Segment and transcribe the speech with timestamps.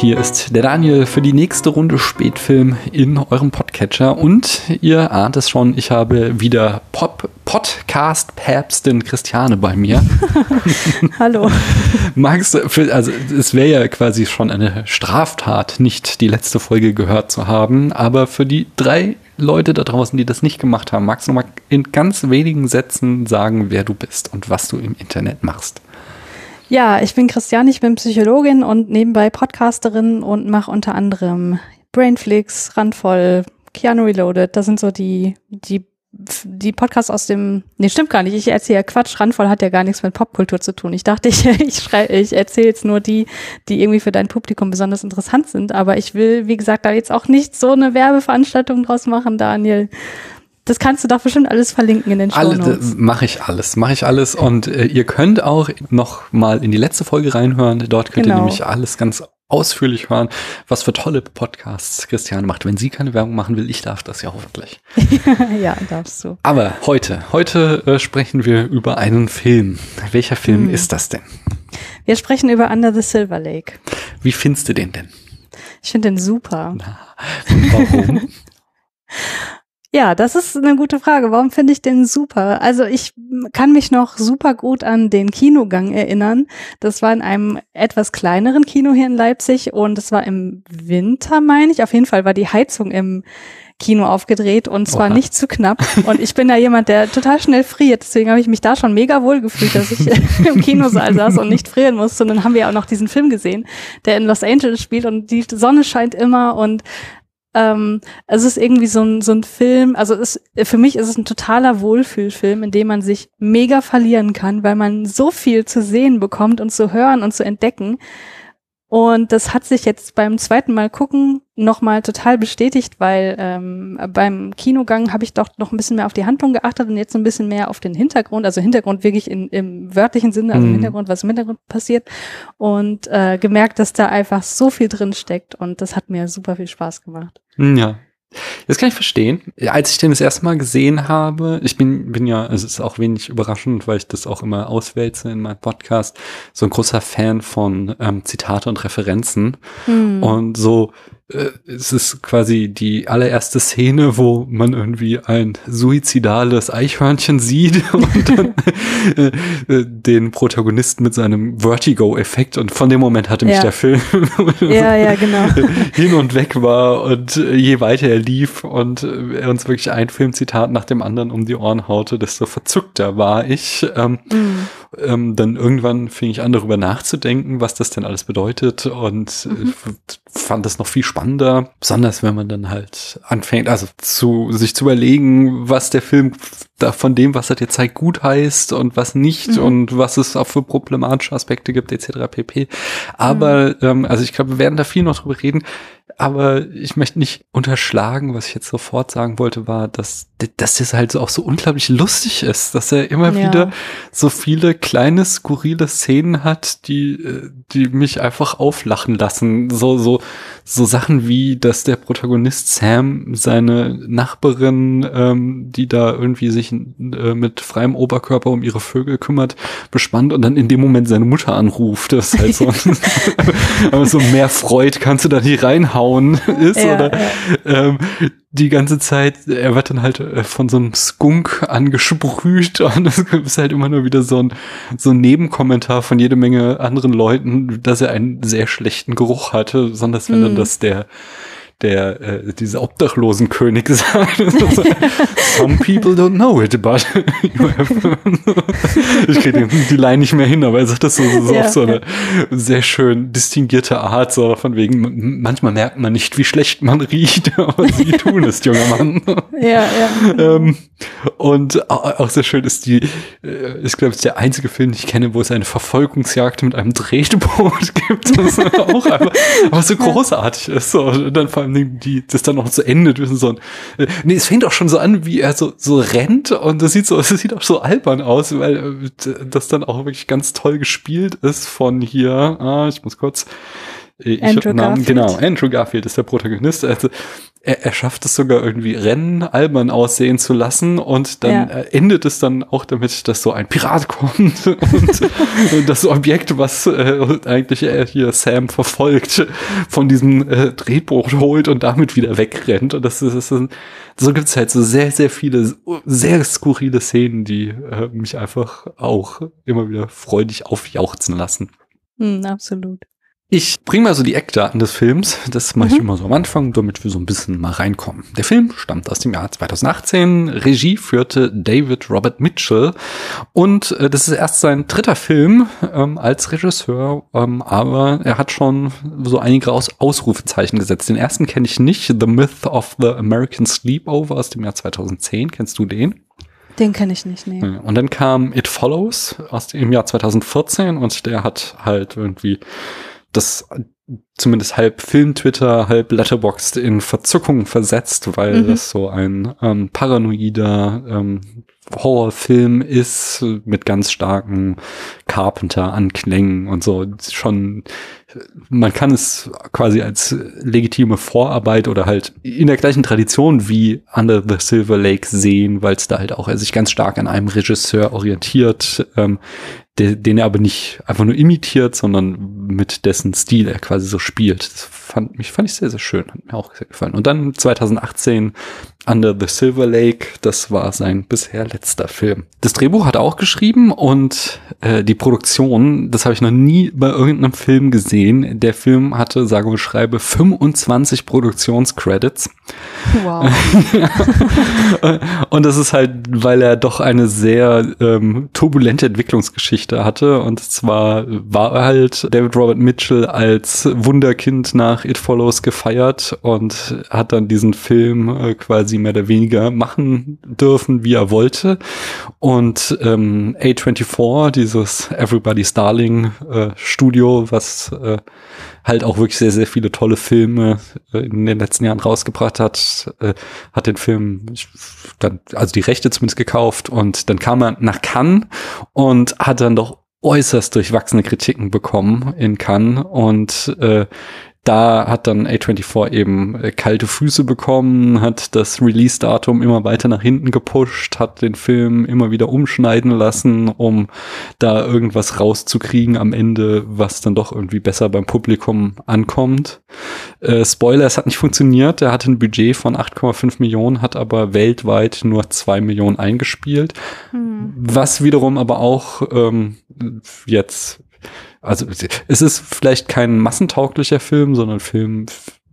[0.00, 5.36] Hier ist der Daniel für die nächste Runde Spätfilm in eurem Podcatcher und ihr ahnt
[5.36, 10.00] es schon, ich habe wieder Pop Podcast-Päpstin Christiane bei mir.
[11.18, 11.50] Hallo.
[12.14, 12.60] Magst du,
[12.92, 17.90] also es wäre ja quasi schon eine Straftat, nicht die letzte Folge gehört zu haben,
[17.92, 21.42] aber für die drei Leute da draußen, die das nicht gemacht haben, magst du noch
[21.42, 25.80] mal in ganz wenigen Sätzen sagen, wer du bist und was du im Internet machst?
[26.68, 31.58] Ja, ich bin Christiane, ich bin Psychologin und nebenbei Podcasterin und mache unter anderem
[31.92, 34.54] Brainflix, Randvoll, Keanu Reloaded.
[34.54, 38.34] Das sind so die, die, die Podcasts aus dem, nee, stimmt gar nicht.
[38.34, 39.18] Ich erzähle ja Quatsch.
[39.18, 40.92] Randvoll hat ja gar nichts mit Popkultur zu tun.
[40.92, 43.26] Ich dachte, ich, ich schreibe, ich erzähle jetzt nur die,
[43.70, 45.72] die irgendwie für dein Publikum besonders interessant sind.
[45.72, 49.88] Aber ich will, wie gesagt, da jetzt auch nicht so eine Werbeveranstaltung draus machen, Daniel.
[50.68, 52.94] Das kannst du doch bestimmt alles verlinken in den Show Notes.
[52.94, 54.34] Mache ich alles, mache ich alles.
[54.34, 57.86] Und äh, ihr könnt auch noch mal in die letzte Folge reinhören.
[57.88, 58.36] Dort könnt genau.
[58.36, 60.28] ihr nämlich alles ganz ausführlich hören,
[60.66, 62.66] was für tolle Podcasts Christiane macht.
[62.66, 64.78] Wenn sie keine Werbung machen will, ich darf das ja hoffentlich.
[65.58, 66.36] ja, darfst du.
[66.42, 69.78] Aber heute, heute äh, sprechen wir über einen Film.
[70.12, 70.74] Welcher Film hm.
[70.74, 71.22] ist das denn?
[72.04, 73.72] Wir sprechen über Under the Silver Lake.
[74.20, 75.08] Wie findest du den denn?
[75.82, 76.74] Ich finde den super.
[76.76, 76.98] Na,
[77.72, 78.28] warum?
[79.90, 81.30] Ja, das ist eine gute Frage.
[81.30, 82.60] Warum finde ich den super?
[82.60, 83.14] Also ich
[83.54, 86.46] kann mich noch super gut an den Kinogang erinnern.
[86.78, 91.40] Das war in einem etwas kleineren Kino hier in Leipzig und es war im Winter,
[91.40, 91.82] meine ich.
[91.82, 93.24] Auf jeden Fall war die Heizung im
[93.78, 95.14] Kino aufgedreht und zwar Oha.
[95.14, 95.78] nicht zu knapp.
[96.04, 98.02] Und ich bin ja jemand, der total schnell friert.
[98.02, 100.08] Deswegen habe ich mich da schon mega wohl gefühlt, dass ich
[100.46, 102.24] im Kinosaal saß und nicht frieren musste.
[102.24, 103.66] Und dann haben wir ja auch noch diesen Film gesehen,
[104.04, 106.82] der in Los Angeles spielt und die Sonne scheint immer und
[107.54, 111.16] ähm, es ist irgendwie so ein, so ein Film, also es, für mich ist es
[111.16, 115.82] ein totaler Wohlfühlfilm, in dem man sich mega verlieren kann, weil man so viel zu
[115.82, 117.98] sehen bekommt und zu hören und zu entdecken.
[118.90, 124.56] Und das hat sich jetzt beim zweiten Mal gucken nochmal total bestätigt, weil ähm, beim
[124.56, 127.18] Kinogang habe ich doch noch ein bisschen mehr auf die Handlung geachtet und jetzt so
[127.18, 130.70] ein bisschen mehr auf den Hintergrund, also Hintergrund wirklich in, im wörtlichen Sinne, also im
[130.70, 130.76] mhm.
[130.76, 132.08] Hintergrund, was im Hintergrund passiert
[132.56, 136.56] und äh, gemerkt, dass da einfach so viel drin steckt und das hat mir super
[136.56, 137.42] viel Spaß gemacht.
[137.58, 137.98] Ja,
[138.66, 139.40] das kann ich verstehen.
[139.66, 142.98] Als ich den das erste Mal gesehen habe, ich bin, bin ja, es ist auch
[142.98, 146.18] wenig überraschend, weil ich das auch immer auswälze in meinem Podcast,
[146.52, 149.56] so ein großer Fan von ähm, Zitate und Referenzen.
[149.86, 150.22] Hm.
[150.22, 150.92] Und so
[151.30, 158.28] äh, es ist quasi die allererste Szene, wo man irgendwie ein suizidales Eichhörnchen sieht und
[158.30, 158.54] dann
[159.16, 159.26] äh,
[159.72, 163.60] äh, den Protagonisten mit seinem Vertigo-Effekt und von dem Moment hatte mich ja.
[163.60, 164.00] der Film
[164.60, 165.48] ja, ja, genau.
[165.94, 170.70] hin und weg war und je weiter er lief und er uns wirklich ein Filmzitat
[170.70, 173.86] nach dem anderen um die Ohren haute, desto verzückter war ich.
[173.96, 174.68] Ähm, mhm.
[174.98, 179.74] ähm, dann irgendwann fing ich an, darüber nachzudenken, was das denn alles bedeutet und mhm.
[180.26, 184.74] fand das noch viel spannender spannender, besonders wenn man dann halt anfängt, also zu sich
[184.74, 186.32] zu überlegen, was der Film
[186.78, 189.62] da von dem, was er dir zeigt, gut heißt und was nicht mhm.
[189.62, 192.28] und was es auch für problematische Aspekte gibt, etc.
[192.30, 192.68] pp.
[193.16, 193.76] Aber, mhm.
[193.82, 195.64] ähm, also ich glaube, wir werden da viel noch drüber reden
[196.16, 200.92] aber ich möchte nicht unterschlagen, was ich jetzt sofort sagen wollte, war, dass, dass das
[200.92, 203.48] halt so auch so unglaublich lustig ist, dass er immer ja.
[203.48, 203.70] wieder
[204.10, 209.70] so viele kleine, skurrile Szenen hat, die, äh, die mich einfach auflachen lassen.
[209.70, 210.20] So, so,
[210.70, 217.34] so Sachen wie, dass der Protagonist Sam seine Nachbarin, ähm, die da irgendwie sich äh,
[217.34, 219.56] mit freiem Oberkörper um ihre Vögel kümmert,
[219.90, 222.12] bespannt und dann in dem Moment seine Mutter anruft.
[222.12, 222.66] Das ist halt so,
[223.92, 227.30] aber so mehr Freud kannst du da nicht reinhauen ist ja, oder ja.
[227.64, 227.98] Ähm,
[228.50, 233.18] die ganze Zeit, er wird dann halt äh, von so einem Skunk angesprüht und es
[233.18, 234.54] ist halt immer nur wieder so ein,
[234.96, 239.88] so ein Nebenkommentar von jede Menge anderen Leuten, dass er einen sehr schlechten Geruch hatte,
[239.88, 240.44] besonders wenn mm.
[240.44, 241.06] dann das der
[241.82, 244.38] der äh, diese Obdachlosenkönig sagt.
[245.56, 247.06] Some people don't know it, but
[247.42, 248.18] you have
[249.28, 251.68] ich kriege die Line nicht mehr hin, aber er sagt das so, so ja, auf
[251.68, 252.00] so eine
[252.50, 257.58] sehr schön distinguierte Art, so von wegen, manchmal merkt man nicht, wie schlecht man riecht,
[257.58, 259.22] aber sie tun es, junger Mann.
[259.60, 260.56] Ja, ja.
[260.56, 260.76] Ähm,
[261.36, 263.08] und auch sehr schön ist die,
[263.42, 266.74] äh, ist glaube ich der einzige Film, den ich kenne, wo es eine Verfolgungsjagd mit
[266.74, 268.36] einem Drehboot gibt.
[268.36, 269.32] Das auch einfach,
[269.70, 270.90] aber so großartig ist.
[270.90, 271.04] So.
[271.06, 273.18] Und dann vor allem die, das dann noch so endet.
[273.28, 273.58] So ein,
[273.98, 276.92] äh, nee, es fängt auch schon so an, wie er so, so rennt und das
[276.92, 280.52] sieht so, das sieht auch so albern aus, weil äh, das dann auch wirklich ganz
[280.52, 282.32] toll gespielt ist von hier.
[282.32, 283.46] Ah, ich muss kurz
[284.20, 285.06] Ich Andrew Namen, Garfield.
[285.06, 286.84] genau, Andrew Garfield ist der Protagonist.
[286.84, 287.08] Also
[287.60, 291.62] er, er schafft es sogar irgendwie Rennen albern aussehen zu lassen und dann Ja.
[291.64, 296.86] äh, endet es dann auch damit, dass so ein Pirat kommt und das Objekt, was
[296.86, 299.46] äh, eigentlich äh, hier Sam verfolgt,
[299.88, 302.94] von diesem äh, Drehboot holt und damit wieder wegrennt.
[302.94, 303.68] Und das ist, das ist
[304.18, 305.74] so gibt's halt so sehr, sehr viele
[306.06, 311.70] sehr skurrile Szenen, die äh, mich einfach auch immer wieder freudig aufjauchzen lassen.
[312.18, 313.04] Hm, absolut.
[313.50, 315.38] Ich bringe mal so die Eckdaten des Films.
[315.50, 316.00] Das mache ich Mhm.
[316.00, 318.24] immer so am Anfang, damit wir so ein bisschen mal reinkommen.
[318.36, 320.50] Der Film stammt aus dem Jahr 2018.
[320.50, 322.92] Regie führte David Robert Mitchell.
[323.54, 327.22] Und äh, das ist erst sein dritter Film ähm, als Regisseur.
[327.32, 328.92] Ähm, aber er hat schon
[329.24, 331.08] so einige Aus Ausrufezeichen gesetzt.
[331.08, 332.14] Den ersten kenne ich nicht.
[332.20, 335.52] The Myth of the American Sleepover aus dem Jahr 2010.
[335.52, 336.20] Kennst du den?
[336.78, 337.64] Den kenne ich nicht, nee.
[337.82, 342.60] Und dann kam It Follows aus dem Jahr 2014 und der hat halt irgendwie
[343.32, 343.68] das
[344.38, 348.68] zumindest halb Film-Twitter, halb Letterboxd in Verzückung versetzt, weil Mhm.
[348.68, 351.64] das so ein ähm, paranoider ähm,
[351.94, 354.76] Horrorfilm ist mit ganz starken
[355.26, 357.04] Carpenter-Anklängen und so.
[357.30, 357.84] Schon,
[358.68, 364.42] man kann es quasi als legitime Vorarbeit oder halt in der gleichen Tradition wie Under
[364.46, 367.48] the Silver Lake sehen, weil es da halt auch er sich ganz stark an einem
[367.48, 369.38] Regisseur orientiert, ähm,
[369.98, 372.36] de, den er aber nicht einfach nur imitiert, sondern
[372.68, 374.62] mit dessen Stil er quasi so spielt.
[374.62, 377.14] Das fand mich fand ich sehr sehr schön, hat mir auch sehr gefallen.
[377.14, 378.52] Und dann 2018
[379.08, 382.44] Under the Silver Lake, das war sein bisher letzter Film.
[382.60, 386.90] Das Drehbuch hat er auch geschrieben und äh, die Produktion, das habe ich noch nie
[386.94, 388.60] bei irgendeinem Film gesehen.
[388.60, 392.50] Der Film hatte, sage und schreibe, 25 Produktionscredits.
[393.24, 393.50] Wow.
[395.50, 400.40] Und das ist halt, weil er doch eine sehr ähm, turbulente Entwicklungsgeschichte hatte.
[400.40, 407.04] Und zwar war er halt David Robert Mitchell als Wunderkind nach It Follows gefeiert und
[407.08, 411.78] hat dann diesen Film äh, quasi mehr oder weniger machen dürfen, wie er wollte.
[412.40, 418.18] Und ähm, A24, dieses Everybody's Darling äh, Studio, was äh,
[418.84, 420.80] halt auch wirklich sehr, sehr viele tolle Filme
[421.12, 423.34] äh, in den letzten Jahren rausgebracht hat, äh,
[423.72, 424.46] hat den Film
[425.20, 428.46] dann, also die Rechte zumindest gekauft und dann kam er nach Cannes
[428.94, 433.04] und hat dann doch äußerst durchwachsene Kritiken bekommen in Cannes.
[433.04, 434.06] Und äh,
[434.68, 440.20] da hat dann A24 eben äh, kalte Füße bekommen, hat das Release-Datum immer weiter nach
[440.20, 444.08] hinten gepusht, hat den Film immer wieder umschneiden lassen, um
[444.58, 449.80] da irgendwas rauszukriegen am Ende, was dann doch irgendwie besser beim Publikum ankommt.
[450.40, 452.02] Äh, Spoiler, es hat nicht funktioniert.
[452.02, 456.92] Er hatte ein Budget von 8,5 Millionen, hat aber weltweit nur 2 Millionen eingespielt.
[457.30, 457.72] Hm.
[457.74, 459.78] Was wiederum aber auch ähm,
[460.46, 461.02] jetzt,
[461.60, 461.86] also
[462.28, 465.26] es ist vielleicht kein massentauglicher Film, sondern ein Film,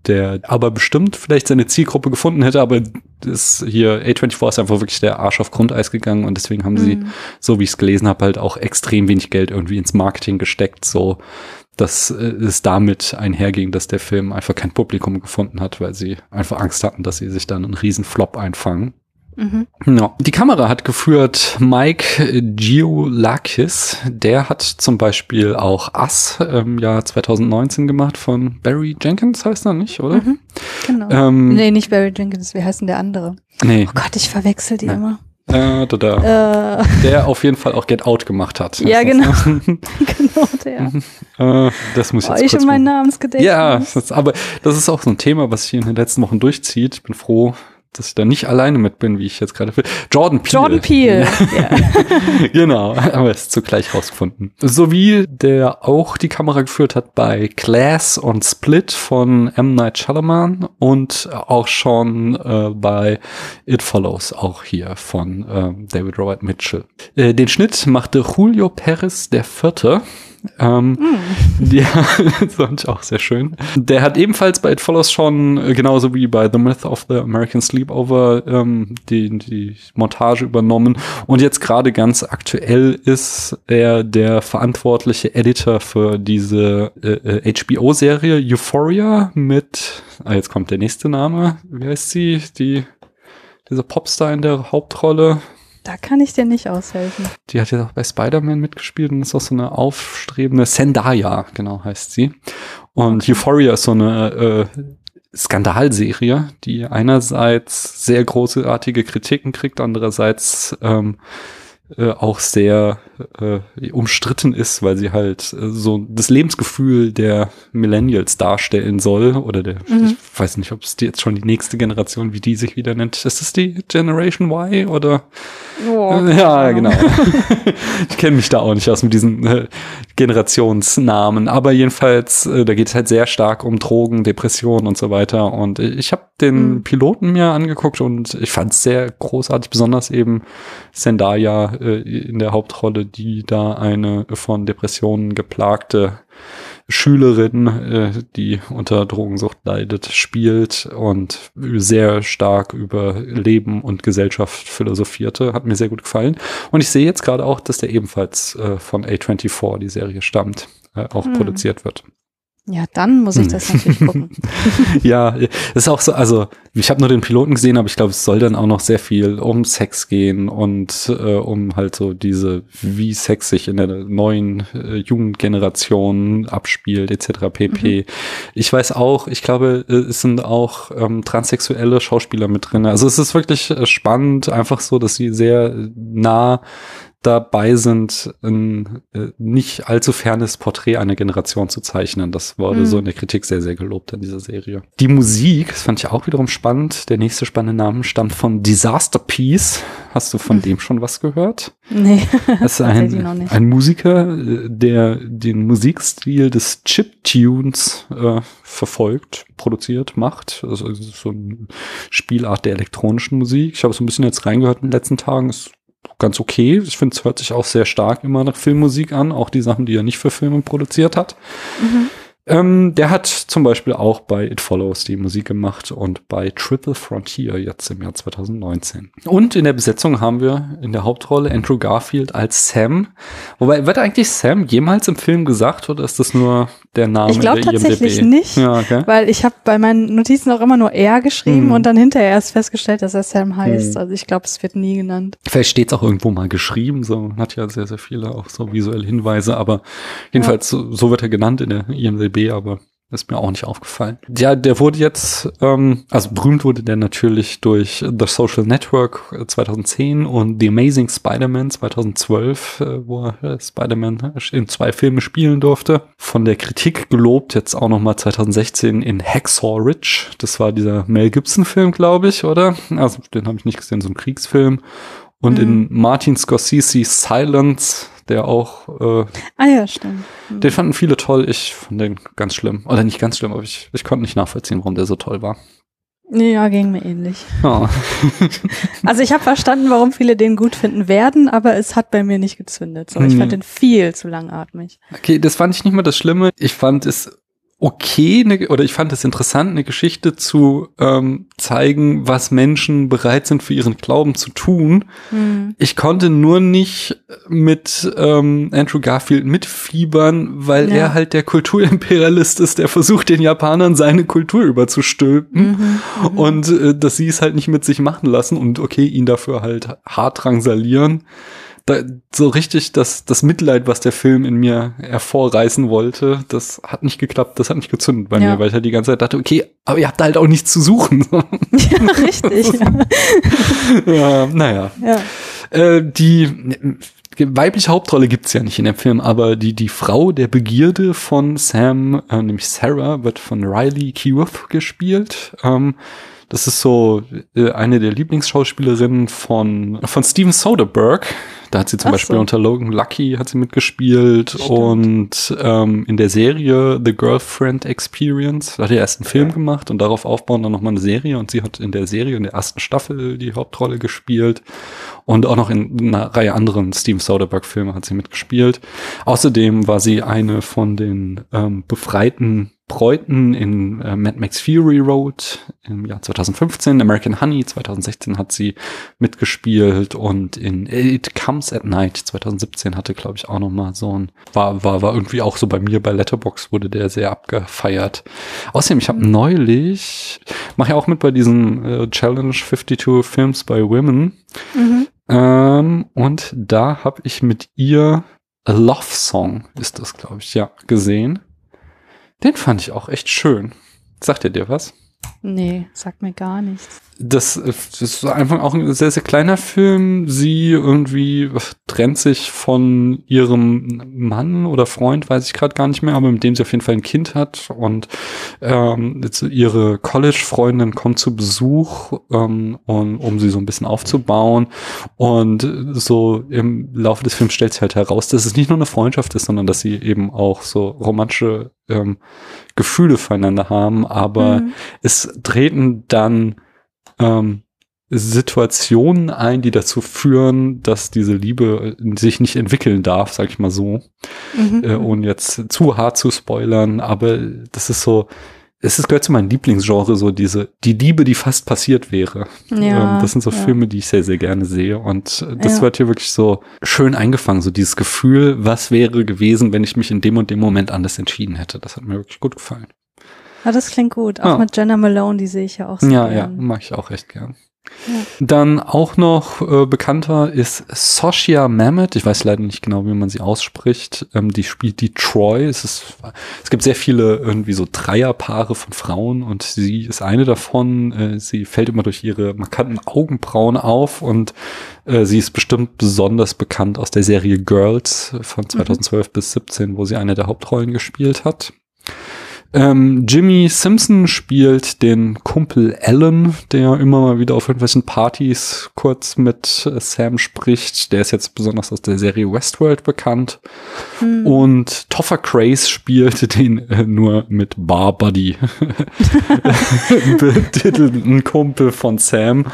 [0.07, 2.81] der aber bestimmt vielleicht seine Zielgruppe gefunden hätte, aber
[3.21, 6.94] das hier A24 ist einfach wirklich der Arsch auf Grundeis gegangen und deswegen haben sie,
[6.94, 7.07] Hm.
[7.39, 10.86] so wie ich es gelesen habe, halt auch extrem wenig Geld irgendwie ins Marketing gesteckt,
[10.86, 11.18] so
[11.77, 16.18] dass äh, es damit einherging, dass der Film einfach kein Publikum gefunden hat, weil sie
[16.31, 18.94] einfach Angst hatten, dass sie sich dann einen riesen Flop einfangen.
[19.35, 19.67] Mhm.
[19.85, 20.13] Ja.
[20.19, 23.97] Die Kamera hat geführt Mike Giolakis.
[24.07, 29.73] Der hat zum Beispiel auch Us im Jahr 2019 gemacht von Barry Jenkins, heißt er
[29.73, 30.15] nicht, oder?
[30.18, 30.39] Mhm.
[30.87, 31.09] Genau.
[31.09, 33.35] Ähm, nee, nicht Barry Jenkins, wie heißt denn der andere?
[33.63, 33.87] Nee.
[33.89, 34.94] Oh Gott, ich verwechsel die Ja.
[34.94, 35.19] immer.
[35.47, 36.80] Äh, da, da.
[36.80, 38.80] Äh, Der auf jeden Fall auch Get Out gemacht hat.
[38.80, 39.27] Ja, genau.
[39.27, 40.92] das, genau der.
[41.68, 42.83] äh, das muss ich Oh, jetzt ich kurz mein.
[42.83, 43.45] Namensgedächtnis.
[43.45, 46.39] Ja, das, aber das ist auch so ein Thema, was sich in den letzten Wochen
[46.39, 46.95] durchzieht.
[46.95, 47.54] Ich bin froh,
[47.97, 49.83] dass ich da nicht alleine mit bin, wie ich jetzt gerade will.
[50.11, 50.54] Jordan Peele.
[50.54, 51.28] Jordan Peele.
[51.56, 52.47] ja.
[52.54, 54.54] genau, aber es zugleich rausgefunden.
[54.59, 59.75] Sowie der auch die Kamera geführt hat bei Glass und Split von M.
[59.75, 63.19] Night Shyamalan und auch schon äh, bei
[63.66, 66.85] It Follows, auch hier von ähm, David Robert Mitchell.
[67.16, 70.02] Äh, den Schnitt machte Julio Perez der Vierte.
[70.59, 70.97] Ähm,
[71.59, 71.87] Ja,
[72.40, 73.56] das fand ich auch sehr schön.
[73.75, 77.16] Der hat ebenfalls bei It Follows schon, äh, genauso wie bei The Myth of the
[77.16, 80.97] American Sleepover, ähm, die, die Montage übernommen.
[81.28, 88.42] Und jetzt gerade ganz aktuell ist er der verantwortliche Editor für diese äh, äh, HBO-Serie
[88.45, 91.57] Euphoria mit, ah, jetzt kommt der nächste Name.
[91.69, 92.42] Wie heißt sie?
[92.57, 92.83] Die,
[93.69, 95.42] diese Popstar in der Hauptrolle.
[95.85, 97.25] Da kann ich dir nicht aushelfen.
[97.51, 101.83] Die hat ja auch bei Spider-Man mitgespielt und ist auch so eine aufstrebende Zendaya, genau
[101.83, 102.33] heißt sie.
[102.95, 111.19] Und Euphoria ist so eine äh, Skandalserie, die einerseits sehr großartige Kritiken kriegt, andererseits ähm,
[111.97, 112.97] äh, auch sehr
[113.39, 113.59] äh,
[113.92, 119.75] umstritten ist, weil sie halt äh, so das Lebensgefühl der Millennials darstellen soll oder der,
[119.87, 120.18] mhm.
[120.18, 122.95] ich weiß nicht, ob es die jetzt schon die nächste Generation, wie die sich wieder
[122.95, 123.23] nennt.
[123.23, 125.25] Ist es die Generation Y oder?
[125.87, 126.92] Oh, äh, ja, genau.
[128.09, 129.68] ich kenne mich da auch nicht aus mit diesen äh,
[130.15, 135.11] Generationsnamen, aber jedenfalls, äh, da geht es halt sehr stark um Drogen, Depressionen und so
[135.11, 135.54] weiter.
[135.54, 136.83] Und ich habe den mhm.
[136.83, 140.44] Piloten mir angeguckt und ich fand es sehr großartig, besonders eben
[140.92, 146.19] Zendaya äh, in der Hauptrolle, die da eine von Depressionen geplagte
[146.87, 155.54] Schülerin, äh, die unter Drogensucht leidet, spielt und sehr stark über Leben und Gesellschaft philosophierte.
[155.54, 156.37] Hat mir sehr gut gefallen.
[156.71, 160.68] Und ich sehe jetzt gerade auch, dass der ebenfalls äh, von A24, die Serie stammt,
[160.95, 161.33] äh, auch hm.
[161.33, 162.04] produziert wird.
[162.68, 164.30] Ja, dann muss ich das natürlich gucken.
[165.04, 168.10] ja, es ist auch so, also ich habe nur den Piloten gesehen, aber ich glaube,
[168.10, 172.16] es soll dann auch noch sehr viel um Sex gehen und äh, um halt so
[172.16, 177.52] diese, wie Sex sich in der neuen äh, Jugendgeneration abspielt, etc.
[177.54, 178.00] pp.
[178.00, 178.06] Mhm.
[178.56, 182.88] Ich weiß auch, ich glaube, äh, es sind auch ähm, transsexuelle Schauspieler mit drin.
[182.88, 186.62] Also es ist wirklich äh, spannend, einfach so, dass sie sehr nah
[187.25, 192.31] dabei sind, ein äh, nicht allzu fernes Porträt einer Generation zu zeichnen.
[192.31, 192.85] Das wurde mhm.
[192.85, 194.83] so in der Kritik sehr, sehr gelobt an dieser Serie.
[194.99, 197.09] Die Musik, das fand ich auch wiederum spannend.
[197.09, 199.83] Der nächste spannende Name stammt von Disaster Piece.
[200.13, 200.61] Hast du von mhm.
[200.61, 201.73] dem schon was gehört?
[201.89, 202.21] Nee.
[202.59, 210.63] Das ist ein, ein Musiker, äh, der den Musikstil des Chip-Tunes äh, verfolgt, produziert, macht.
[210.67, 211.67] Also so eine
[212.09, 213.73] Spielart der elektronischen Musik.
[213.73, 215.49] Ich habe so ein bisschen jetzt reingehört in den letzten Tagen.
[215.49, 215.71] Ist
[216.19, 216.81] ganz okay.
[216.84, 219.86] Ich finde, es hört sich auch sehr stark immer nach Filmmusik an, auch die Sachen,
[219.86, 221.36] die er nicht für Filme produziert hat.
[221.81, 222.10] Mhm.
[222.47, 226.94] Ähm, der hat zum Beispiel auch bei It Follows die Musik gemacht und bei Triple
[226.94, 229.11] Frontier jetzt im Jahr 2019.
[229.25, 233.07] Und in der Besetzung haben wir in der Hauptrolle Andrew Garfield als Sam.
[233.57, 237.37] Wobei, wird eigentlich Sam jemals im Film gesagt oder ist das nur der Name ich
[237.37, 237.61] IMDb?
[237.61, 239.02] Glaube tatsächlich nicht, ja, okay.
[239.07, 241.71] weil ich habe bei meinen Notizen auch immer nur er geschrieben hm.
[241.71, 243.95] und dann hinterher erst festgestellt, dass er Sam heißt.
[243.95, 244.02] Hm.
[244.02, 245.40] Also ich glaube, es wird nie genannt.
[245.47, 248.71] Vielleicht steht es auch irgendwo mal geschrieben, so hat ja sehr, sehr viele auch so
[248.71, 249.81] visuelle Hinweise, aber
[250.31, 250.78] jedenfalls ja.
[250.78, 252.80] so, so wird er genannt in der IMDb IMDb, aber
[253.11, 254.18] ist mir auch nicht aufgefallen.
[254.35, 260.23] Ja, der wurde jetzt, ähm, also berühmt wurde der natürlich durch The Social Network 2010
[260.23, 265.61] äh, und The Amazing Spider-Man 2012, äh, wo er äh, Spider-Man in zwei Filmen spielen
[265.61, 266.01] durfte.
[266.18, 270.31] Von der Kritik gelobt, jetzt auch nochmal 2016 in Hacksaw Ridge.
[270.39, 272.75] Das war dieser Mel Gibson-Film, glaube ich, oder?
[272.89, 274.81] Also den habe ich nicht gesehen, so ein Kriegsfilm.
[275.42, 275.63] Und mhm.
[275.63, 278.89] in Martin Scorsese Silence der auch.
[278.99, 279.25] Äh,
[279.57, 280.23] ah ja, stimmt.
[280.49, 280.59] Mhm.
[280.59, 281.49] Den fanden viele toll.
[281.49, 282.85] Ich fand den ganz schlimm.
[282.87, 285.57] Oder nicht ganz schlimm, aber ich, ich konnte nicht nachvollziehen, warum der so toll war.
[286.31, 287.45] Ja, ging mir ähnlich.
[287.63, 287.87] Oh.
[289.05, 292.39] also ich habe verstanden, warum viele den gut finden werden, aber es hat bei mir
[292.39, 293.11] nicht gezündet.
[293.11, 294.99] So, ich fand den viel zu langatmig.
[295.13, 296.49] Okay, das fand ich nicht mal das Schlimme.
[296.57, 297.37] Ich fand es
[297.77, 303.47] okay, ne, oder ich fand es interessant, eine Geschichte zu ähm, zeigen, was Menschen bereit
[303.47, 305.05] sind für ihren Glauben zu tun.
[305.29, 305.75] Mhm.
[305.77, 310.95] Ich konnte nur nicht mit ähm, Andrew Garfield mitfiebern, weil ja.
[310.95, 316.31] er halt der Kulturimperialist ist, der versucht, den Japanern seine Kultur überzustülpen mhm.
[316.31, 316.37] Mhm.
[316.37, 319.61] und äh, dass sie es halt nicht mit sich machen lassen und okay, ihn dafür
[319.61, 321.23] halt hart drangsalieren
[321.85, 322.01] da,
[322.33, 327.19] so richtig das, das Mitleid, was der Film in mir hervorreißen wollte, das hat nicht
[327.19, 328.51] geklappt, das hat nicht gezündet bei ja.
[328.51, 330.47] mir, weil ich halt die ganze Zeit dachte, okay, aber ihr habt da halt auch
[330.47, 331.25] nichts zu suchen.
[331.75, 332.71] Ja, richtig.
[332.80, 333.06] ja.
[334.13, 334.92] ja, naja.
[335.01, 335.21] Ja.
[335.69, 336.49] Äh, die
[337.37, 341.57] weibliche Hauptrolle gibt's ja nicht in dem Film, aber die, die Frau der Begierde von
[341.57, 345.56] Sam, äh, nämlich Sarah, wird von Riley Keough gespielt.
[345.63, 345.95] Ähm,
[346.49, 347.23] das ist so
[347.56, 351.27] äh, eine der Lieblingsschauspielerinnen von, von Steven Soderbergh.
[351.75, 352.39] Da hat sie zum Ach Beispiel so.
[352.39, 354.69] unter Logan Lucky hat sie mitgespielt Stimmt.
[354.69, 359.97] und ähm, in der Serie The Girlfriend Experience hat er erst einen Film gemacht und
[359.97, 362.79] darauf aufbauen dann nochmal eine Serie und sie hat in der Serie in der ersten
[362.79, 364.61] Staffel die Hauptrolle gespielt
[365.25, 368.79] und auch noch in einer Reihe anderen Steven Soderbergh Filme hat sie mitgespielt.
[369.25, 375.59] Außerdem war sie eine von den ähm, befreiten Bräuten in äh, Mad Max Fury Road
[375.83, 378.75] im Jahr 2015, American Honey 2016 hat sie
[379.17, 384.19] mitgespielt und in It Comes at Night 2017 hatte, glaube ich, auch noch mal so
[384.19, 388.23] ein war war war irgendwie auch so bei mir bei Letterbox wurde der sehr abgefeiert.
[388.73, 390.39] Außerdem ich habe neulich
[390.77, 394.33] mache ja auch mit bei diesem äh, Challenge 52 Films by Women
[394.75, 395.07] mhm.
[395.29, 398.23] Ähm, und da habe ich mit ihr
[398.65, 401.39] A Love Song ist das, glaube ich, ja, gesehen.
[402.44, 403.73] Den fand ich auch echt schön.
[404.21, 404.94] Sagt ihr dir was?
[405.47, 407.02] Nee, sagt mir gar nichts.
[407.19, 410.28] Das, das ist einfach auch ein sehr, sehr kleiner Film.
[410.28, 411.52] Sie irgendwie
[411.85, 416.44] trennt sich von ihrem Mann oder Freund, weiß ich gerade gar nicht mehr, aber mit
[416.44, 417.69] dem sie auf jeden Fall ein Kind hat.
[417.78, 418.07] Und
[418.59, 419.21] ähm,
[419.52, 424.68] ihre College-Freundin kommt zu Besuch, ähm, um, um sie so ein bisschen aufzubauen.
[425.16, 425.61] Und
[425.92, 429.35] so im Laufe des Films stellt sich halt heraus, dass es nicht nur eine Freundschaft
[429.35, 432.18] ist, sondern dass sie eben auch so romantische ähm,
[432.75, 434.73] Gefühle füreinander haben, aber mhm.
[435.02, 436.56] es treten dann
[437.19, 437.63] ähm,
[438.09, 443.71] Situationen ein, die dazu führen, dass diese Liebe sich nicht entwickeln darf, sag ich mal
[443.71, 444.01] so,
[444.56, 444.83] mhm.
[444.83, 447.37] äh, ohne jetzt zu hart zu spoilern, aber
[447.71, 448.27] das ist so,
[448.80, 452.47] es ist, gehört zu meinem Lieblingsgenre, so diese, die Liebe, die fast passiert wäre.
[452.69, 453.57] Ja, ähm, das sind so ja.
[453.57, 454.99] Filme, die ich sehr, sehr gerne sehe.
[454.99, 455.81] Und das ja.
[455.81, 460.11] wird hier wirklich so schön eingefangen, so dieses Gefühl, was wäre gewesen, wenn ich mich
[460.11, 461.80] in dem und dem Moment anders entschieden hätte.
[461.80, 462.87] Das hat mir wirklich gut gefallen.
[463.66, 464.40] Ja, das klingt gut.
[464.40, 466.38] Auch mit Jenna Malone, die sehe ich ja auch sehr Ja, gern.
[466.38, 467.56] ja, mag ich auch recht gern.
[468.40, 472.16] Dann auch noch äh, bekannter ist Soshia Mamet.
[472.16, 474.28] Ich weiß leider nicht genau, wie man sie ausspricht.
[474.34, 475.66] Ähm, die spielt die Troy.
[475.66, 476.18] Es, ist,
[476.64, 481.12] es gibt sehr viele irgendwie so Dreierpaare von Frauen und sie ist eine davon.
[481.14, 484.54] Äh, sie fällt immer durch ihre markanten Augenbrauen auf und
[485.06, 489.31] äh, sie ist bestimmt besonders bekannt aus der Serie Girls von 2012 mhm.
[489.31, 491.74] bis 17, wo sie eine der Hauptrollen gespielt hat.
[492.75, 499.37] Ähm, Jimmy Simpson spielt den Kumpel Alan, der immer mal wieder auf irgendwelchen Partys kurz
[499.37, 501.13] mit äh, Sam spricht.
[501.13, 503.61] Der ist jetzt besonders aus der Serie Westworld bekannt.
[504.19, 504.45] Hm.
[504.45, 508.57] Und Toffer Craze spielt den äh, nur mit Bar Buddy
[510.37, 512.65] betitelten Kumpel von Sam.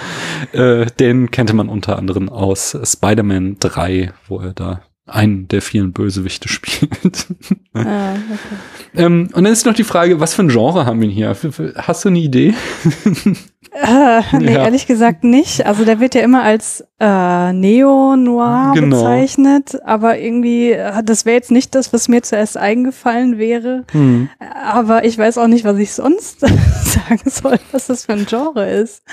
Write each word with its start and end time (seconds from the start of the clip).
Äh, 0.52 0.88
den 1.00 1.30
kannte 1.30 1.54
man 1.54 1.70
unter 1.70 2.00
anderem 2.00 2.28
aus 2.28 2.76
Spider-Man 2.84 3.58
3, 3.60 4.14
wo 4.28 4.40
er 4.40 4.54
da 4.54 4.82
einen 5.08 5.48
der 5.48 5.62
vielen 5.62 5.94
Bösewichte 5.94 6.48
spielt. 6.50 7.28
ah, 7.74 8.14
okay. 8.14 8.96
ähm, 8.96 9.30
und 9.34 9.44
dann 9.44 9.54
ist 9.54 9.66
noch 9.66 9.74
die 9.74 9.84
Frage, 9.84 10.20
was 10.20 10.34
für 10.34 10.44
ein 10.44 10.50
Genre 10.50 10.86
haben 10.86 11.02
wir 11.02 11.10
hier? 11.10 11.36
Hast 11.76 12.06
du 12.06 12.10
eine 12.10 12.20
Idee? 12.20 12.54
äh, 13.72 14.22
nee, 14.38 14.54
ja. 14.54 14.64
ehrlich 14.64 14.86
gesagt 14.88 15.24
nicht. 15.24 15.66
Also 15.66 15.86
der 15.86 16.00
wird 16.00 16.16
ja 16.16 16.22
immer 16.22 16.44
als 16.44 16.86
äh, 17.00 17.54
Neo-Noir 17.54 18.74
genau. 18.76 18.98
bezeichnet, 18.98 19.80
aber 19.86 20.20
irgendwie, 20.20 20.72
äh, 20.72 21.04
das 21.04 21.26
wäre 21.26 21.36
jetzt 21.36 21.52
nicht 21.52 21.74
das, 21.74 21.94
was 21.94 22.08
mir 22.08 22.22
zuerst 22.22 22.58
eingefallen 22.58 23.38
wäre. 23.38 23.86
Hm. 23.92 24.30
Aber 24.40 25.04
ich 25.04 25.18
weiß 25.18 25.38
auch 25.40 25.48
nicht, 25.48 25.66
was 25.66 25.78
ich 25.78 25.94
sonst 25.94 26.40
sagen 26.84 27.22
soll, 27.26 27.60
was 27.72 27.88
das 27.88 28.06
für 28.06 28.14
ein 28.14 28.26
Genre 28.26 28.70
ist. 28.70 29.04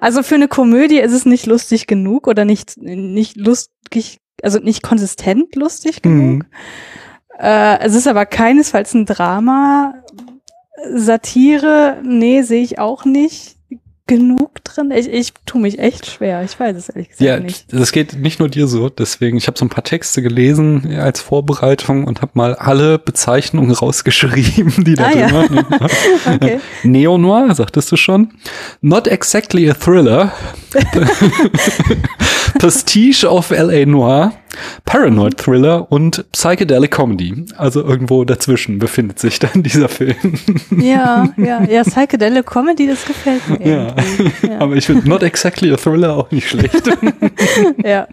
Also 0.00 0.22
für 0.22 0.34
eine 0.34 0.48
Komödie 0.48 0.98
ist 0.98 1.12
es 1.12 1.24
nicht 1.24 1.46
lustig 1.46 1.86
genug 1.86 2.26
oder 2.26 2.44
nicht, 2.44 2.76
nicht 2.78 3.36
lustig 3.36 4.18
also 4.42 4.58
nicht 4.58 4.82
konsistent 4.82 5.54
lustig 5.54 6.02
genug. 6.02 6.38
Mhm. 6.38 6.44
Äh, 7.38 7.80
es 7.80 7.94
ist 7.94 8.06
aber 8.06 8.26
keinesfalls 8.26 8.94
ein 8.94 9.06
Drama. 9.06 9.94
Satire, 10.94 12.00
nee, 12.04 12.42
sehe 12.42 12.62
ich 12.62 12.78
auch 12.78 13.04
nicht 13.04 13.56
genug 14.06 14.62
drin? 14.62 14.90
Ich, 14.92 15.08
ich 15.08 15.32
tue 15.46 15.60
mich 15.60 15.78
echt 15.78 16.06
schwer. 16.06 16.42
Ich 16.44 16.58
weiß 16.58 16.76
es 16.76 16.88
ehrlich 16.88 17.08
gesagt 17.10 17.28
ja, 17.28 17.40
nicht. 17.40 17.72
Ja, 17.72 17.78
das 17.78 17.92
geht 17.92 18.14
nicht 18.14 18.38
nur 18.38 18.48
dir 18.48 18.68
so. 18.68 18.88
Deswegen, 18.88 19.36
ich 19.36 19.48
habe 19.48 19.58
so 19.58 19.64
ein 19.64 19.68
paar 19.68 19.84
Texte 19.84 20.22
gelesen 20.22 20.96
als 20.96 21.20
Vorbereitung 21.20 22.04
und 22.04 22.22
habe 22.22 22.32
mal 22.34 22.54
alle 22.54 22.98
Bezeichnungen 22.98 23.70
rausgeschrieben, 23.72 24.84
die 24.84 24.94
da 24.94 25.06
ah, 25.06 25.10
drin 25.10 25.20
ja. 25.20 25.32
waren. 25.32 25.58
okay. 26.34 26.60
Neo-Noir, 26.84 27.54
sagtest 27.54 27.90
du 27.92 27.96
schon. 27.96 28.32
Not 28.80 29.08
exactly 29.08 29.68
a 29.68 29.74
thriller. 29.74 30.32
Prestige 32.58 33.24
of 33.28 33.50
L.A. 33.50 33.86
Noir. 33.86 34.32
Paranoid 34.84 35.36
Thriller 35.36 35.90
und 35.90 36.30
Psychedelic 36.32 36.90
Comedy. 36.90 37.44
Also 37.56 37.82
irgendwo 37.82 38.24
dazwischen 38.24 38.78
befindet 38.78 39.18
sich 39.18 39.38
dann 39.38 39.62
dieser 39.62 39.88
Film. 39.88 40.16
Ja, 40.70 41.28
ja, 41.36 41.62
ja, 41.64 41.82
Psychedelic 41.82 42.46
Comedy, 42.46 42.86
das 42.86 43.04
gefällt 43.04 43.46
mir. 43.48 43.66
Ja, 43.68 43.94
ja. 44.48 44.58
aber 44.58 44.76
ich 44.76 44.86
finde 44.86 45.08
Not 45.08 45.22
Exactly 45.22 45.72
a 45.72 45.76
Thriller 45.76 46.16
auch 46.16 46.30
nicht 46.30 46.48
schlecht. 46.48 46.82
ja. 47.84 48.08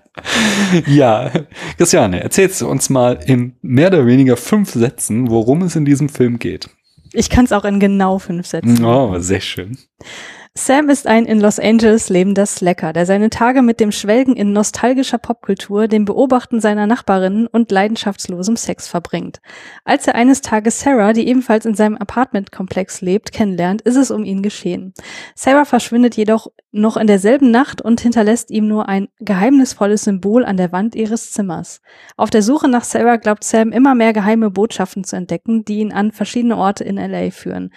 Ja, 0.85 1.31
Christiane, 1.77 2.21
erzählst 2.21 2.61
du 2.61 2.67
uns 2.67 2.89
mal 2.89 3.19
in 3.25 3.55
mehr 3.61 3.87
oder 3.87 4.05
weniger 4.05 4.37
fünf 4.37 4.71
Sätzen, 4.71 5.29
worum 5.29 5.61
es 5.61 5.75
in 5.75 5.85
diesem 5.85 6.09
Film 6.09 6.39
geht. 6.39 6.69
Ich 7.13 7.29
kann 7.29 7.45
es 7.45 7.51
auch 7.51 7.63
in 7.63 7.79
genau 7.79 8.19
fünf 8.19 8.47
Sätzen. 8.47 8.83
Oh, 8.83 9.19
sehr 9.19 9.41
schön. 9.41 9.77
Sam 10.55 10.89
ist 10.89 11.07
ein 11.07 11.25
in 11.25 11.39
Los 11.39 11.57
Angeles 11.57 12.09
lebender 12.09 12.45
Slacker, 12.45 12.93
der 12.93 13.07
seine 13.07 13.31
Tage 13.31 13.63
mit 13.63 13.79
dem 13.79 13.91
Schwelgen 13.91 14.35
in 14.35 14.53
nostalgischer 14.53 15.17
Popkultur, 15.17 15.87
dem 15.87 16.05
Beobachten 16.05 16.61
seiner 16.61 16.85
Nachbarinnen 16.85 17.47
und 17.47 17.71
leidenschaftslosem 17.71 18.55
Sex 18.55 18.87
verbringt. 18.87 19.41
Als 19.83 20.05
er 20.05 20.13
eines 20.13 20.41
Tages 20.41 20.79
Sarah, 20.79 21.13
die 21.13 21.27
ebenfalls 21.27 21.65
in 21.65 21.73
seinem 21.73 21.97
Apartmentkomplex 21.97 23.01
lebt, 23.01 23.31
kennenlernt, 23.31 23.81
ist 23.81 23.95
es 23.95 24.11
um 24.11 24.23
ihn 24.23 24.43
geschehen. 24.43 24.93
Sarah 25.33 25.65
verschwindet 25.65 26.15
jedoch 26.17 26.47
noch 26.73 26.97
in 26.97 27.05
derselben 27.05 27.51
Nacht 27.51 27.81
und 27.81 28.01
hinterlässt 28.01 28.49
ihm 28.49 28.67
nur 28.67 28.89
ein 28.89 29.07
geheimnisvolles 29.19 30.03
Symbol 30.03 30.43
an 30.43 30.57
der 30.57 30.71
Wand 30.71 30.95
ihres 30.95 31.31
Zimmers. 31.31 31.81
Auf 32.17 32.31
der 32.31 32.41
Suche 32.41 32.67
nach 32.67 32.83
Sarah 32.83 33.17
glaubt 33.17 33.43
Sam 33.43 33.71
immer 33.71 33.93
mehr 33.93 34.11
geheime 34.11 34.49
Botschaften 34.49 35.03
zu 35.03 35.15
entdecken, 35.15 35.63
die 35.65 35.77
ihn 35.77 35.93
an 35.93 36.11
verschiedene 36.11 36.57
Orte 36.57 36.83
in 36.83 36.97
LA 36.97 37.29
führen. 37.29 37.71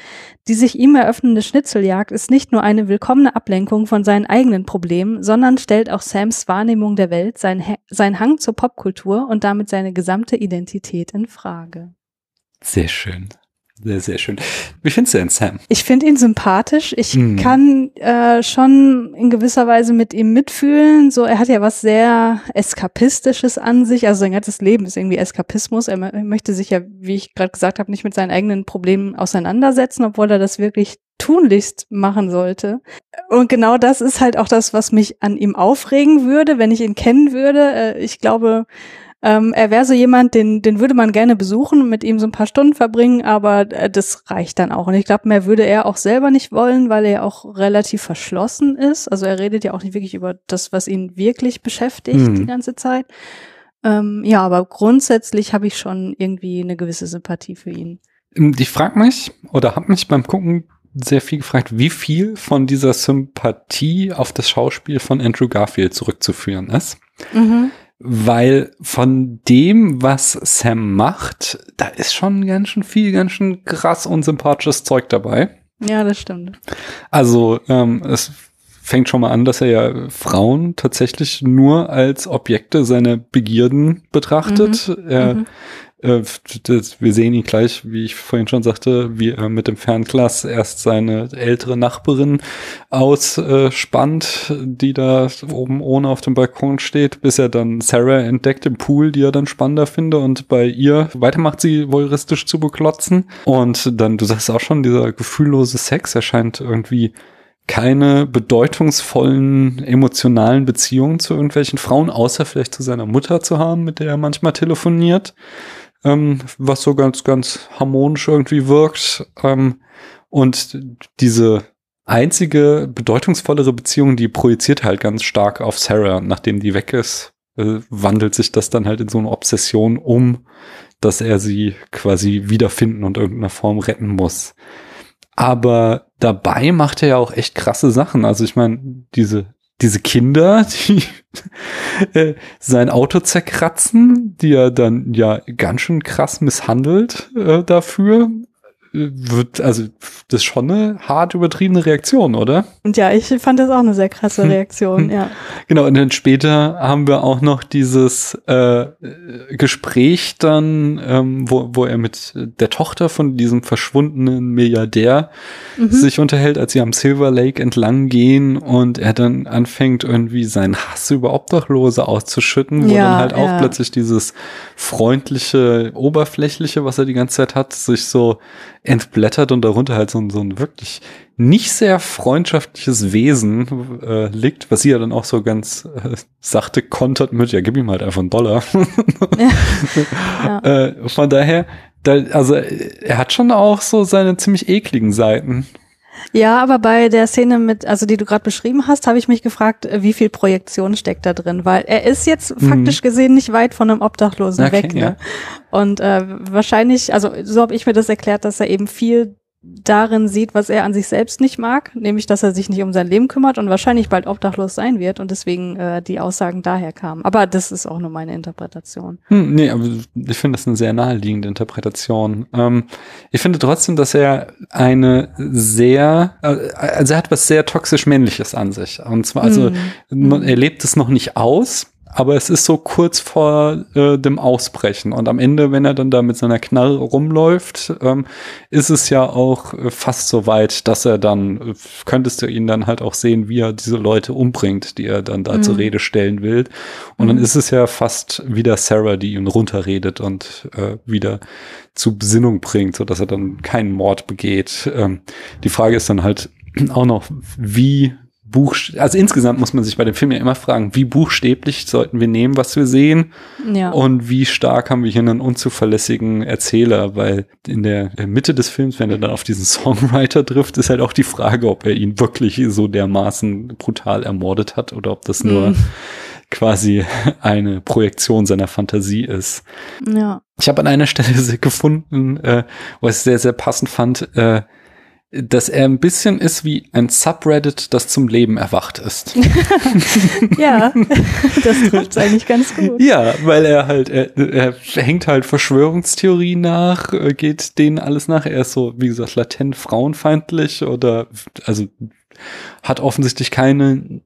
Die 0.48 0.54
sich 0.54 0.78
ihm 0.78 0.96
eröffnende 0.96 1.42
Schnitzeljagd 1.42 2.10
ist 2.10 2.30
nicht 2.30 2.52
nur 2.52 2.62
eine 2.62 2.88
willkommene 2.88 3.36
Ablenkung 3.36 3.86
von 3.86 4.02
seinen 4.02 4.24
eigenen 4.24 4.64
Problemen, 4.64 5.22
sondern 5.22 5.58
stellt 5.58 5.90
auch 5.90 6.00
Sams 6.00 6.48
Wahrnehmung 6.48 6.96
der 6.96 7.10
Welt, 7.10 7.36
sein, 7.36 7.76
sein 7.88 8.18
Hang 8.18 8.38
zur 8.38 8.56
Popkultur 8.56 9.28
und 9.28 9.44
damit 9.44 9.68
seine 9.68 9.92
gesamte 9.92 10.36
Identität 10.36 11.12
in 11.12 11.26
Frage. 11.26 11.94
Sehr 12.62 12.88
schön. 12.88 13.28
Sehr, 13.82 14.00
sehr 14.00 14.16
schön. 14.16 14.36
Wie 14.82 14.90
findest 14.90 15.14
du 15.14 15.18
denn 15.18 15.28
Sam? 15.28 15.60
Ich 15.68 15.84
finde 15.84 16.06
ihn 16.06 16.16
sympathisch. 16.16 16.94
Ich 16.96 17.14
mhm. 17.14 17.36
kann 17.36 17.90
äh, 17.96 18.42
schon 18.42 19.14
in 19.14 19.28
gewisser 19.28 19.66
Weise 19.66 19.92
mit 19.92 20.14
ihm 20.14 20.32
mitfühlen. 20.32 21.10
So, 21.10 21.24
er 21.24 21.38
hat 21.38 21.48
ja 21.48 21.60
was 21.60 21.82
sehr 21.82 22.40
Eskapistisches 22.54 23.58
an 23.58 23.84
sich. 23.84 24.06
Also 24.06 24.20
sein 24.20 24.32
ganzes 24.32 24.62
Leben 24.62 24.86
ist 24.86 24.96
irgendwie 24.96 25.18
Eskapismus. 25.18 25.88
Er, 25.88 26.00
er 26.00 26.24
möchte 26.24 26.54
sich 26.54 26.70
ja, 26.70 26.80
wie 26.86 27.16
ich 27.16 27.34
gerade 27.34 27.50
gesagt 27.50 27.78
habe, 27.78 27.90
nicht 27.90 28.02
mit 28.02 28.14
seinen 28.14 28.30
eigenen 28.30 28.64
Problemen 28.64 29.14
auseinandersetzen, 29.14 30.04
obwohl 30.04 30.30
er 30.30 30.38
das 30.38 30.58
wirklich 30.58 30.96
tunlichst 31.18 31.86
machen 31.90 32.30
sollte. 32.30 32.80
Und 33.28 33.48
genau 33.48 33.76
das 33.76 34.00
ist 34.00 34.22
halt 34.22 34.38
auch 34.38 34.48
das, 34.48 34.72
was 34.72 34.90
mich 34.90 35.22
an 35.22 35.36
ihm 35.36 35.54
aufregen 35.54 36.26
würde, 36.26 36.56
wenn 36.58 36.70
ich 36.70 36.80
ihn 36.80 36.94
kennen 36.94 37.32
würde. 37.32 37.72
Äh, 37.74 37.98
ich 37.98 38.20
glaube, 38.20 38.66
ähm, 39.22 39.54
er 39.54 39.70
wäre 39.70 39.84
so 39.84 39.94
jemand, 39.94 40.34
den, 40.34 40.60
den 40.60 40.78
würde 40.78 40.94
man 40.94 41.10
gerne 41.10 41.36
besuchen, 41.36 41.88
mit 41.88 42.04
ihm 42.04 42.18
so 42.18 42.26
ein 42.26 42.32
paar 42.32 42.46
Stunden 42.46 42.74
verbringen, 42.74 43.22
aber 43.24 43.60
äh, 43.72 43.88
das 43.88 44.30
reicht 44.30 44.58
dann 44.58 44.72
auch. 44.72 44.86
Und 44.86 44.94
ich 44.94 45.06
glaube, 45.06 45.28
mehr 45.28 45.46
würde 45.46 45.64
er 45.64 45.86
auch 45.86 45.96
selber 45.96 46.30
nicht 46.30 46.52
wollen, 46.52 46.90
weil 46.90 47.06
er 47.06 47.24
auch 47.24 47.56
relativ 47.56 48.02
verschlossen 48.02 48.76
ist. 48.76 49.08
Also 49.08 49.24
er 49.24 49.38
redet 49.38 49.64
ja 49.64 49.72
auch 49.72 49.82
nicht 49.82 49.94
wirklich 49.94 50.14
über 50.14 50.34
das, 50.46 50.70
was 50.70 50.86
ihn 50.86 51.16
wirklich 51.16 51.62
beschäftigt 51.62 52.18
mhm. 52.18 52.34
die 52.34 52.46
ganze 52.46 52.74
Zeit. 52.74 53.06
Ähm, 53.82 54.22
ja, 54.24 54.42
aber 54.42 54.64
grundsätzlich 54.66 55.54
habe 55.54 55.66
ich 55.66 55.78
schon 55.78 56.14
irgendwie 56.18 56.60
eine 56.62 56.76
gewisse 56.76 57.06
Sympathie 57.06 57.56
für 57.56 57.70
ihn. 57.70 58.00
Ähm, 58.36 58.54
ich 58.58 58.68
frage 58.68 58.98
mich 58.98 59.32
oder 59.50 59.76
habe 59.76 59.88
mich 59.88 60.08
beim 60.08 60.24
Gucken 60.24 60.68
sehr 60.92 61.22
viel 61.22 61.38
gefragt, 61.38 61.76
wie 61.76 61.90
viel 61.90 62.36
von 62.36 62.66
dieser 62.66 62.92
Sympathie 62.92 64.12
auf 64.12 64.32
das 64.32 64.48
Schauspiel 64.48 64.98
von 64.98 65.20
Andrew 65.22 65.48
Garfield 65.48 65.94
zurückzuführen 65.94 66.68
ist. 66.68 66.98
Mhm 67.32 67.70
weil 67.98 68.72
von 68.80 69.40
dem, 69.48 70.02
was 70.02 70.32
Sam 70.32 70.94
macht, 70.94 71.58
da 71.76 71.86
ist 71.86 72.14
schon 72.14 72.46
ganz 72.46 72.68
schön 72.68 72.82
viel, 72.82 73.12
ganz 73.12 73.32
schön 73.32 73.64
krass 73.64 74.06
unsympathisches 74.06 74.84
Zeug 74.84 75.08
dabei. 75.08 75.50
Ja, 75.80 76.04
das 76.04 76.18
stimmt. 76.18 76.58
Also 77.10 77.60
ähm, 77.68 78.02
es 78.02 78.32
fängt 78.86 79.08
schon 79.08 79.20
mal 79.20 79.30
an, 79.30 79.44
dass 79.44 79.60
er 79.60 79.66
ja 79.66 80.10
Frauen 80.10 80.76
tatsächlich 80.76 81.42
nur 81.42 81.90
als 81.90 82.28
Objekte 82.28 82.84
seiner 82.84 83.16
Begierden 83.16 84.04
betrachtet. 84.12 84.88
Mhm. 84.88 85.08
Er 85.08 85.34
mhm. 85.34 85.46
Äh, 86.06 86.22
das, 86.62 87.00
wir 87.00 87.12
sehen 87.12 87.34
ihn 87.34 87.44
gleich, 87.44 87.82
wie 87.84 88.04
ich 88.04 88.14
vorhin 88.14 88.48
schon 88.48 88.62
sagte, 88.62 89.18
wie 89.18 89.32
er 89.32 89.48
mit 89.48 89.68
dem 89.68 89.76
Fernglas 89.76 90.44
erst 90.44 90.80
seine 90.80 91.28
ältere 91.32 91.76
Nachbarin 91.76 92.40
ausspannt, 92.90 94.52
die 94.64 94.92
da 94.92 95.28
oben 95.50 95.80
ohne 95.80 96.08
auf 96.08 96.20
dem 96.20 96.34
Balkon 96.34 96.78
steht, 96.78 97.20
bis 97.20 97.38
er 97.38 97.48
dann 97.48 97.80
Sarah 97.80 98.20
entdeckt 98.20 98.66
im 98.66 98.76
Pool, 98.76 99.12
die 99.12 99.22
er 99.22 99.32
dann 99.32 99.46
spannender 99.46 99.86
finde 99.86 100.18
und 100.18 100.48
bei 100.48 100.66
ihr 100.66 101.08
weitermacht, 101.14 101.60
sie 101.60 101.90
voyeuristisch 101.90 102.46
zu 102.46 102.60
beklotzen. 102.60 103.28
Und 103.44 104.00
dann, 104.00 104.16
du 104.16 104.24
sagst 104.24 104.50
auch 104.50 104.60
schon, 104.60 104.82
dieser 104.82 105.12
gefühllose 105.12 105.78
Sex 105.78 106.14
erscheint 106.14 106.60
irgendwie 106.60 107.12
keine 107.66 108.26
bedeutungsvollen 108.26 109.82
emotionalen 109.82 110.64
Beziehungen 110.64 111.18
zu 111.18 111.34
irgendwelchen 111.34 111.78
Frauen, 111.78 112.10
außer 112.10 112.44
vielleicht 112.44 112.74
zu 112.74 112.82
seiner 112.82 113.06
Mutter 113.06 113.40
zu 113.40 113.58
haben, 113.58 113.82
mit 113.82 113.98
der 113.98 114.08
er 114.08 114.16
manchmal 114.16 114.52
telefoniert 114.52 115.34
ähm, 116.04 116.40
was 116.58 116.82
so 116.82 116.94
ganz, 116.94 117.24
ganz 117.24 117.68
harmonisch 117.78 118.28
irgendwie 118.28 118.68
wirkt. 118.68 119.26
Ähm, 119.42 119.80
und 120.28 120.78
diese 121.20 121.64
einzige 122.04 122.90
bedeutungsvollere 122.92 123.72
Beziehung, 123.72 124.16
die 124.16 124.28
projiziert 124.28 124.84
halt 124.84 125.00
ganz 125.00 125.22
stark 125.22 125.60
auf 125.60 125.78
Sarah. 125.78 126.20
Nachdem 126.20 126.60
die 126.60 126.74
weg 126.74 126.92
ist, 126.92 127.34
äh, 127.56 127.80
wandelt 127.90 128.34
sich 128.34 128.52
das 128.52 128.70
dann 128.70 128.86
halt 128.86 129.00
in 129.00 129.08
so 129.08 129.18
eine 129.18 129.30
Obsession 129.30 129.98
um, 129.98 130.46
dass 131.00 131.20
er 131.20 131.38
sie 131.38 131.74
quasi 131.90 132.44
wiederfinden 132.46 133.04
und 133.04 133.16
irgendeiner 133.16 133.50
Form 133.50 133.78
retten 133.78 134.08
muss. 134.08 134.54
Aber 135.34 136.06
dabei 136.18 136.72
macht 136.72 137.02
er 137.02 137.08
ja 137.08 137.16
auch 137.18 137.32
echt 137.32 137.54
krasse 137.54 137.90
Sachen. 137.90 138.24
Also 138.24 138.44
ich 138.44 138.56
meine, 138.56 138.78
diese 139.14 139.54
diese 139.80 140.00
Kinder, 140.00 140.66
die 140.88 141.02
äh, 142.14 142.34
sein 142.58 142.90
Auto 142.90 143.20
zerkratzen, 143.20 144.36
die 144.40 144.54
er 144.54 144.70
dann 144.70 145.12
ja 145.14 145.40
ganz 145.56 145.82
schön 145.82 146.02
krass 146.02 146.40
misshandelt 146.40 147.30
äh, 147.36 147.62
dafür 147.62 148.30
wird, 148.96 149.60
also 149.60 149.84
das 150.28 150.40
ist 150.40 150.44
schon 150.44 150.70
eine 150.70 150.98
hart 151.00 151.34
übertriebene 151.34 151.84
Reaktion, 151.84 152.34
oder? 152.34 152.64
Und 152.82 152.96
ja, 152.96 153.12
ich 153.12 153.26
fand 153.38 153.58
das 153.58 153.70
auch 153.70 153.78
eine 153.78 153.94
sehr 153.94 154.08
krasse 154.08 154.42
hm. 154.42 154.50
Reaktion, 154.50 155.10
ja. 155.10 155.30
Genau, 155.68 155.86
und 155.86 155.94
dann 155.94 156.10
später 156.10 156.78
haben 156.80 157.06
wir 157.06 157.22
auch 157.22 157.40
noch 157.40 157.62
dieses 157.62 158.34
äh, 158.46 158.86
Gespräch 159.50 160.36
dann, 160.38 161.00
ähm, 161.06 161.50
wo, 161.50 161.70
wo 161.72 161.84
er 161.84 161.98
mit 161.98 162.32
der 162.34 162.70
Tochter 162.70 163.08
von 163.08 163.36
diesem 163.36 163.62
verschwundenen 163.62 164.50
Milliardär 164.50 165.30
mhm. 165.76 165.90
sich 165.90 166.18
unterhält, 166.18 166.58
als 166.58 166.72
sie 166.72 166.80
am 166.80 166.92
Silver 166.92 167.30
Lake 167.30 167.62
entlang 167.62 168.08
gehen 168.08 168.56
und 168.56 168.98
er 168.98 169.12
dann 169.12 169.46
anfängt, 169.46 170.04
irgendwie 170.04 170.44
seinen 170.44 170.76
Hass 170.76 171.10
über 171.10 171.34
Obdachlose 171.34 172.06
auszuschütten, 172.06 172.88
wo 172.88 172.94
ja, 172.94 173.02
dann 173.02 173.18
halt 173.18 173.34
auch 173.34 173.46
ja. 173.46 173.58
plötzlich 173.58 173.90
dieses 173.90 174.34
freundliche, 174.74 175.92
oberflächliche, 175.94 176.84
was 176.84 176.98
er 176.98 177.04
die 177.04 177.14
ganze 177.14 177.36
Zeit 177.36 177.54
hat, 177.54 177.72
sich 177.72 178.06
so 178.06 178.38
entblättert 178.86 179.52
und 179.52 179.62
darunter 179.62 179.94
halt 179.94 180.10
so, 180.10 180.22
so 180.30 180.40
ein 180.40 180.58
wirklich 180.58 181.00
nicht 181.36 181.72
sehr 181.72 181.98
freundschaftliches 181.98 183.12
Wesen 183.12 184.00
äh, 184.02 184.28
liegt, 184.28 184.70
was 184.70 184.82
sie 184.82 184.90
ja 184.90 184.98
dann 184.98 185.12
auch 185.12 185.24
so 185.24 185.42
ganz 185.42 185.86
äh, 185.96 186.16
sachte 186.40 186.82
kontert 186.82 187.32
mit, 187.32 187.52
ja, 187.52 187.60
gib 187.60 187.76
ihm 187.76 187.90
halt 187.90 188.02
einfach 188.02 188.20
einen 188.20 188.30
Dollar. 188.30 188.62
ja. 189.38 189.48
ja. 190.44 190.62
Äh, 190.66 191.08
von 191.08 191.28
daher, 191.28 191.66
da, 192.02 192.12
also 192.32 192.54
er 192.54 193.18
hat 193.18 193.32
schon 193.32 193.50
auch 193.50 193.82
so 193.82 194.04
seine 194.04 194.36
ziemlich 194.36 194.68
ekligen 194.68 195.12
Seiten. 195.12 195.66
Ja, 196.32 196.62
aber 196.62 196.78
bei 196.78 197.08
der 197.08 197.26
Szene 197.26 197.58
mit, 197.58 197.86
also 197.86 198.06
die 198.06 198.16
du 198.16 198.24
gerade 198.24 198.42
beschrieben 198.42 198.86
hast, 198.86 199.06
habe 199.06 199.18
ich 199.18 199.28
mich 199.28 199.42
gefragt, 199.42 199.88
wie 199.90 200.12
viel 200.12 200.28
Projektion 200.28 200.96
steckt 200.96 201.26
da 201.26 201.32
drin, 201.32 201.64
weil 201.64 201.84
er 201.86 202.04
ist 202.04 202.26
jetzt 202.26 202.60
mhm. 202.60 202.68
faktisch 202.68 203.02
gesehen 203.02 203.34
nicht 203.34 203.52
weit 203.52 203.74
von 203.74 203.90
einem 203.90 204.02
Obdachlosen 204.02 204.64
okay, 204.64 204.72
weg. 204.82 204.94
Ne? 204.94 205.00
Ja. 205.00 205.16
Und 205.70 206.00
äh, 206.00 206.24
wahrscheinlich, 206.50 207.12
also 207.12 207.30
so 207.42 207.60
habe 207.60 207.74
ich 207.74 207.86
mir 207.86 207.92
das 207.92 208.08
erklärt, 208.08 208.44
dass 208.44 208.60
er 208.60 208.68
eben 208.68 208.86
viel 208.86 209.36
darin 209.84 210.28
sieht, 210.28 210.54
was 210.54 210.68
er 210.68 210.84
an 210.84 210.92
sich 210.92 211.08
selbst 211.08 211.40
nicht 211.40 211.58
mag, 211.58 211.94
nämlich 211.94 212.26
dass 212.26 212.42
er 212.42 212.54
sich 212.54 212.68
nicht 212.68 212.82
um 212.82 212.92
sein 212.92 213.06
Leben 213.06 213.28
kümmert 213.28 213.58
und 213.58 213.68
wahrscheinlich 213.68 214.08
bald 214.08 214.26
obdachlos 214.26 214.74
sein 214.74 214.98
wird 214.98 215.20
und 215.20 215.30
deswegen 215.30 215.76
äh, 215.76 216.02
die 216.02 216.20
Aussagen 216.20 216.62
daher 216.62 216.92
kamen. 216.92 217.24
Aber 217.24 217.46
das 217.46 217.72
ist 217.72 217.86
auch 217.86 217.98
nur 217.98 218.10
meine 218.10 218.34
Interpretation. 218.34 219.18
Hm, 219.28 219.54
nee, 219.54 219.70
aber 219.70 219.84
ich 220.14 220.36
finde 220.36 220.56
das 220.56 220.66
eine 220.66 220.76
sehr 220.76 220.92
naheliegende 220.92 221.48
Interpretation. 221.48 222.46
Ähm, 222.52 222.84
ich 223.30 223.40
finde 223.40 223.58
trotzdem, 223.58 223.96
dass 223.96 224.14
er 224.14 224.48
eine 224.70 225.30
sehr, 225.38 226.36
äh, 226.42 226.72
also 226.74 227.14
er 227.14 227.18
hat 227.18 227.30
was 227.30 227.46
sehr 227.46 227.64
toxisch 227.64 228.06
männliches 228.06 228.54
an 228.54 228.72
sich. 228.72 229.00
Und 229.04 229.26
zwar, 229.26 229.44
also 229.44 229.70
hm. 230.10 230.42
er 230.42 230.56
lebt 230.56 230.84
es 230.84 230.96
noch 230.96 231.08
nicht 231.08 231.36
aus, 231.36 231.86
aber 232.16 232.34
es 232.34 232.48
ist 232.48 232.64
so 232.64 232.78
kurz 232.78 233.20
vor 233.20 233.84
äh, 233.94 234.16
dem 234.16 234.38
Ausbrechen. 234.38 235.12
Und 235.12 235.28
am 235.28 235.38
Ende, 235.38 235.70
wenn 235.70 235.84
er 235.84 235.92
dann 235.92 236.10
da 236.10 236.22
mit 236.22 236.38
seiner 236.38 236.58
Knarre 236.58 236.96
rumläuft, 236.96 237.92
ähm, 238.00 238.24
ist 238.70 238.88
es 238.88 239.10
ja 239.10 239.28
auch 239.28 239.74
äh, 239.74 239.90
fast 239.90 240.28
so 240.28 240.46
weit, 240.46 240.88
dass 240.88 241.04
er 241.04 241.18
dann, 241.18 241.60
äh, 241.60 241.74
könntest 242.06 242.40
du 242.40 242.46
ihn 242.46 242.66
dann 242.66 242.86
halt 242.86 243.02
auch 243.02 243.12
sehen, 243.12 243.50
wie 243.50 243.60
er 243.60 243.74
diese 243.74 243.98
Leute 243.98 244.32
umbringt, 244.32 244.96
die 244.96 245.04
er 245.04 245.20
dann 245.20 245.44
da 245.44 245.58
mhm. 245.58 245.62
zur 245.62 245.76
Rede 245.76 245.98
stellen 245.98 246.40
will. 246.40 246.64
Und 247.18 247.26
mhm. 247.26 247.28
dann 247.28 247.38
ist 247.38 247.54
es 247.54 247.68
ja 247.68 247.86
fast 247.86 248.42
wieder 248.46 248.78
Sarah, 248.78 249.18
die 249.18 249.34
ihn 249.34 249.46
runterredet 249.46 250.18
und 250.22 250.70
äh, 250.74 250.96
wieder 251.04 251.40
zu 251.94 252.16
Besinnung 252.16 252.60
bringt, 252.60 252.96
so 252.96 253.04
dass 253.04 253.20
er 253.20 253.26
dann 253.26 253.60
keinen 253.60 253.92
Mord 253.92 254.26
begeht. 254.26 254.90
Ähm, 254.94 255.20
die 255.64 255.68
Frage 255.68 255.96
ist 255.96 256.08
dann 256.08 256.22
halt 256.22 256.48
auch 256.94 257.04
noch, 257.04 257.24
wie 257.58 258.14
Buch, 258.48 258.76
also 258.96 259.18
insgesamt 259.18 259.58
muss 259.58 259.72
man 259.72 259.82
sich 259.82 259.96
bei 259.96 260.04
dem 260.04 260.14
Film 260.14 260.30
ja 260.30 260.38
immer 260.38 260.54
fragen, 260.54 260.94
wie 260.94 261.04
buchstäblich 261.04 261.86
sollten 261.86 262.20
wir 262.20 262.28
nehmen, 262.28 262.56
was 262.56 262.76
wir 262.76 262.86
sehen? 262.86 263.32
Ja. 263.72 263.90
Und 263.90 264.28
wie 264.28 264.46
stark 264.46 264.90
haben 264.90 265.02
wir 265.02 265.10
hier 265.10 265.22
einen 265.22 265.40
unzuverlässigen 265.40 266.42
Erzähler? 266.42 267.16
Weil 267.16 267.46
in 267.66 267.82
der 267.82 268.12
Mitte 268.26 268.54
des 268.54 268.68
Films, 268.68 269.00
wenn 269.00 269.10
er 269.10 269.18
dann 269.18 269.30
auf 269.30 269.42
diesen 269.42 269.64
Songwriter 269.64 270.46
trifft, 270.46 270.78
ist 270.78 270.90
halt 270.90 271.00
auch 271.00 271.12
die 271.12 271.24
Frage, 271.24 271.68
ob 271.68 271.84
er 271.84 271.92
ihn 271.92 272.20
wirklich 272.20 272.62
so 272.68 272.86
dermaßen 272.86 273.68
brutal 273.78 274.22
ermordet 274.22 274.76
hat 274.76 274.92
oder 274.92 275.10
ob 275.10 275.24
das 275.24 275.42
nur 275.42 275.70
mhm. 275.70 275.76
quasi 276.50 277.04
eine 277.40 277.80
Projektion 277.80 278.46
seiner 278.46 278.68
Fantasie 278.68 279.24
ist. 279.24 279.64
Ja. 280.06 280.42
Ich 280.60 280.68
habe 280.68 280.80
an 280.80 280.86
einer 280.86 281.06
Stelle 281.06 281.58
gefunden, 281.60 282.36
äh, 282.38 282.62
was 283.00 283.18
ich 283.18 283.22
sehr, 283.24 283.38
sehr 283.40 283.52
passend 283.52 283.90
fand, 283.90 284.28
äh, 284.36 284.62
dass 285.42 285.68
er 285.68 285.84
ein 285.84 285.98
bisschen 285.98 286.38
ist 286.38 286.64
wie 286.64 286.88
ein 286.92 287.08
Subreddit, 287.08 287.92
das 287.92 288.08
zum 288.08 288.28
Leben 288.28 288.56
erwacht 288.56 288.98
ist. 288.98 289.36
ja, 290.58 290.92
das 291.64 291.90
trifft 291.90 292.18
eigentlich 292.18 292.46
ganz 292.46 292.74
gut. 292.74 293.00
Ja, 293.00 293.34
weil 293.42 293.64
er 293.64 293.86
halt, 293.86 294.08
er, 294.08 294.36
er 294.36 294.74
hängt 294.94 295.26
halt 295.26 295.44
Verschwörungstheorien 295.44 296.60
nach, 296.60 297.12
äh, 297.12 297.34
geht 297.34 297.78
denen 297.78 297.98
alles 297.98 298.28
nach. 298.28 298.46
Er 298.46 298.62
ist 298.62 298.72
so, 298.72 298.94
wie 298.96 299.08
gesagt, 299.08 299.34
latent 299.34 299.76
frauenfeindlich 299.76 300.82
oder, 300.82 301.28
also, 301.64 301.86
hat 302.82 303.00
offensichtlich 303.00 303.50
keine 303.50 304.20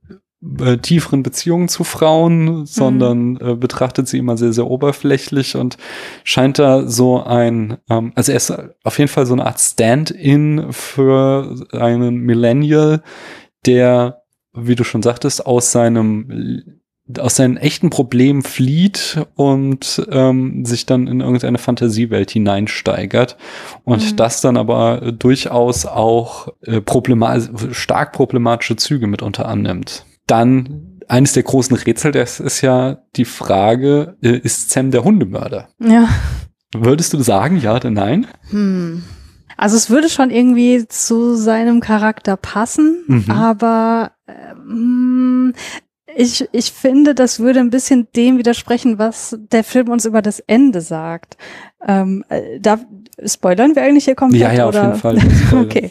äh, 0.59 0.79
tieferen 0.79 1.23
Beziehungen 1.23 1.69
zu 1.69 1.85
Frauen, 1.85 2.65
sondern 2.65 3.33
mhm. 3.33 3.39
äh, 3.41 3.55
betrachtet 3.57 4.09
sie 4.09 4.19
immer 4.19 4.39
sehr, 4.39 4.55
sehr 4.55 4.67
oberflächlich 4.67 5.55
und 5.55 5.77
scheint 6.25 6.59
da 6.59 6.87
so 6.87 7.23
ein, 7.23 7.77
ähm, 7.91 8.13
also 8.15 8.33
er 8.33 8.37
ist 8.37 8.53
auf 8.83 8.99
jeden 8.99 9.11
Fall 9.11 9.27
so 9.27 9.35
eine 9.35 9.45
Art 9.45 9.61
Stand-in 9.61 10.73
für 10.73 11.67
einen 11.73 12.21
Millennial, 12.21 13.03
der, 13.67 14.23
wie 14.55 14.77
du 14.77 14.85
schon 14.85 15.03
sagtest, 15.03 15.45
aus 15.45 15.73
seinem 15.73 16.81
aus 17.19 17.35
seinen 17.35 17.57
echten 17.57 17.91
Problemen 17.91 18.43
flieht 18.43 19.19
und 19.35 20.07
ähm, 20.13 20.65
sich 20.65 20.87
dann 20.87 21.09
in 21.09 21.21
irgendeine 21.21 21.59
Fantasiewelt 21.59 22.31
hineinsteigert 22.31 23.37
und 23.83 24.13
mhm. 24.13 24.17
das 24.17 24.41
dann 24.41 24.57
aber 24.57 25.11
durchaus 25.11 25.87
auch 25.87 26.49
äh, 26.63 26.81
problemat 26.81 27.51
stark 27.73 28.13
problematische 28.13 28.77
Züge 28.77 29.09
mitunter 29.09 29.49
annimmt. 29.49 30.05
Dann 30.31 31.01
eines 31.09 31.33
der 31.33 31.43
großen 31.43 31.77
Rätsel, 31.77 32.13
das 32.13 32.39
ist 32.39 32.61
ja 32.61 32.99
die 33.17 33.25
Frage, 33.25 34.17
äh, 34.23 34.39
ist 34.39 34.71
Sam 34.71 34.91
der 34.91 35.03
Hundemörder? 35.03 35.69
Ja. 35.81 36.09
Würdest 36.73 37.13
du 37.13 37.21
sagen, 37.21 37.59
ja 37.59 37.75
oder 37.75 37.91
nein? 37.91 38.29
Hm. 38.51 39.03
Also 39.57 39.77
es 39.77 39.91
würde 39.91 40.09
schon 40.09 40.31
irgendwie 40.31 40.87
zu 40.87 41.35
seinem 41.35 41.81
Charakter 41.81 42.37
passen, 42.37 43.05
mhm. 43.09 43.31
aber 43.31 44.13
ähm, 44.27 45.53
ich, 46.17 46.49
ich 46.53 46.73
finde, 46.73 47.15
das 47.15 47.41
würde 47.41 47.61
ein 47.61 47.71
bisschen 47.71 48.09
dem 48.17 48.39
widersprechen, 48.39 48.99
was 48.99 49.37
der 49.53 49.65
Film 49.65 49.89
uns 49.89 50.07
über 50.07 50.23
das 50.23 50.41
Ende 50.41 50.81
sagt. 50.81 51.37
Ähm, 51.87 52.25
äh, 52.29 52.59
da 52.61 52.79
spoilern 53.25 53.75
wir 53.75 53.83
eigentlich 53.83 54.05
hier 54.05 54.15
komplett? 54.15 54.41
Ja, 54.41 54.53
ja, 54.53 54.69
oder? 54.69 54.95
auf 54.95 55.05
jeden 55.05 55.21
Fall. 55.51 55.61
okay, 55.61 55.91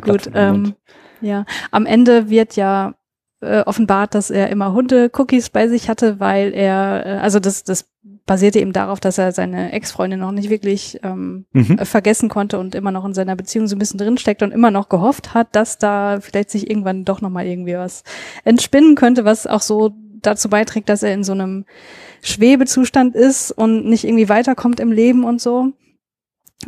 gut. 0.00 0.30
Ähm, 0.32 0.74
ja, 1.20 1.44
am 1.70 1.86
Ende 1.86 2.30
wird 2.30 2.56
ja 2.56 2.94
äh, 3.40 3.60
offenbart, 3.60 4.14
dass 4.14 4.30
er 4.30 4.50
immer 4.50 4.72
Hunde-Cookies 4.72 5.50
bei 5.50 5.68
sich 5.68 5.88
hatte, 5.88 6.20
weil 6.20 6.52
er, 6.54 7.06
äh, 7.06 7.18
also 7.18 7.40
das, 7.40 7.64
das 7.64 7.88
basierte 8.26 8.60
eben 8.60 8.72
darauf, 8.72 9.00
dass 9.00 9.18
er 9.18 9.32
seine 9.32 9.72
Ex-Freundin 9.72 10.20
noch 10.20 10.30
nicht 10.30 10.50
wirklich 10.50 11.00
ähm, 11.02 11.46
mhm. 11.52 11.78
Äh, 11.78 11.84
vergessen 11.84 12.28
konnte 12.28 12.58
und 12.58 12.74
immer 12.74 12.92
noch 12.92 13.04
in 13.04 13.14
seiner 13.14 13.34
Beziehung 13.36 13.66
so 13.66 13.74
ein 13.74 13.78
bisschen 13.78 13.98
drinsteckt 13.98 14.42
und 14.42 14.52
immer 14.52 14.70
noch 14.70 14.88
gehofft 14.88 15.34
hat, 15.34 15.48
dass 15.56 15.78
da 15.78 16.20
vielleicht 16.20 16.50
sich 16.50 16.70
irgendwann 16.70 17.04
doch 17.04 17.20
nochmal 17.20 17.46
irgendwie 17.46 17.74
was 17.74 18.04
entspinnen 18.44 18.94
könnte, 18.94 19.24
was 19.24 19.46
auch 19.46 19.62
so 19.62 19.94
dazu 20.22 20.48
beiträgt, 20.48 20.88
dass 20.88 21.02
er 21.02 21.12
in 21.12 21.24
so 21.24 21.32
einem 21.32 21.64
Schwebezustand 22.22 23.16
ist 23.16 23.50
und 23.50 23.86
nicht 23.86 24.04
irgendwie 24.04 24.28
weiterkommt 24.28 24.80
im 24.80 24.92
Leben 24.92 25.24
und 25.24 25.40
so. 25.40 25.72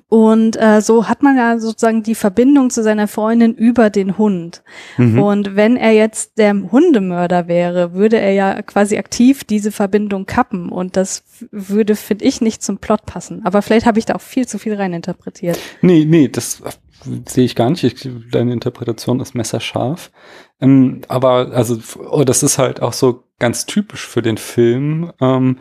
Und 0.09 0.61
äh, 0.61 0.81
so 0.81 1.09
hat 1.09 1.23
man 1.23 1.37
ja 1.37 1.59
sozusagen 1.59 2.03
die 2.03 2.15
Verbindung 2.15 2.71
zu 2.71 2.83
seiner 2.83 3.09
Freundin 3.09 3.55
über 3.55 3.91
den 3.91 4.17
Hund. 4.19 4.63
Mhm. 4.97 5.19
Und 5.19 5.57
wenn 5.57 5.77
er 5.77 5.93
jetzt 5.93 6.39
der 6.39 6.55
Hundemörder 6.55 7.49
wäre, 7.49 7.93
würde 7.93 8.19
er 8.19 8.33
ja 8.33 8.63
quasi 8.63 8.97
aktiv 8.97 9.45
diese 9.45 9.71
Verbindung 9.71 10.27
kappen. 10.27 10.71
Und 10.71 10.97
das 10.97 11.25
würde, 11.51 11.95
finde 11.97 12.25
ich, 12.25 12.41
nicht 12.41 12.63
zum 12.63 12.79
Plot 12.79 13.05
passen. 13.05 13.43
Aber 13.45 13.63
vielleicht 13.63 13.87
habe 13.87 13.99
ich 13.99 14.07
da 14.07 14.15
auch 14.15 14.21
viel 14.21 14.47
zu 14.47 14.59
viel 14.59 14.75
reininterpretiert. 14.75 15.59
Nee, 15.83 16.05
nee, 16.07 16.29
das 16.29 16.63
sehe 17.27 17.45
ich 17.45 17.55
gar 17.55 17.71
nicht. 17.71 17.85
Ich, 17.85 18.09
deine 18.31 18.53
Interpretation 18.53 19.21
ist 19.21 19.35
messerscharf. 19.35 20.11
Ähm, 20.61 21.03
aber 21.09 21.53
also, 21.53 21.79
oh, 22.11 22.25
das 22.25 22.43
ist 22.43 22.59
halt 22.59 22.81
auch 22.81 22.93
so 22.93 23.25
ganz 23.39 23.67
typisch 23.67 24.07
für 24.07 24.23
den 24.23 24.39
Film. 24.39 25.13
Ähm, 25.21 25.59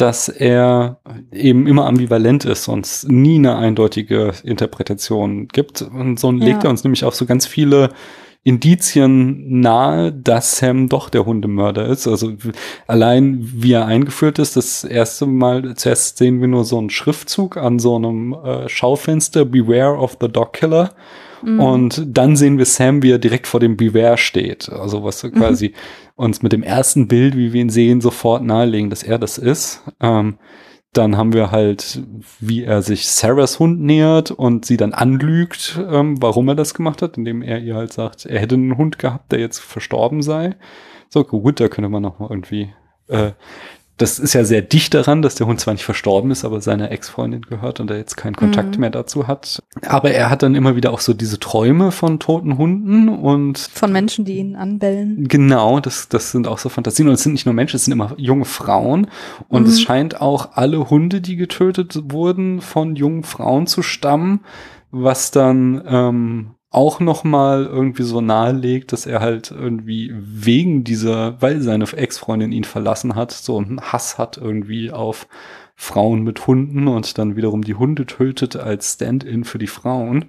dass 0.00 0.28
er 0.28 0.98
eben 1.30 1.66
immer 1.66 1.86
ambivalent 1.86 2.44
ist 2.44 2.68
und 2.68 2.86
es 2.86 3.06
nie 3.06 3.36
eine 3.36 3.56
eindeutige 3.56 4.32
Interpretation 4.44 5.48
gibt. 5.48 5.82
Und 5.82 6.18
so 6.18 6.30
legt 6.30 6.62
ja. 6.62 6.68
er 6.68 6.70
uns 6.70 6.84
nämlich 6.84 7.04
auch 7.04 7.12
so 7.12 7.26
ganz 7.26 7.46
viele 7.46 7.90
Indizien 8.42 9.60
nahe, 9.60 10.12
dass 10.12 10.56
Sam 10.56 10.88
doch 10.88 11.10
der 11.10 11.26
Hundemörder 11.26 11.86
ist. 11.86 12.06
Also 12.06 12.32
allein 12.86 13.40
wie 13.42 13.72
er 13.72 13.84
eingeführt 13.84 14.38
ist, 14.38 14.56
das 14.56 14.84
erste 14.84 15.26
Mal, 15.26 15.74
zuerst 15.76 16.16
sehen 16.16 16.40
wir 16.40 16.48
nur 16.48 16.64
so 16.64 16.78
einen 16.78 16.88
Schriftzug 16.88 17.58
an 17.58 17.78
so 17.78 17.96
einem 17.96 18.32
äh, 18.32 18.68
Schaufenster, 18.68 19.44
Beware 19.44 19.98
of 19.98 20.16
the 20.20 20.28
Dog 20.28 20.54
Killer. 20.54 20.94
Mhm. 21.42 21.60
Und 21.60 22.06
dann 22.06 22.36
sehen 22.36 22.58
wir 22.58 22.66
Sam, 22.66 23.02
wie 23.02 23.12
er 23.12 23.18
direkt 23.18 23.46
vor 23.46 23.60
dem 23.60 23.76
Beware 23.76 24.18
steht. 24.18 24.68
Also 24.68 25.04
was 25.04 25.22
mhm. 25.22 25.32
quasi 25.32 25.72
uns 26.16 26.42
mit 26.42 26.52
dem 26.52 26.62
ersten 26.62 27.08
Bild, 27.08 27.36
wie 27.36 27.52
wir 27.52 27.60
ihn 27.60 27.70
sehen, 27.70 28.00
sofort 28.00 28.42
nahelegen, 28.44 28.90
dass 28.90 29.02
er 29.02 29.18
das 29.18 29.38
ist. 29.38 29.82
Ähm, 30.00 30.38
dann 30.92 31.16
haben 31.16 31.32
wir 31.32 31.52
halt, 31.52 32.02
wie 32.40 32.64
er 32.64 32.82
sich 32.82 33.08
Sarahs 33.08 33.60
Hund 33.60 33.80
nähert 33.80 34.32
und 34.32 34.64
sie 34.64 34.76
dann 34.76 34.92
anlügt, 34.92 35.78
ähm, 35.88 36.20
warum 36.20 36.48
er 36.48 36.56
das 36.56 36.74
gemacht 36.74 37.00
hat, 37.00 37.16
indem 37.16 37.42
er 37.42 37.60
ihr 37.60 37.76
halt 37.76 37.92
sagt, 37.92 38.26
er 38.26 38.40
hätte 38.40 38.56
einen 38.56 38.76
Hund 38.76 38.98
gehabt, 38.98 39.30
der 39.30 39.38
jetzt 39.38 39.60
verstorben 39.60 40.22
sei. 40.22 40.56
So, 41.08 41.22
gut, 41.22 41.60
da 41.60 41.68
könnte 41.68 41.88
man 41.88 42.02
noch 42.02 42.18
mal 42.18 42.28
irgendwie 42.28 42.72
äh, 43.06 43.32
das 44.00 44.18
ist 44.18 44.32
ja 44.32 44.44
sehr 44.44 44.62
dicht 44.62 44.94
daran, 44.94 45.20
dass 45.20 45.34
der 45.34 45.46
Hund 45.46 45.60
zwar 45.60 45.74
nicht 45.74 45.84
verstorben 45.84 46.30
ist, 46.30 46.44
aber 46.46 46.62
seiner 46.62 46.90
Ex-Freundin 46.90 47.42
gehört 47.42 47.80
und 47.80 47.90
er 47.90 47.98
jetzt 47.98 48.16
keinen 48.16 48.34
Kontakt 48.34 48.76
mhm. 48.76 48.80
mehr 48.80 48.90
dazu 48.90 49.26
hat. 49.26 49.62
Aber 49.86 50.10
er 50.10 50.30
hat 50.30 50.42
dann 50.42 50.54
immer 50.54 50.74
wieder 50.74 50.92
auch 50.92 51.00
so 51.00 51.12
diese 51.12 51.38
Träume 51.38 51.92
von 51.92 52.18
toten 52.18 52.56
Hunden 52.56 53.10
und 53.10 53.58
von 53.58 53.92
Menschen, 53.92 54.24
die 54.24 54.38
ihn 54.38 54.56
anbellen. 54.56 55.28
Genau, 55.28 55.80
das, 55.80 56.08
das 56.08 56.30
sind 56.30 56.48
auch 56.48 56.56
so 56.56 56.70
Fantasien 56.70 57.08
und 57.08 57.14
es 57.14 57.22
sind 57.22 57.32
nicht 57.32 57.44
nur 57.44 57.54
Menschen, 57.54 57.76
es 57.76 57.84
sind 57.84 57.92
immer 57.92 58.14
junge 58.16 58.46
Frauen 58.46 59.08
und 59.48 59.64
mhm. 59.64 59.68
es 59.68 59.82
scheint 59.82 60.20
auch 60.20 60.52
alle 60.54 60.88
Hunde, 60.88 61.20
die 61.20 61.36
getötet 61.36 62.00
wurden, 62.10 62.62
von 62.62 62.96
jungen 62.96 63.22
Frauen 63.22 63.66
zu 63.66 63.82
stammen, 63.82 64.40
was 64.90 65.30
dann 65.30 65.82
ähm, 65.86 66.50
auch 66.70 67.00
noch 67.00 67.24
mal 67.24 67.66
irgendwie 67.66 68.04
so 68.04 68.20
nahelegt, 68.20 68.92
dass 68.92 69.04
er 69.04 69.20
halt 69.20 69.50
irgendwie 69.50 70.12
wegen 70.14 70.84
dieser, 70.84 71.40
weil 71.42 71.60
seine 71.60 71.84
Ex-Freundin 71.84 72.52
ihn 72.52 72.64
verlassen 72.64 73.16
hat, 73.16 73.32
so 73.32 73.58
einen 73.58 73.80
Hass 73.80 74.18
hat 74.18 74.38
irgendwie 74.38 74.92
auf 74.92 75.26
Frauen 75.74 76.22
mit 76.22 76.46
Hunden 76.46 76.86
und 76.86 77.18
dann 77.18 77.34
wiederum 77.34 77.62
die 77.62 77.74
Hunde 77.74 78.06
tötet 78.06 78.54
als 78.54 78.94
Stand-in 78.94 79.44
für 79.44 79.58
die 79.58 79.66
Frauen. 79.66 80.26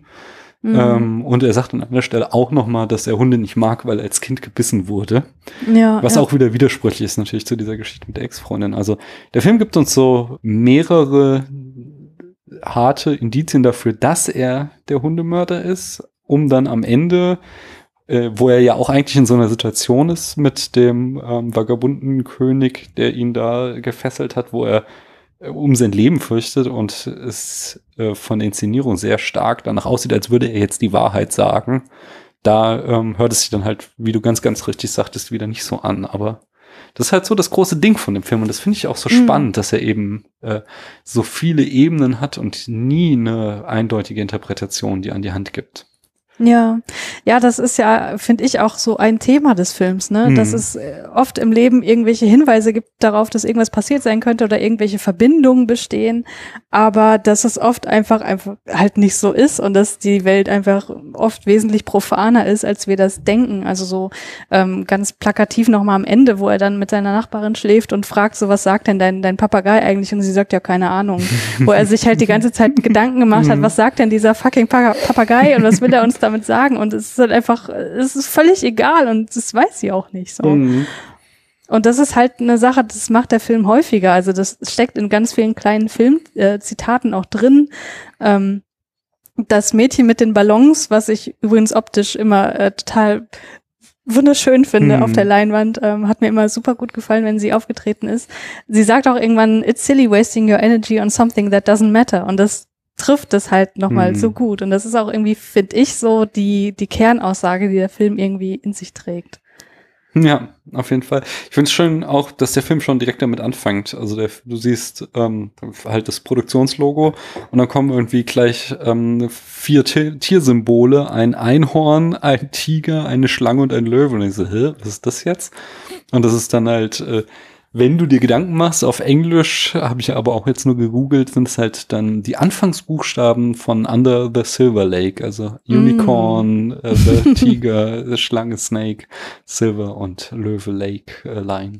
Mhm. 0.63 0.75
Ähm, 0.79 1.25
und 1.25 1.43
er 1.43 1.53
sagt 1.53 1.73
an 1.73 1.83
einer 1.83 2.01
Stelle 2.01 2.33
auch 2.33 2.51
noch 2.51 2.67
mal, 2.67 2.87
dass 2.87 3.05
er 3.05 3.17
Hunde 3.17 3.37
nicht 3.37 3.55
mag, 3.55 3.85
weil 3.85 3.99
er 3.99 4.05
als 4.05 4.21
Kind 4.21 4.41
gebissen 4.41 4.87
wurde. 4.87 5.23
Ja, 5.71 6.01
was 6.01 6.15
ja. 6.15 6.21
auch 6.21 6.33
wieder 6.33 6.53
widersprüchlich 6.53 7.01
ist 7.01 7.17
natürlich 7.17 7.45
zu 7.45 7.55
dieser 7.55 7.77
Geschichte 7.77 8.07
mit 8.07 8.17
der 8.17 8.23
Ex-Freundin. 8.23 8.73
Also 8.73 8.97
der 9.33 9.41
Film 9.41 9.59
gibt 9.59 9.77
uns 9.77 9.93
so 9.93 10.39
mehrere 10.41 11.45
harte 12.63 13.13
Indizien 13.13 13.63
dafür, 13.63 13.93
dass 13.93 14.27
er 14.27 14.71
der 14.87 15.01
Hundemörder 15.01 15.63
ist, 15.63 16.03
um 16.31 16.47
dann 16.47 16.67
am 16.67 16.83
Ende, 16.83 17.39
äh, 18.07 18.31
wo 18.33 18.49
er 18.49 18.61
ja 18.61 18.75
auch 18.75 18.89
eigentlich 18.89 19.17
in 19.17 19.25
so 19.25 19.33
einer 19.33 19.49
Situation 19.49 20.09
ist 20.09 20.37
mit 20.37 20.77
dem 20.77 21.21
ähm, 21.23 21.53
vagabunden 21.55 22.23
König, 22.23 22.95
der 22.95 23.13
ihn 23.13 23.33
da 23.33 23.79
gefesselt 23.79 24.37
hat, 24.37 24.53
wo 24.53 24.65
er 24.65 24.85
äh, 25.39 25.49
um 25.49 25.75
sein 25.75 25.91
Leben 25.91 26.21
fürchtet 26.21 26.67
und 26.67 27.05
es 27.07 27.83
äh, 27.97 28.15
von 28.15 28.39
der 28.39 28.47
Inszenierung 28.47 28.95
sehr 28.95 29.17
stark 29.17 29.65
danach 29.65 29.85
aussieht, 29.85 30.13
als 30.13 30.29
würde 30.29 30.47
er 30.47 30.59
jetzt 30.59 30.81
die 30.81 30.93
Wahrheit 30.93 31.33
sagen. 31.33 31.83
Da 32.43 32.81
ähm, 32.81 33.17
hört 33.17 33.33
es 33.33 33.41
sich 33.41 33.49
dann 33.49 33.65
halt, 33.65 33.91
wie 33.97 34.13
du 34.13 34.21
ganz, 34.21 34.41
ganz 34.41 34.67
richtig 34.67 34.89
sagtest, 34.89 35.31
wieder 35.31 35.47
nicht 35.47 35.63
so 35.65 35.81
an. 35.81 36.05
Aber 36.05 36.41
das 36.93 37.07
ist 37.07 37.13
halt 37.13 37.25
so 37.25 37.35
das 37.35 37.49
große 37.49 37.75
Ding 37.75 37.97
von 37.97 38.13
dem 38.13 38.23
Film 38.23 38.41
und 38.41 38.47
das 38.47 38.59
finde 38.59 38.77
ich 38.77 38.87
auch 38.87 38.97
so 38.97 39.09
mhm. 39.09 39.23
spannend, 39.23 39.57
dass 39.57 39.73
er 39.73 39.81
eben 39.81 40.23
äh, 40.41 40.61
so 41.03 41.23
viele 41.23 41.63
Ebenen 41.63 42.21
hat 42.21 42.37
und 42.37 42.69
nie 42.69 43.13
eine 43.13 43.65
eindeutige 43.65 44.21
Interpretation, 44.21 45.01
die 45.01 45.11
an 45.11 45.21
die 45.21 45.33
Hand 45.33 45.53
gibt. 45.53 45.90
Ja, 46.47 46.79
ja, 47.25 47.39
das 47.39 47.59
ist 47.59 47.77
ja, 47.77 48.17
finde 48.17 48.43
ich, 48.43 48.59
auch 48.59 48.75
so 48.75 48.97
ein 48.97 49.19
Thema 49.19 49.55
des 49.55 49.73
Films, 49.73 50.11
ne? 50.11 50.29
Mhm. 50.29 50.35
Dass 50.35 50.53
es 50.53 50.75
äh, 50.75 51.03
oft 51.13 51.37
im 51.37 51.51
Leben 51.51 51.83
irgendwelche 51.83 52.25
Hinweise 52.25 52.73
gibt 52.73 52.89
darauf, 52.99 53.29
dass 53.29 53.43
irgendwas 53.43 53.69
passiert 53.69 54.03
sein 54.03 54.19
könnte 54.19 54.43
oder 54.43 54.59
irgendwelche 54.59 54.99
Verbindungen 54.99 55.67
bestehen, 55.67 56.25
aber 56.69 57.17
dass 57.17 57.43
es 57.43 57.57
oft 57.57 57.87
einfach 57.87 58.21
einfach 58.21 58.57
halt 58.67 58.97
nicht 58.97 59.15
so 59.15 59.31
ist 59.31 59.59
und 59.59 59.73
dass 59.73 59.99
die 59.99 60.25
Welt 60.25 60.49
einfach 60.49 60.89
oft 61.13 61.45
wesentlich 61.45 61.85
profaner 61.85 62.45
ist, 62.45 62.65
als 62.65 62.87
wir 62.87 62.97
das 62.97 63.23
denken. 63.23 63.65
Also 63.65 63.85
so 63.85 64.09
ähm, 64.49 64.85
ganz 64.87 65.13
plakativ 65.13 65.67
nochmal 65.67 65.95
am 65.95 66.05
Ende, 66.05 66.39
wo 66.39 66.49
er 66.49 66.57
dann 66.57 66.79
mit 66.79 66.89
seiner 66.89 67.13
Nachbarin 67.13 67.55
schläft 67.55 67.93
und 67.93 68.05
fragt, 68.05 68.35
so 68.35 68.49
was 68.49 68.63
sagt 68.63 68.87
denn 68.87 68.99
dein, 68.99 69.21
dein 69.21 69.37
Papagei 69.37 69.81
eigentlich? 69.81 70.13
Und 70.13 70.21
sie 70.21 70.31
sagt 70.31 70.53
ja 70.53 70.59
keine 70.59 70.89
Ahnung. 70.89 71.21
wo 71.59 71.71
er 71.71 71.85
sich 71.85 72.05
halt 72.05 72.21
die 72.21 72.25
ganze 72.25 72.51
Zeit 72.51 72.75
Gedanken 72.83 73.19
gemacht 73.19 73.49
hat, 73.49 73.57
mhm. 73.57 73.63
was 73.63 73.75
sagt 73.75 73.99
denn 73.99 74.09
dieser 74.09 74.35
fucking 74.35 74.67
Papagei 74.67 75.55
und 75.55 75.63
was 75.63 75.81
will 75.81 75.93
er 75.93 76.03
uns 76.03 76.19
da 76.19 76.30
damit 76.31 76.45
sagen 76.45 76.77
und 76.77 76.93
es 76.93 77.11
ist 77.11 77.19
halt 77.19 77.31
einfach, 77.31 77.69
es 77.69 78.15
ist 78.15 78.27
völlig 78.27 78.63
egal 78.63 79.07
und 79.07 79.35
das 79.35 79.53
weiß 79.53 79.79
sie 79.79 79.91
auch 79.91 80.11
nicht 80.11 80.33
so. 80.35 80.43
Mhm. 80.43 80.87
Und 81.67 81.85
das 81.85 81.99
ist 81.99 82.17
halt 82.17 82.41
eine 82.41 82.57
Sache, 82.57 82.83
das 82.83 83.09
macht 83.09 83.31
der 83.31 83.39
Film 83.39 83.65
häufiger. 83.65 84.11
Also 84.11 84.33
das 84.33 84.57
steckt 84.61 84.97
in 84.97 85.07
ganz 85.07 85.31
vielen 85.31 85.55
kleinen 85.55 85.87
Filmzitaten 85.87 87.13
äh, 87.13 87.15
auch 87.15 87.25
drin. 87.25 87.69
Ähm, 88.19 88.63
das 89.37 89.73
Mädchen 89.73 90.05
mit 90.05 90.19
den 90.19 90.33
Ballons, 90.33 90.89
was 90.91 91.07
ich 91.07 91.35
übrigens 91.41 91.73
optisch 91.73 92.17
immer 92.17 92.59
äh, 92.59 92.71
total 92.71 93.27
wunderschön 94.05 94.65
finde 94.65 94.97
mhm. 94.97 95.03
auf 95.03 95.11
der 95.13 95.23
Leinwand, 95.23 95.79
ähm, 95.81 96.07
hat 96.07 96.21
mir 96.21 96.27
immer 96.27 96.49
super 96.49 96.75
gut 96.75 96.93
gefallen, 96.93 97.23
wenn 97.23 97.39
sie 97.39 97.53
aufgetreten 97.53 98.09
ist. 98.09 98.29
Sie 98.67 98.83
sagt 98.83 99.07
auch 99.07 99.15
irgendwann, 99.15 99.63
it's 99.63 99.85
silly 99.85 100.09
wasting 100.09 100.51
your 100.51 100.59
energy 100.59 100.99
on 100.99 101.09
something 101.09 101.51
that 101.51 101.69
doesn't 101.69 101.91
matter. 101.91 102.25
Und 102.25 102.37
das 102.37 102.67
trifft 102.97 103.33
es 103.33 103.51
halt 103.51 103.77
nochmal 103.77 104.11
mhm. 104.11 104.15
so 104.15 104.31
gut. 104.31 104.61
Und 104.61 104.69
das 104.71 104.85
ist 104.85 104.95
auch 104.95 105.11
irgendwie, 105.11 105.35
finde 105.35 105.75
ich, 105.75 105.95
so 105.95 106.25
die, 106.25 106.73
die 106.73 106.87
Kernaussage, 106.87 107.69
die 107.69 107.75
der 107.75 107.89
Film 107.89 108.17
irgendwie 108.17 108.55
in 108.55 108.73
sich 108.73 108.93
trägt. 108.93 109.41
Ja, 110.13 110.49
auf 110.73 110.91
jeden 110.91 111.03
Fall. 111.03 111.23
Ich 111.47 111.53
finde 111.53 111.69
es 111.69 111.71
schön 111.71 112.03
auch, 112.03 112.31
dass 112.31 112.51
der 112.51 112.63
Film 112.63 112.81
schon 112.81 112.99
direkt 112.99 113.21
damit 113.21 113.39
anfängt. 113.39 113.93
Also 113.93 114.17
der, 114.17 114.29
du 114.43 114.57
siehst 114.57 115.07
ähm, 115.15 115.51
halt 115.85 116.09
das 116.09 116.19
Produktionslogo 116.19 117.15
und 117.49 117.57
dann 117.57 117.69
kommen 117.69 117.91
irgendwie 117.91 118.23
gleich 118.23 118.75
ähm, 118.83 119.29
vier 119.29 119.85
Tiersymbole, 119.85 121.09
ein 121.09 121.33
Einhorn, 121.33 122.13
ein 122.13 122.51
Tiger, 122.51 123.05
eine 123.05 123.29
Schlange 123.29 123.61
und 123.61 123.71
ein 123.71 123.85
Löwe. 123.85 124.15
Und 124.15 124.23
ich 124.23 124.33
so, 124.33 124.45
hä, 124.45 124.73
was 124.79 124.89
ist 124.89 125.05
das 125.05 125.23
jetzt? 125.23 125.53
Und 126.11 126.25
das 126.25 126.33
ist 126.33 126.53
dann 126.53 126.67
halt 126.67 126.99
äh, 126.99 127.23
wenn 127.73 127.97
du 127.97 128.05
dir 128.05 128.19
Gedanken 128.19 128.53
machst, 128.53 128.83
auf 128.83 128.99
Englisch, 128.99 129.73
habe 129.75 130.01
ich 130.01 130.13
aber 130.13 130.33
auch 130.33 130.45
jetzt 130.45 130.65
nur 130.65 130.75
gegoogelt, 130.75 131.29
sind 131.29 131.47
es 131.47 131.57
halt 131.57 131.93
dann 131.93 132.21
die 132.21 132.35
Anfangsbuchstaben 132.35 133.55
von 133.55 133.85
Under 133.85 134.29
the 134.33 134.41
Silver 134.43 134.83
Lake, 134.83 135.23
also 135.23 135.57
Unicorn, 135.67 136.67
mm. 136.67 136.79
äh, 136.83 136.95
the 136.95 137.33
Tiger, 137.33 138.17
Schlange, 138.17 138.57
Snake, 138.57 139.05
Silver 139.45 139.95
und 139.95 140.31
Löwe 140.35 140.71
Lake 140.71 141.13
äh, 141.23 141.39
Line. 141.39 141.79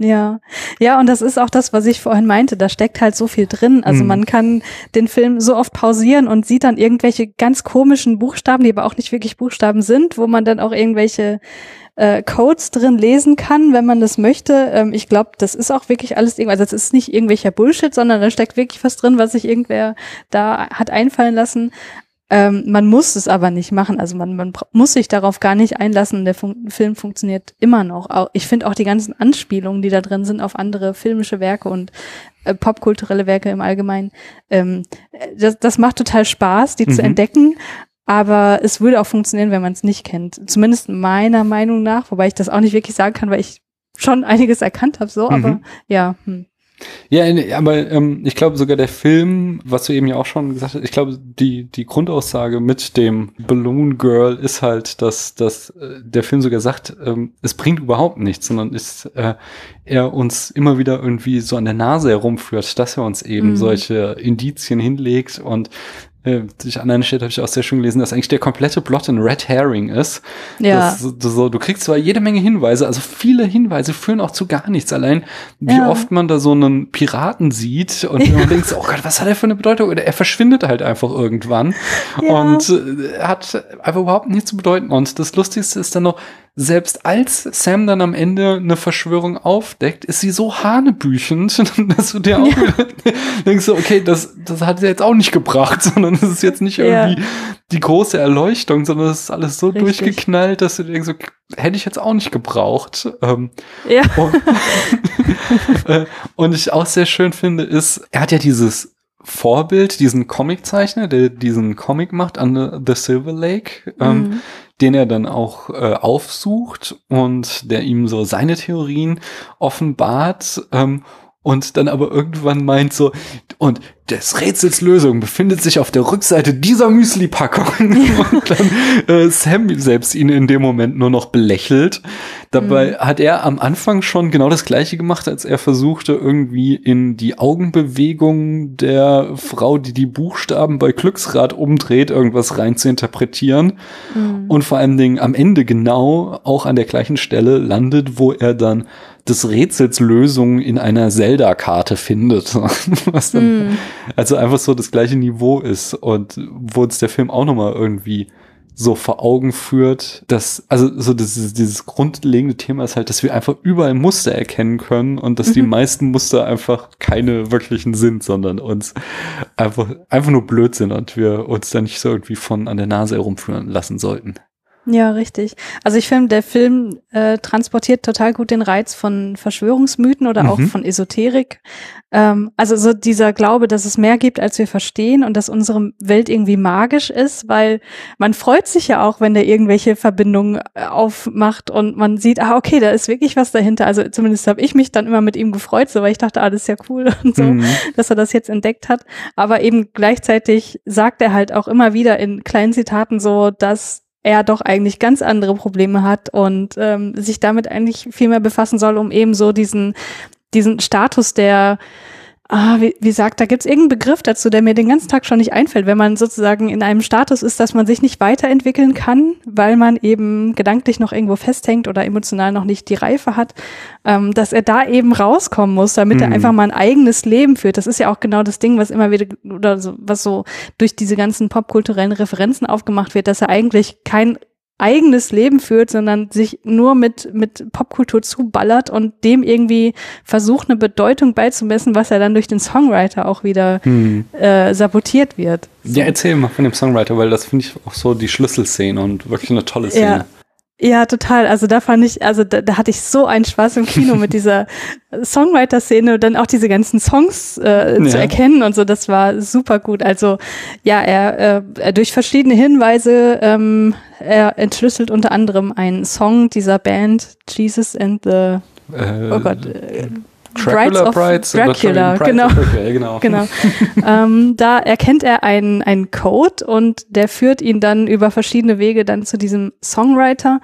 Ja, 0.00 0.40
ja, 0.78 1.00
und 1.00 1.06
das 1.06 1.22
ist 1.22 1.40
auch 1.40 1.50
das, 1.50 1.72
was 1.72 1.84
ich 1.84 2.00
vorhin 2.00 2.24
meinte. 2.24 2.56
Da 2.56 2.68
steckt 2.68 3.00
halt 3.00 3.16
so 3.16 3.26
viel 3.26 3.48
drin. 3.48 3.82
Also 3.82 4.04
mm. 4.04 4.06
man 4.06 4.26
kann 4.26 4.62
den 4.94 5.08
Film 5.08 5.40
so 5.40 5.56
oft 5.56 5.72
pausieren 5.72 6.28
und 6.28 6.46
sieht 6.46 6.62
dann 6.62 6.78
irgendwelche 6.78 7.26
ganz 7.26 7.64
komischen 7.64 8.20
Buchstaben, 8.20 8.62
die 8.62 8.70
aber 8.70 8.84
auch 8.84 8.96
nicht 8.96 9.10
wirklich 9.10 9.36
Buchstaben 9.36 9.82
sind, 9.82 10.16
wo 10.16 10.28
man 10.28 10.44
dann 10.44 10.60
auch 10.60 10.72
irgendwelche 10.72 11.40
äh, 11.98 12.22
Codes 12.22 12.70
drin 12.70 12.96
lesen 12.96 13.34
kann, 13.34 13.72
wenn 13.72 13.84
man 13.84 14.00
das 14.00 14.18
möchte. 14.18 14.70
Ähm, 14.72 14.92
ich 14.92 15.08
glaube, 15.08 15.32
das 15.36 15.56
ist 15.56 15.72
auch 15.72 15.88
wirklich 15.88 16.16
alles 16.16 16.38
irgendwas. 16.38 16.60
Also 16.60 16.76
das 16.76 16.84
ist 16.84 16.92
nicht 16.92 17.12
irgendwelcher 17.12 17.50
Bullshit, 17.50 17.92
sondern 17.92 18.20
da 18.20 18.30
steckt 18.30 18.56
wirklich 18.56 18.82
was 18.84 18.96
drin, 18.96 19.18
was 19.18 19.32
sich 19.32 19.44
irgendwer 19.44 19.96
da 20.30 20.68
hat 20.70 20.90
einfallen 20.90 21.34
lassen. 21.34 21.72
Ähm, 22.30 22.64
man 22.66 22.86
muss 22.86 23.16
es 23.16 23.26
aber 23.26 23.50
nicht 23.50 23.72
machen. 23.72 23.98
Also 23.98 24.14
man, 24.16 24.36
man 24.36 24.52
muss 24.70 24.92
sich 24.92 25.08
darauf 25.08 25.40
gar 25.40 25.56
nicht 25.56 25.80
einlassen. 25.80 26.24
Der 26.24 26.34
Fun 26.34 26.66
Film 26.68 26.94
funktioniert 26.94 27.54
immer 27.58 27.82
noch. 27.82 28.10
Auch, 28.10 28.28
ich 28.32 28.46
finde 28.46 28.68
auch 28.68 28.74
die 28.74 28.84
ganzen 28.84 29.18
Anspielungen, 29.18 29.82
die 29.82 29.88
da 29.88 30.00
drin 30.00 30.24
sind 30.24 30.40
auf 30.40 30.54
andere 30.54 30.94
filmische 30.94 31.40
Werke 31.40 31.68
und 31.68 31.90
äh, 32.44 32.54
popkulturelle 32.54 33.26
Werke 33.26 33.50
im 33.50 33.60
Allgemeinen, 33.60 34.12
ähm, 34.50 34.82
das, 35.36 35.58
das 35.58 35.78
macht 35.78 35.96
total 35.96 36.24
Spaß, 36.24 36.76
die 36.76 36.86
mhm. 36.86 36.92
zu 36.92 37.02
entdecken. 37.02 37.56
Aber 38.08 38.60
es 38.62 38.80
würde 38.80 39.02
auch 39.02 39.06
funktionieren, 39.06 39.50
wenn 39.50 39.60
man 39.60 39.74
es 39.74 39.84
nicht 39.84 40.02
kennt. 40.02 40.50
Zumindest 40.50 40.88
meiner 40.88 41.44
Meinung 41.44 41.82
nach, 41.82 42.10
wobei 42.10 42.26
ich 42.26 42.34
das 42.34 42.48
auch 42.48 42.60
nicht 42.60 42.72
wirklich 42.72 42.96
sagen 42.96 43.12
kann, 43.12 43.28
weil 43.28 43.40
ich 43.40 43.60
schon 43.98 44.24
einiges 44.24 44.62
erkannt 44.62 44.98
habe, 44.98 45.10
so, 45.10 45.28
mhm. 45.28 45.34
aber 45.34 45.60
ja. 45.88 46.14
Hm. 46.24 46.46
Ja, 47.10 47.24
aber 47.56 47.90
ähm, 47.90 48.22
ich 48.24 48.36
glaube 48.36 48.56
sogar 48.56 48.76
der 48.76 48.88
Film, 48.88 49.60
was 49.64 49.86
du 49.86 49.92
eben 49.92 50.06
ja 50.06 50.16
auch 50.16 50.26
schon 50.26 50.54
gesagt 50.54 50.74
hast, 50.74 50.84
ich 50.84 50.92
glaube, 50.92 51.18
die, 51.18 51.64
die 51.64 51.84
Grundaussage 51.84 52.60
mit 52.60 52.96
dem 52.96 53.32
Balloon 53.38 53.98
Girl 53.98 54.36
ist 54.36 54.62
halt, 54.62 55.02
dass, 55.02 55.34
dass 55.34 55.70
äh, 55.70 56.00
der 56.02 56.22
Film 56.22 56.40
sogar 56.40 56.60
sagt, 56.60 56.96
ähm, 57.04 57.32
es 57.42 57.54
bringt 57.54 57.80
überhaupt 57.80 58.18
nichts, 58.18 58.46
sondern 58.46 58.74
ist 58.74 59.06
äh, 59.16 59.34
er 59.84 60.12
uns 60.12 60.50
immer 60.50 60.78
wieder 60.78 61.02
irgendwie 61.02 61.40
so 61.40 61.56
an 61.56 61.64
der 61.64 61.74
Nase 61.74 62.10
herumführt, 62.10 62.78
dass 62.78 62.96
er 62.96 63.04
uns 63.04 63.22
eben 63.22 63.50
mhm. 63.50 63.56
solche 63.56 64.16
Indizien 64.20 64.78
hinlegt 64.78 65.40
und 65.40 65.70
äh, 66.24 66.42
an 66.78 66.90
einer 66.90 67.02
Stelle 67.04 67.22
habe 67.22 67.30
ich 67.30 67.40
auch 67.40 67.48
sehr 67.48 67.62
schön 67.62 67.78
gelesen, 67.78 68.00
dass 68.00 68.12
eigentlich 68.12 68.28
der 68.28 68.38
komplette 68.38 68.80
Plot 68.80 69.08
ein 69.08 69.18
Red 69.18 69.48
Herring 69.48 69.88
ist. 69.88 70.22
Ja. 70.58 70.90
Das, 70.90 71.00
so, 71.00 71.48
du 71.48 71.58
kriegst 71.58 71.84
zwar 71.84 71.96
jede 71.96 72.20
Menge 72.20 72.40
Hinweise, 72.40 72.86
also 72.86 73.00
viele 73.00 73.44
Hinweise 73.44 73.92
führen 73.92 74.20
auch 74.20 74.32
zu 74.32 74.46
gar 74.46 74.68
nichts. 74.68 74.92
Allein, 74.92 75.24
wie 75.60 75.76
ja. 75.76 75.88
oft 75.88 76.10
man 76.10 76.28
da 76.28 76.38
so 76.38 76.52
einen 76.52 76.90
Piraten 76.90 77.50
sieht 77.50 78.04
und 78.04 78.26
ja. 78.26 78.38
man 78.38 78.48
denkt, 78.48 78.74
oh 78.76 78.82
Gott, 78.82 79.04
was 79.04 79.20
hat 79.20 79.28
er 79.28 79.36
für 79.36 79.46
eine 79.46 79.54
Bedeutung? 79.54 79.88
Oder 79.88 80.04
er 80.04 80.12
verschwindet 80.12 80.64
halt 80.64 80.82
einfach 80.82 81.10
irgendwann 81.10 81.74
ja. 82.20 82.32
und 82.32 82.68
äh, 82.68 83.20
hat 83.20 83.64
einfach 83.80 84.00
überhaupt 84.00 84.28
nichts 84.28 84.50
zu 84.50 84.56
bedeuten. 84.56 84.90
Und 84.90 85.18
das 85.18 85.34
Lustigste 85.36 85.80
ist 85.80 85.94
dann 85.94 86.02
noch, 86.02 86.20
selbst 86.60 87.06
als 87.06 87.44
Sam 87.44 87.86
dann 87.86 88.00
am 88.00 88.14
Ende 88.14 88.54
eine 88.54 88.74
Verschwörung 88.74 89.38
aufdeckt, 89.38 90.04
ist 90.04 90.18
sie 90.18 90.32
so 90.32 90.56
hanebüchend, 90.56 91.56
dass 91.96 92.10
du 92.10 92.18
dir 92.18 92.42
auch 92.42 92.48
ja. 92.48 92.74
denkst, 93.46 93.68
okay, 93.68 94.02
das, 94.04 94.34
das 94.44 94.62
hat 94.62 94.80
sie 94.80 94.88
jetzt 94.88 95.00
auch 95.00 95.14
nicht 95.14 95.30
gebracht, 95.30 95.80
sondern 95.94 96.14
es 96.14 96.24
ist 96.24 96.42
jetzt 96.42 96.60
nicht 96.60 96.80
irgendwie 96.80 97.22
ja. 97.22 97.28
die 97.70 97.78
große 97.78 98.18
Erleuchtung, 98.18 98.84
sondern 98.84 99.06
es 99.06 99.20
ist 99.20 99.30
alles 99.30 99.60
so 99.60 99.68
Richtig. 99.68 99.98
durchgeknallt, 99.98 100.60
dass 100.60 100.76
du 100.76 100.82
dir 100.82 100.94
denkst, 100.94 101.06
so, 101.06 101.14
hätte 101.56 101.76
ich 101.76 101.84
jetzt 101.84 101.98
auch 101.98 102.12
nicht 102.12 102.32
gebraucht. 102.32 103.08
Ähm, 103.22 103.50
ja. 103.88 104.02
Und, 104.16 104.34
äh, 105.88 106.06
und 106.34 106.56
ich 106.56 106.72
auch 106.72 106.86
sehr 106.86 107.06
schön 107.06 107.32
finde, 107.32 107.62
ist, 107.62 108.00
er 108.10 108.22
hat 108.22 108.32
ja 108.32 108.38
dieses 108.38 108.96
Vorbild, 109.22 110.00
diesen 110.00 110.26
Comiczeichner, 110.26 111.06
der 111.06 111.28
diesen 111.28 111.76
Comic 111.76 112.12
macht 112.12 112.36
an 112.36 112.82
The 112.84 112.94
Silver 112.96 113.32
Lake. 113.32 113.94
Ähm, 114.00 114.18
mhm 114.18 114.40
den 114.80 114.94
er 114.94 115.06
dann 115.06 115.26
auch 115.26 115.70
äh, 115.70 115.94
aufsucht 115.94 116.96
und 117.08 117.70
der 117.70 117.82
ihm 117.82 118.08
so 118.08 118.24
seine 118.24 118.54
Theorien 118.54 119.20
offenbart. 119.58 120.62
Ähm, 120.72 121.04
und 121.42 121.76
dann 121.76 121.88
aber 121.88 122.10
irgendwann 122.10 122.64
meint 122.64 122.92
so, 122.92 123.12
und 123.58 123.80
des 124.10 124.40
Rätsels 124.40 124.80
Lösung 124.80 125.20
befindet 125.20 125.62
sich 125.62 125.78
auf 125.78 125.90
der 125.90 126.10
Rückseite 126.10 126.54
dieser 126.54 126.90
Müsli-Packung. 126.90 127.66
und 128.32 128.50
dann 128.50 128.70
äh, 129.06 129.28
Sam 129.30 129.68
selbst 129.78 130.14
ihn 130.14 130.30
in 130.30 130.46
dem 130.46 130.62
Moment 130.62 130.96
nur 130.96 131.10
noch 131.10 131.26
belächelt. 131.26 132.02
Dabei 132.50 132.92
mhm. 132.92 132.96
hat 132.96 133.20
er 133.20 133.44
am 133.44 133.58
Anfang 133.58 134.02
schon 134.02 134.30
genau 134.30 134.48
das 134.48 134.64
gleiche 134.64 134.96
gemacht, 134.96 135.28
als 135.28 135.44
er 135.44 135.58
versuchte, 135.58 136.12
irgendwie 136.12 136.74
in 136.74 137.16
die 137.16 137.38
Augenbewegung 137.38 138.76
der 138.76 139.32
Frau, 139.36 139.78
die 139.78 139.92
die 139.92 140.06
Buchstaben 140.06 140.78
bei 140.78 140.92
Glücksrad 140.92 141.52
umdreht, 141.52 142.10
irgendwas 142.10 142.58
rein 142.58 142.76
zu 142.76 142.88
interpretieren. 142.88 143.74
Mhm. 144.14 144.46
Und 144.48 144.64
vor 144.64 144.78
allen 144.78 144.96
Dingen 144.96 145.18
am 145.18 145.34
Ende 145.34 145.64
genau 145.64 146.40
auch 146.44 146.66
an 146.66 146.76
der 146.76 146.86
gleichen 146.86 147.16
Stelle 147.16 147.58
landet, 147.58 148.18
wo 148.18 148.32
er 148.32 148.54
dann 148.54 148.86
des 149.28 149.48
Rätsels 149.48 150.00
Lösung 150.00 150.60
in 150.60 150.78
einer 150.78 151.10
Zelda-Karte 151.10 151.96
findet. 151.96 152.54
Was 153.12 153.32
dann, 153.32 153.70
mm. 153.70 153.78
Also 154.16 154.36
einfach 154.36 154.58
so 154.58 154.74
das 154.74 154.90
gleiche 154.90 155.16
Niveau 155.16 155.60
ist 155.60 155.94
und 155.94 156.38
wo 156.50 156.82
uns 156.82 156.98
der 156.98 157.08
Film 157.08 157.30
auch 157.30 157.44
nochmal 157.44 157.72
irgendwie 157.72 158.28
so 158.80 158.94
vor 158.94 159.24
Augen 159.24 159.50
führt, 159.50 160.22
dass, 160.28 160.64
also 160.68 160.88
so 161.00 161.12
dieses, 161.12 161.52
dieses 161.52 161.84
grundlegende 161.84 162.56
Thema 162.56 162.84
ist 162.84 162.94
halt, 162.94 163.10
dass 163.10 163.24
wir 163.24 163.34
einfach 163.34 163.56
überall 163.62 163.94
Muster 163.94 164.30
erkennen 164.30 164.78
können 164.78 165.18
und 165.18 165.40
dass 165.40 165.48
mhm. 165.48 165.54
die 165.54 165.62
meisten 165.62 166.10
Muster 166.12 166.44
einfach 166.46 166.90
keine 167.00 167.50
wirklichen 167.50 167.94
sind, 167.94 168.22
sondern 168.22 168.60
uns 168.60 168.94
einfach, 169.56 169.88
einfach 170.10 170.30
nur 170.30 170.46
blöd 170.46 170.76
sind 170.76 170.92
und 170.92 171.16
wir 171.16 171.48
uns 171.48 171.70
da 171.70 171.80
nicht 171.80 171.98
so 171.98 172.10
irgendwie 172.10 172.36
von 172.36 172.68
an 172.68 172.76
der 172.76 172.86
Nase 172.86 173.16
herumführen 173.16 173.66
lassen 173.66 173.98
sollten. 173.98 174.34
Ja, 174.90 175.10
richtig. 175.10 175.54
Also 175.84 175.98
ich 175.98 176.08
finde, 176.08 176.28
der 176.28 176.42
Film 176.42 177.00
äh, 177.10 177.36
transportiert 177.38 178.02
total 178.02 178.32
gut 178.32 178.50
den 178.50 178.62
Reiz 178.62 178.94
von 178.94 179.36
Verschwörungsmythen 179.36 180.26
oder 180.26 180.44
mhm. 180.44 180.48
auch 180.48 180.60
von 180.60 180.82
Esoterik. 180.82 181.60
Ähm, 182.10 182.52
also 182.56 182.74
so 182.74 182.94
dieser 182.94 183.34
Glaube, 183.34 183.68
dass 183.68 183.84
es 183.84 183.98
mehr 183.98 184.16
gibt, 184.16 184.40
als 184.40 184.58
wir 184.58 184.66
verstehen 184.66 185.24
und 185.24 185.36
dass 185.36 185.50
unsere 185.50 185.92
Welt 186.00 186.30
irgendwie 186.30 186.56
magisch 186.56 187.10
ist, 187.10 187.50
weil 187.50 187.80
man 188.16 188.32
freut 188.32 188.66
sich 188.66 188.88
ja 188.88 189.06
auch, 189.06 189.20
wenn 189.20 189.34
der 189.34 189.44
irgendwelche 189.44 189.94
Verbindungen 189.94 190.62
äh, 190.72 190.86
aufmacht 190.86 191.70
und 191.70 191.98
man 191.98 192.16
sieht, 192.16 192.40
ah, 192.40 192.56
okay, 192.56 192.80
da 192.80 192.88
ist 192.88 193.08
wirklich 193.08 193.36
was 193.36 193.52
dahinter. 193.52 193.86
Also 193.86 194.04
zumindest 194.08 194.46
habe 194.46 194.62
ich 194.62 194.74
mich 194.74 194.90
dann 194.90 195.06
immer 195.06 195.20
mit 195.20 195.36
ihm 195.36 195.52
gefreut, 195.52 195.90
so 195.90 196.00
weil 196.00 196.12
ich 196.12 196.18
dachte, 196.18 196.40
ah, 196.40 196.48
das 196.48 196.62
ist 196.62 196.68
ja 196.68 196.76
cool 196.88 197.12
und 197.24 197.36
so, 197.36 197.42
mhm. 197.42 197.66
dass 197.94 198.08
er 198.08 198.16
das 198.16 198.32
jetzt 198.32 198.48
entdeckt 198.48 198.88
hat. 198.88 199.04
Aber 199.36 199.60
eben 199.60 199.92
gleichzeitig 199.92 200.80
sagt 200.86 201.20
er 201.20 201.34
halt 201.34 201.52
auch 201.52 201.68
immer 201.68 201.92
wieder 201.92 202.18
in 202.18 202.42
kleinen 202.42 202.72
Zitaten 202.72 203.20
so, 203.20 203.50
dass 203.50 204.07
er 204.28 204.44
doch 204.44 204.60
eigentlich 204.60 204.98
ganz 204.98 205.22
andere 205.22 205.54
Probleme 205.54 206.02
hat 206.02 206.28
und 206.28 206.74
ähm, 206.76 207.14
sich 207.16 207.40
damit 207.40 207.66
eigentlich 207.66 208.08
viel 208.10 208.28
mehr 208.28 208.40
befassen 208.40 208.78
soll, 208.78 208.98
um 208.98 209.10
eben 209.10 209.32
so 209.32 209.52
diesen, 209.52 209.94
diesen 210.52 210.80
Status 210.80 211.32
der 211.32 211.78
ah, 212.48 212.80
wie, 212.80 212.96
wie 213.00 213.12
sagt, 213.12 213.40
da 213.40 213.46
gibt's 213.46 213.66
irgendeinen 213.66 213.90
Begriff 213.90 214.22
dazu, 214.22 214.48
der 214.48 214.62
mir 214.62 214.74
den 214.74 214.88
ganzen 214.88 215.08
Tag 215.08 215.26
schon 215.26 215.38
nicht 215.38 215.52
einfällt, 215.52 215.84
wenn 215.86 215.98
man 215.98 216.16
sozusagen 216.16 216.70
in 216.70 216.82
einem 216.82 217.02
Status 217.02 217.42
ist, 217.42 217.60
dass 217.60 217.74
man 217.74 217.86
sich 217.86 218.00
nicht 218.00 218.20
weiterentwickeln 218.20 218.94
kann, 218.94 219.34
weil 219.44 219.76
man 219.76 219.96
eben 220.00 220.54
gedanklich 220.54 220.98
noch 220.98 221.12
irgendwo 221.12 221.36
festhängt 221.36 221.88
oder 221.88 222.04
emotional 222.04 222.52
noch 222.52 222.64
nicht 222.64 222.88
die 222.88 222.94
Reife 222.94 223.36
hat, 223.36 223.54
ähm, 224.04 224.32
dass 224.32 224.54
er 224.54 224.62
da 224.62 224.86
eben 224.86 225.12
rauskommen 225.12 225.74
muss, 225.74 225.94
damit 225.94 226.18
mhm. 226.18 226.22
er 226.22 226.32
einfach 226.32 226.52
mal 226.52 226.64
ein 226.64 226.70
eigenes 226.70 227.26
Leben 227.26 227.56
führt. 227.56 227.76
Das 227.76 227.86
ist 227.86 227.98
ja 227.98 228.10
auch 228.10 228.20
genau 228.20 228.42
das 228.42 228.58
Ding, 228.58 228.78
was 228.78 228.90
immer 228.90 229.10
wieder 229.10 229.26
oder 229.44 229.78
so, 229.78 229.94
was 229.98 230.22
so 230.22 230.44
durch 230.78 230.96
diese 230.96 231.16
ganzen 231.16 231.50
popkulturellen 231.50 232.12
Referenzen 232.12 232.66
aufgemacht 232.66 233.14
wird, 233.14 233.28
dass 233.28 233.42
er 233.42 233.50
eigentlich 233.50 233.98
kein 234.04 234.38
eigenes 234.78 235.32
Leben 235.32 235.58
führt, 235.60 235.90
sondern 235.90 236.30
sich 236.30 236.60
nur 236.62 236.94
mit, 236.94 237.34
mit 237.34 237.72
Popkultur 237.72 238.22
zuballert 238.22 238.90
und 238.90 239.12
dem 239.24 239.42
irgendwie 239.42 239.92
versucht, 240.24 240.70
eine 240.70 240.78
Bedeutung 240.78 241.34
beizumessen, 241.34 241.94
was 241.94 242.10
er 242.10 242.20
dann 242.20 242.34
durch 242.34 242.46
den 242.46 242.60
Songwriter 242.60 243.26
auch 243.26 243.42
wieder 243.42 243.80
hm. 243.82 244.24
äh, 244.32 244.72
sabotiert 244.74 245.36
wird. 245.36 245.68
So. 245.82 245.98
Ja, 245.98 246.06
erzähl 246.06 246.36
mal 246.36 246.48
von 246.48 246.64
dem 246.64 246.74
Songwriter, 246.74 247.18
weil 247.18 247.30
das 247.30 247.44
finde 247.44 247.64
ich 247.66 247.74
auch 247.84 247.94
so 247.94 248.14
die 248.14 248.28
Schlüsselszene 248.28 249.00
und 249.00 249.28
wirklich 249.28 249.50
eine 249.50 249.64
tolle 249.64 249.90
Szene. 249.90 250.06
Ja. 250.06 250.26
Ja, 250.80 251.06
total. 251.06 251.48
Also 251.48 251.66
da 251.66 251.80
fand 251.80 252.04
ich, 252.04 252.22
also 252.22 252.44
da, 252.44 252.62
da 252.62 252.76
hatte 252.76 252.92
ich 252.92 253.00
so 253.00 253.26
einen 253.26 253.44
Spaß 253.44 253.78
im 253.78 253.86
Kino 253.86 254.14
mit 254.14 254.32
dieser 254.32 254.68
Songwriter-Szene 255.24 256.14
und 256.14 256.22
dann 256.22 256.36
auch 256.36 256.46
diese 256.46 256.68
ganzen 256.68 257.00
Songs 257.00 257.58
äh, 257.58 258.00
ja. 258.00 258.08
zu 258.08 258.16
erkennen 258.16 258.62
und 258.62 258.76
so. 258.76 258.84
Das 258.84 259.08
war 259.08 259.40
super 259.40 259.80
gut. 259.80 260.04
Also 260.04 260.38
ja, 260.84 261.00
er, 261.00 261.64
äh, 261.78 261.92
durch 261.92 262.12
verschiedene 262.12 262.54
Hinweise, 262.54 263.40
ähm, 263.42 263.94
er 264.20 264.56
entschlüsselt 264.56 265.10
unter 265.10 265.32
anderem 265.32 265.72
einen 265.72 266.04
Song 266.04 266.48
dieser 266.48 266.78
Band 266.78 267.36
Jesus 267.48 267.96
and 267.96 268.22
the, 268.22 268.58
äh, 268.94 269.32
oh 269.32 269.40
Gott, 269.40 269.66
äh, 269.66 270.06
Dracula 270.64 271.10
Brides, 271.10 271.52
Dracula, 271.52 272.16
genau. 272.16 272.48
Dracula, 272.48 272.90
genau. 272.90 273.18
genau. 273.20 273.48
ähm, 274.06 274.56
da 274.56 274.78
erkennt 274.78 275.22
er 275.22 275.42
einen, 275.42 275.82
einen 275.82 276.10
Code 276.10 276.64
und 276.66 277.06
der 277.08 277.28
führt 277.28 277.60
ihn 277.62 277.80
dann 277.80 278.06
über 278.06 278.30
verschiedene 278.30 278.78
Wege 278.78 279.04
dann 279.04 279.24
zu 279.24 279.38
diesem 279.38 279.72
Songwriter. 279.82 280.60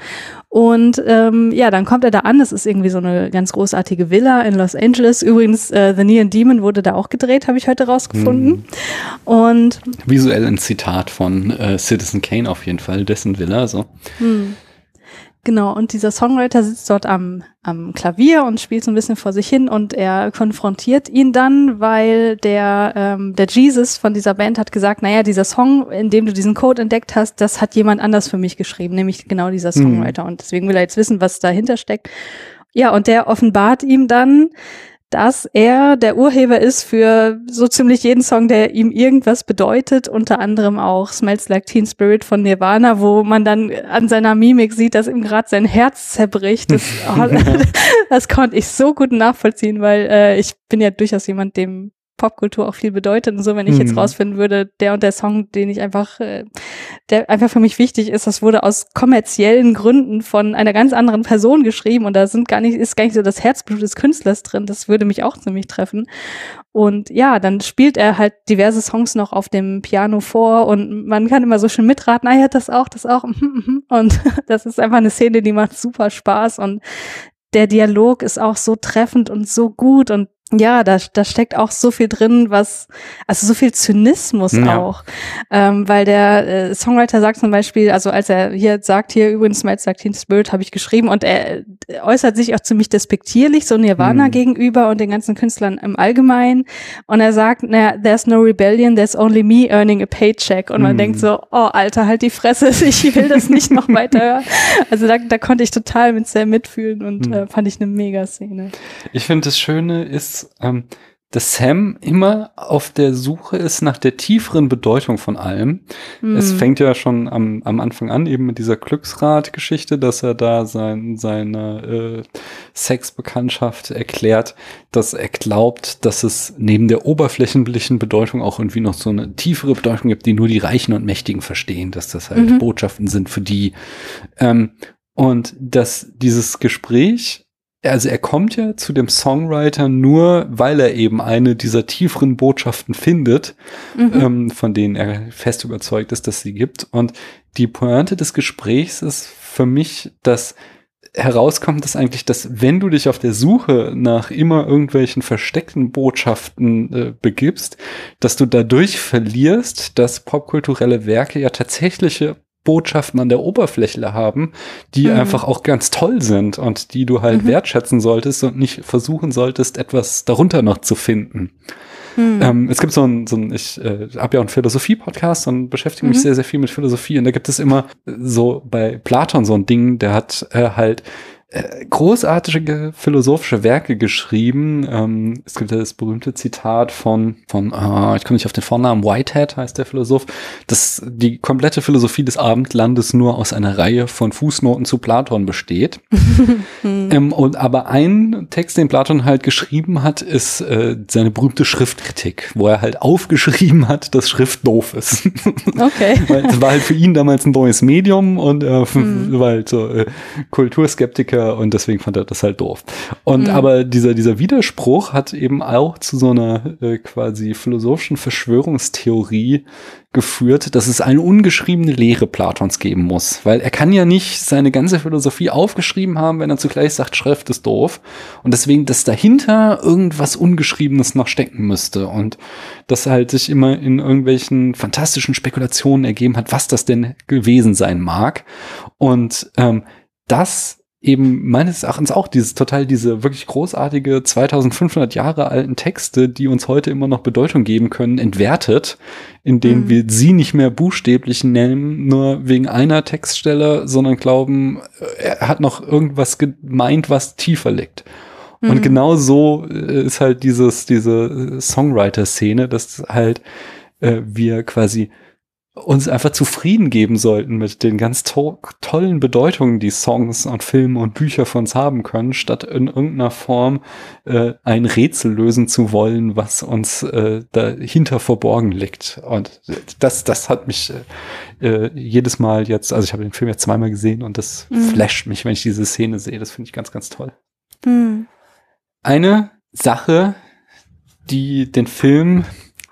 Und 0.49 1.03
ähm, 1.05 1.51
ja, 1.53 1.73
dann 1.73 1.85
kommt 1.85 2.05
er 2.05 2.13
da 2.13 2.21
an. 2.21 2.39
Das 2.39 2.53
ist 2.53 2.65
irgendwie 2.65 2.89
so 2.89 2.99
eine 2.99 3.29
ganz 3.31 3.53
großartige 3.53 4.11
Villa 4.11 4.43
in 4.43 4.55
Los 4.55 4.77
Angeles. 4.77 5.21
Übrigens, 5.21 5.73
äh, 5.73 5.95
The 5.97 6.05
Neon 6.05 6.31
Demon 6.31 6.63
wurde 6.63 6.81
da 6.81 6.95
auch 6.95 7.09
gedreht, 7.09 7.49
habe 7.49 7.59
ich 7.59 7.67
heute 7.67 7.87
rausgefunden. 7.87 8.51
Hm. 8.53 8.65
Und 9.25 9.81
visuell 10.07 10.47
ein 10.47 10.59
Zitat 10.59 11.11
von 11.11 11.51
äh, 11.51 11.77
Citizen 11.77 12.23
Kane 12.23 12.49
auf 12.49 12.67
jeden 12.67 12.79
Fall, 12.79 13.05
dessen 13.05 13.39
Villa 13.41 13.67
so. 13.67 13.87
Hm. 14.19 14.55
Genau, 15.45 15.75
und 15.75 15.93
dieser 15.93 16.11
Songwriter 16.11 16.63
sitzt 16.63 16.89
dort 16.89 17.05
am, 17.05 17.45
am 17.63 17.93
Klavier 17.93 18.45
und 18.45 18.61
spielt 18.61 18.83
so 18.83 18.91
ein 18.91 18.95
bisschen 18.95 19.15
vor 19.15 19.35
sich 19.35 19.47
hin 19.47 19.69
und 19.69 19.93
er 19.93 20.33
konfrontiert 20.33 21.11
ihn 21.11 21.35
dann, 21.35 21.81
weil 21.81 22.39
der, 22.39 22.95
ähm, 22.97 23.37
der 23.37 23.47
Jesus 23.49 23.99
von 23.99 24.15
dieser 24.15 24.33
Band 24.33 24.59
hat 24.59 24.73
gesagt, 24.73 25.03
naja, 25.03 25.23
dieser 25.23 25.45
Song, 25.45 25.93
in 25.93 26.09
dem 26.09 26.25
du 26.25 26.33
diesen 26.33 26.55
Code 26.55 26.81
entdeckt 26.81 27.15
hast, 27.15 27.43
das 27.43 27.61
hat 27.61 27.75
jemand 27.75 28.01
anders 28.01 28.27
für 28.27 28.39
mich 28.39 28.57
geschrieben, 28.57 28.95
nämlich 28.95 29.29
genau 29.29 29.51
dieser 29.51 29.69
mhm. 29.69 29.83
Songwriter. 29.83 30.23
Mhm. 30.23 30.29
Und 30.31 30.41
deswegen 30.41 30.67
will 30.67 30.77
er 30.77 30.83
jetzt 30.83 30.97
wissen, 30.97 31.21
was 31.21 31.41
dahinter 31.41 31.77
steckt. 31.77 32.09
Ja, 32.73 32.95
und 32.95 33.07
der 33.07 33.29
offenbart 33.29 33.83
ihm 33.83 34.09
dann, 34.09 34.49
dass 35.15 35.47
er 35.53 35.97
der 35.97 36.17
Urheber 36.17 36.61
ist 36.61 36.83
für 36.83 37.41
so 37.49 37.69
ziemlich 37.69 38.03
jeden 38.03 38.23
Song, 38.23 38.49
der 38.49 38.75
ihm 38.75 38.91
irgendwas 38.91 39.45
bedeutet, 39.45 40.09
unter 40.09 40.41
anderem 40.41 40.81
auch 40.81 41.13
Smells 41.13 41.49
Like 41.49 41.67
Teen 41.67 41.87
Spirit 41.87 42.25
von 42.25 42.43
Nirvana, 42.43 42.99
wo 42.99 43.23
man 43.23 43.45
dann 43.45 43.71
an 43.89 44.09
seiner 44.09 44.35
Mimik 44.35 44.73
sieht, 44.73 44.97
dass 44.97 45.07
ihm 45.07 45.23
gerade 45.23 45.49
sein 45.49 45.67
Herz 45.67 46.11
zerbricht. 46.11 46.73
Das, 46.73 46.83
oh, 47.09 47.29
das 48.11 48.27
konnte 48.27 48.57
ich 48.57 48.67
so 48.67 48.93
gut 48.93 49.13
nachvollziehen, 49.13 49.81
weil 49.81 50.09
äh, 50.11 50.41
ich 50.41 50.55
bin 50.69 50.81
ja 50.81 50.91
durchaus 50.91 51.29
jemand, 51.29 51.57
dem 51.57 51.93
Popkultur 52.17 52.69
auch 52.69 52.75
viel 52.75 52.93
bedeutet 52.93 53.37
und 53.37 53.43
so, 53.43 53.57
wenn 53.57 53.67
ich 53.67 53.79
jetzt 53.79 53.93
mhm. 53.93 53.99
rausfinden 53.99 54.39
würde, 54.39 54.71
der 54.81 54.95
und 54.95 55.03
der 55.03 55.13
Song, 55.13 55.51
den 55.51 55.69
ich 55.69 55.81
einfach, 55.81 56.21
äh, 56.21 56.45
der 57.11 57.29
einfach 57.29 57.51
für 57.51 57.61
mich 57.61 57.79
wichtig 57.79 58.09
ist, 58.09 58.27
das 58.27 58.41
wurde 58.41 58.63
aus 58.63 58.87
kommerziellen 58.95 59.75
Gründen 59.75 60.23
von 60.23 60.55
einer 60.55 60.73
ganz 60.73 60.93
anderen 60.93 61.23
Person 61.23 61.65
geschrieben 61.65 62.05
und 62.05 62.15
da 62.15 62.27
sind 62.27 62.47
gar 62.47 62.61
nicht, 62.61 62.77
ist 62.77 62.97
gar 62.97 63.05
nicht 63.05 63.15
so 63.15 63.23
das 63.23 63.43
Herzblut 63.43 63.83
des 63.83 63.97
Künstlers 63.97 64.43
drin, 64.43 64.67
das 64.67 64.89
würde 64.89 65.05
mich 65.05 65.23
auch 65.25 65.37
ziemlich 65.37 65.67
treffen. 65.67 66.07
Und 66.71 67.11
ja, 67.11 67.39
dann 67.39 67.61
spielt 67.61 67.97
er 67.97 68.19
halt 68.19 68.35
diverse 68.49 68.83
Songs 68.83 69.15
noch 69.15 69.33
auf 69.33 69.49
dem 69.49 69.83
Piano 69.83 70.21
vor 70.21 70.67
und 70.67 71.07
man 71.07 71.29
kann 71.29 71.43
immer 71.43 71.59
so 71.59 71.69
schön 71.69 71.87
mitraten, 71.87 72.29
ah 72.29 72.37
ja, 72.37 72.49
das 72.49 72.71
auch, 72.71 72.89
das 72.89 73.07
auch. 73.07 73.25
Und 73.25 74.21
das 74.47 74.67
ist 74.67 74.81
einfach 74.81 74.99
eine 74.99 75.11
Szene, 75.11 75.43
die 75.43 75.53
macht 75.53 75.77
super 75.77 76.11
Spaß 76.11 76.59
und 76.59 76.81
der 77.55 77.67
Dialog 77.67 78.23
ist 78.23 78.41
auch 78.41 78.57
so 78.57 78.77
treffend 78.77 79.31
und 79.31 79.49
so 79.49 79.71
gut 79.71 80.11
und 80.11 80.29
ja, 80.59 80.85
da, 80.85 80.99
da 81.13 81.25
steckt 81.25 81.57
auch 81.57 81.71
so 81.71 81.91
viel 81.91 82.09
drin, 82.09 82.51
was, 82.51 82.89
also 83.27 83.47
so 83.47 83.55
viel 83.55 83.73
Zynismus 83.73 84.53
ja. 84.53 84.79
auch. 84.79 85.05
Ähm, 85.51 85.89
weil 85.89 86.05
der 86.05 86.47
äh, 86.47 86.75
Songwriter 86.75 87.21
sagt 87.21 87.39
zum 87.39 87.51
Beispiel, 87.51 87.91
also 87.91 88.11
als 88.11 88.29
er 88.29 88.51
hier 88.51 88.79
sagt, 88.83 89.13
hier 89.13 89.31
übrigens 89.31 89.63
Like 89.63 89.99
Teen 89.99 90.15
Spirit 90.15 90.53
habe 90.53 90.63
ich 90.63 90.71
geschrieben 90.71 91.09
und 91.09 91.25
er 91.25 91.59
äh, 91.59 91.65
äußert 92.03 92.37
sich 92.37 92.55
auch 92.55 92.61
ziemlich 92.61 92.89
despektierlich 92.89 93.67
so 93.67 93.77
Nirvana 93.77 94.27
mhm. 94.27 94.31
gegenüber 94.31 94.89
und 94.89 95.01
den 95.01 95.11
ganzen 95.11 95.35
Künstlern 95.35 95.79
im 95.79 95.99
Allgemeinen. 95.99 96.65
Und 97.07 97.21
er 97.21 97.33
sagt, 97.33 97.63
naja, 97.63 97.97
there's 98.03 98.27
no 98.27 98.41
rebellion, 98.41 98.97
there's 98.97 99.17
only 99.17 99.43
me 99.43 99.69
earning 99.69 100.03
a 100.03 100.07
paycheck. 100.07 100.71
Und 100.71 100.83
man 100.83 100.95
mhm. 100.95 100.99
denkt 100.99 101.19
so, 101.19 101.41
oh 101.51 101.69
Alter, 101.73 102.07
halt 102.07 102.23
die 102.23 102.31
Fresse, 102.31 102.69
ich 102.85 103.15
will 103.15 103.29
das 103.29 103.49
nicht 103.49 103.71
noch 103.71 103.89
weiter 103.95 104.21
hören. 104.21 104.45
Also 104.91 105.07
da, 105.07 105.19
da 105.19 105.39
konnte 105.39 105.65
ich 105.65 105.71
total 105.71 106.13
mit 106.13 106.27
Sam 106.27 106.51
mitfühlen 106.51 107.03
und 107.03 107.27
mhm. 107.27 107.33
äh, 107.33 107.47
fand 107.47 107.69
ich 107.69 107.81
eine 107.81 107.87
mega 107.87 108.27
Szene. 108.27 108.71
Ich 109.13 109.25
finde, 109.25 109.47
das 109.47 109.59
Schöne 109.59 110.05
ist, 110.05 110.44
ähm, 110.61 110.85
dass 111.35 111.57
Sam 111.57 111.99
immer 112.01 112.53
auf 112.55 112.91
der 112.91 113.13
Suche 113.13 113.57
ist 113.57 113.83
nach 113.83 113.99
der 113.99 114.17
tieferen 114.17 114.69
Bedeutung 114.69 115.19
von 115.19 115.37
allem. 115.37 115.81
Mm. 116.21 116.37
Es 116.37 116.53
fängt 116.53 116.79
ja 116.79 116.95
schon 116.95 117.29
am, 117.29 117.61
am 117.65 117.81
Anfang 117.81 118.13
an, 118.13 118.27
eben 118.27 118.47
mit 118.47 118.59
dieser 118.59 118.77
Glücksrad-Geschichte, 118.77 119.99
dass 119.99 120.23
er 120.23 120.35
da 120.35 120.65
sein, 120.65 121.17
seine 121.17 122.23
äh, 122.23 122.23
Sexbekanntschaft 122.73 123.91
erklärt, 123.91 124.55
dass 124.93 125.13
er 125.13 125.29
glaubt, 125.29 126.05
dass 126.05 126.23
es 126.23 126.55
neben 126.57 126.87
der 126.87 127.05
oberflächlichen 127.05 127.99
Bedeutung 127.99 128.41
auch 128.41 128.61
irgendwie 128.61 128.81
noch 128.81 128.95
so 128.95 129.11
eine 129.11 129.35
tiefere 129.35 129.75
Bedeutung 129.75 130.11
gibt, 130.11 130.27
die 130.27 130.35
nur 130.35 130.47
die 130.47 130.59
Reichen 130.59 130.93
und 130.93 131.05
Mächtigen 131.05 131.43
verstehen, 131.43 131.91
dass 131.91 132.07
das 132.07 132.31
halt 132.31 132.49
mhm. 132.49 132.59
Botschaften 132.61 133.09
sind 133.09 133.29
für 133.29 133.41
die. 133.41 133.73
Ähm, 134.39 134.71
und 135.15 135.55
dass 135.59 136.13
dieses 136.15 136.61
Gespräch 136.61 137.44
also 137.85 138.09
er 138.09 138.19
kommt 138.19 138.57
ja 138.57 138.77
zu 138.77 138.93
dem 138.93 139.09
Songwriter 139.09 139.89
nur, 139.89 140.47
weil 140.51 140.81
er 140.81 140.95
eben 140.95 141.21
eine 141.21 141.57
dieser 141.57 141.87
tieferen 141.87 142.37
Botschaften 142.37 142.95
findet, 142.95 143.55
mhm. 143.97 144.13
ähm, 144.15 144.51
von 144.51 144.75
denen 144.75 144.97
er 144.97 145.31
fest 145.31 145.65
überzeugt 145.65 146.13
ist, 146.13 146.27
dass 146.27 146.41
sie 146.41 146.55
gibt. 146.55 146.87
Und 146.91 147.13
die 147.57 147.67
Pointe 147.67 148.17
des 148.17 148.35
Gesprächs 148.35 149.03
ist 149.03 149.27
für 149.27 149.67
mich, 149.67 150.13
dass 150.23 150.55
herauskommt, 151.17 151.85
dass 151.85 151.95
eigentlich, 151.95 152.25
dass 152.25 152.61
wenn 152.61 152.81
du 152.81 152.89
dich 152.89 153.09
auf 153.09 153.19
der 153.19 153.33
Suche 153.33 153.93
nach 153.95 154.31
immer 154.31 154.67
irgendwelchen 154.67 155.23
versteckten 155.23 155.93
Botschaften 155.93 156.93
äh, 156.93 157.15
begibst, 157.21 157.77
dass 158.19 158.37
du 158.37 158.47
dadurch 158.47 158.99
verlierst, 158.99 159.99
dass 159.99 160.21
popkulturelle 160.21 161.07
Werke 161.07 161.39
ja 161.39 161.51
tatsächliche 161.51 162.37
Botschaften 162.65 163.21
an 163.21 163.29
der 163.29 163.41
Oberfläche 163.41 164.13
haben, 164.13 164.53
die 164.95 165.07
mhm. 165.07 165.17
einfach 165.17 165.45
auch 165.45 165.63
ganz 165.63 165.91
toll 165.91 166.23
sind 166.23 166.59
und 166.59 166.95
die 166.95 167.07
du 167.07 167.23
halt 167.23 167.45
mhm. 167.45 167.49
wertschätzen 167.49 168.01
solltest 168.01 168.43
und 168.43 168.59
nicht 168.59 168.85
versuchen 168.85 169.33
solltest, 169.33 169.79
etwas 169.79 170.25
darunter 170.25 170.63
noch 170.63 170.79
zu 170.79 170.95
finden. 170.95 171.51
Mhm. 172.17 172.41
Ähm, 172.43 172.69
es 172.71 172.81
gibt 172.81 172.93
so 172.93 173.05
ein, 173.07 173.27
so 173.27 173.37
ein 173.37 173.53
ich 173.53 173.81
äh, 173.83 174.09
habe 174.17 174.37
ja 174.37 174.41
einen 174.41 174.49
Philosophie-Podcast 174.49 175.47
und 175.49 175.69
beschäftige 175.69 176.07
mich 176.07 176.19
mhm. 176.19 176.23
sehr, 176.23 176.35
sehr 176.35 176.45
viel 176.45 176.61
mit 176.61 176.71
Philosophie 176.71 177.19
und 177.19 177.25
da 177.25 177.31
gibt 177.31 177.49
es 177.49 177.59
immer 177.59 177.87
so 178.07 178.63
bei 178.69 178.99
Platon 179.03 179.45
so 179.45 179.55
ein 179.55 179.67
Ding, 179.67 179.99
der 179.99 180.15
hat 180.15 180.47
äh, 180.53 180.71
halt 180.71 181.03
äh, 181.49 181.85
großartige 181.89 182.93
philosophische 182.97 183.63
Werke 183.63 183.97
geschrieben. 183.97 184.87
Ähm, 184.91 185.43
es 185.45 185.55
gibt 185.55 185.71
ja 185.71 185.77
das 185.77 185.95
berühmte 185.95 186.35
Zitat 186.35 186.91
von, 186.91 187.37
von 187.47 187.73
äh, 187.73 188.17
ich 188.17 188.25
komme 188.25 188.35
nicht 188.35 188.47
auf 188.47 188.53
den 188.53 188.63
Vornamen, 188.63 189.05
Whitehead 189.05 189.57
heißt 189.57 189.79
der 189.79 189.87
Philosoph, 189.87 190.27
dass 190.67 191.03
die 191.07 191.39
komplette 191.39 191.81
Philosophie 191.81 192.25
des 192.25 192.39
Abendlandes 192.39 193.15
nur 193.15 193.39
aus 193.39 193.53
einer 193.53 193.79
Reihe 193.79 194.09
von 194.09 194.33
Fußnoten 194.33 194.85
zu 194.85 194.99
Platon 194.99 195.47
besteht. 195.47 196.01
ähm, 196.85 197.33
und 197.33 197.57
aber 197.57 197.87
ein 197.87 198.49
Text, 198.51 198.77
den 198.77 198.89
Platon 198.89 199.25
halt 199.25 199.43
geschrieben 199.43 200.03
hat, 200.03 200.23
ist 200.23 200.61
äh, 200.61 200.97
seine 201.09 201.31
berühmte 201.31 201.65
Schriftkritik, 201.65 202.51
wo 202.55 202.69
er 202.69 202.81
halt 202.81 203.01
aufgeschrieben 203.01 203.87
hat, 203.87 204.15
dass 204.15 204.29
Schrift 204.29 204.67
doof 204.67 204.95
ist. 204.95 205.27
okay. 205.67 206.21
Weil 206.29 206.47
es 206.47 206.61
war 206.61 206.71
halt 206.71 206.83
für 206.83 206.95
ihn 206.95 207.15
damals 207.15 207.47
ein 207.47 207.53
neues 207.53 207.83
Medium 207.83 208.39
und 208.39 208.63
er 208.63 208.87
hm. 208.87 209.39
war 209.39 209.51
halt 209.51 209.69
so 209.69 209.89
äh, 209.89 210.07
Kulturskeptiker 210.51 211.34
und 211.39 211.75
deswegen 211.75 212.01
fand 212.01 212.17
er 212.17 212.25
das 212.25 212.43
halt 212.43 212.61
doof. 212.61 212.85
Und 213.25 213.45
mhm. 213.45 213.51
aber 213.51 213.85
dieser, 213.85 214.15
dieser 214.15 214.39
Widerspruch 214.39 215.13
hat 215.13 215.33
eben 215.33 215.63
auch 215.63 215.99
zu 215.99 216.19
so 216.19 216.31
einer 216.31 216.77
äh, 216.81 216.99
quasi 216.99 217.55
philosophischen 217.55 218.17
Verschwörungstheorie 218.17 219.65
geführt, 220.15 220.75
dass 220.75 220.87
es 220.87 221.03
eine 221.03 221.21
ungeschriebene 221.21 221.93
Lehre 221.93 222.27
Platons 222.27 222.79
geben 222.79 223.03
muss. 223.03 223.41
Weil 223.45 223.61
er 223.61 223.71
kann 223.71 223.93
ja 223.93 224.07
nicht 224.07 224.41
seine 224.41 224.71
ganze 224.71 225.01
Philosophie 225.01 225.51
aufgeschrieben 225.51 226.19
haben, 226.19 226.39
wenn 226.39 226.49
er 226.49 226.57
zugleich 226.57 226.95
sagt, 226.95 227.17
Schrift 227.17 227.51
ist 227.51 227.67
doof. 227.67 228.01
Und 228.43 228.55
deswegen, 228.55 228.87
dass 228.87 229.05
dahinter 229.05 229.81
irgendwas 229.83 230.37
Ungeschriebenes 230.37 231.15
noch 231.15 231.27
stecken 231.27 231.67
müsste. 231.67 232.07
Und 232.07 232.39
das 232.87 233.07
halt 233.07 233.33
sich 233.33 233.51
immer 233.51 233.79
in 233.79 233.99
irgendwelchen 233.99 234.75
fantastischen 234.75 235.35
Spekulationen 235.35 236.05
ergeben 236.05 236.37
hat, 236.37 236.53
was 236.53 236.69
das 236.69 236.85
denn 236.85 237.15
gewesen 237.27 237.75
sein 237.75 238.01
mag. 238.01 238.45
Und 238.99 239.51
ähm, 239.57 239.83
das 240.29 240.84
eben 241.05 241.49
meines 241.49 241.83
Erachtens 241.83 242.11
auch 242.11 242.29
dieses 242.29 242.55
total 242.55 242.87
diese 242.87 243.23
wirklich 243.23 243.47
großartige 243.47 244.23
2500 244.23 245.15
Jahre 245.15 245.49
alten 245.49 245.77
Texte, 245.77 246.29
die 246.29 246.49
uns 246.49 246.67
heute 246.67 246.91
immer 246.91 247.09
noch 247.09 247.21
Bedeutung 247.21 247.65
geben 247.65 247.91
können, 247.91 248.19
entwertet, 248.19 248.97
indem 249.43 249.81
mhm. 249.81 249.89
wir 249.91 250.05
sie 250.09 250.33
nicht 250.33 250.55
mehr 250.55 250.71
buchstäblich 250.71 251.45
nennen, 251.45 252.07
nur 252.07 252.49
wegen 252.49 252.67
einer 252.69 253.05
Textstelle, 253.05 253.87
sondern 253.87 254.17
glauben, 254.17 254.81
er 255.19 255.47
hat 255.47 255.61
noch 255.61 255.87
irgendwas 255.87 256.39
gemeint, 256.39 257.11
was 257.11 257.37
tiefer 257.37 257.71
liegt. 257.71 258.05
Mhm. 258.63 258.71
Und 258.71 258.83
genau 258.83 259.17
so 259.17 259.67
äh, 259.71 260.05
ist 260.05 260.23
halt 260.23 260.43
dieses, 260.43 260.87
diese 260.87 261.61
Songwriter-Szene, 261.61 262.67
dass 262.67 263.03
halt 263.09 263.43
äh, 264.01 264.23
wir 264.25 264.63
quasi 264.63 265.11
uns 265.75 266.07
einfach 266.07 266.31
zufrieden 266.31 266.89
geben 266.89 267.17
sollten 267.17 267.57
mit 267.57 267.83
den 267.83 267.99
ganz 267.99 268.23
to 268.23 268.61
tollen 268.81 269.19
Bedeutungen, 269.19 269.81
die 269.81 269.91
Songs 269.91 270.47
und 270.47 270.63
Filme 270.63 271.01
und 271.01 271.15
Bücher 271.15 271.47
von 271.47 271.63
uns 271.63 271.75
haben 271.75 272.05
können, 272.05 272.33
statt 272.33 272.63
in 272.63 272.87
irgendeiner 272.87 273.33
Form 273.33 273.81
äh, 274.25 274.55
ein 274.63 274.85
Rätsel 274.85 275.33
lösen 275.33 275.67
zu 275.67 275.91
wollen, 275.91 276.37
was 276.37 276.63
uns 276.63 277.03
äh, 277.03 277.43
dahinter 277.51 278.21
verborgen 278.21 278.71
liegt. 278.71 279.21
Und 279.27 279.63
das, 279.99 280.23
das 280.23 280.49
hat 280.49 280.69
mich 280.69 280.93
äh, 281.61 281.67
äh 281.67 281.91
jedes 281.95 282.39
Mal 282.39 282.69
jetzt, 282.69 282.93
also 282.93 283.05
ich 283.05 283.13
habe 283.13 283.25
den 283.25 283.33
Film 283.33 283.49
jetzt 283.49 283.63
zweimal 283.63 283.91
gesehen 283.91 284.23
und 284.23 284.39
das 284.39 284.69
mhm. 284.71 284.81
flasht 284.91 285.27
mich, 285.27 285.45
wenn 285.45 285.53
ich 285.53 285.63
diese 285.63 285.85
Szene 285.85 286.21
sehe. 286.21 286.39
Das 286.39 286.53
finde 286.53 286.69
ich 286.69 286.73
ganz, 286.73 286.93
ganz 286.93 287.11
toll. 287.11 287.33
Mhm. 287.85 288.29
Eine 289.03 289.51
Sache, 289.73 290.37
die 291.31 291.73
den 291.73 291.89
Film 291.89 292.45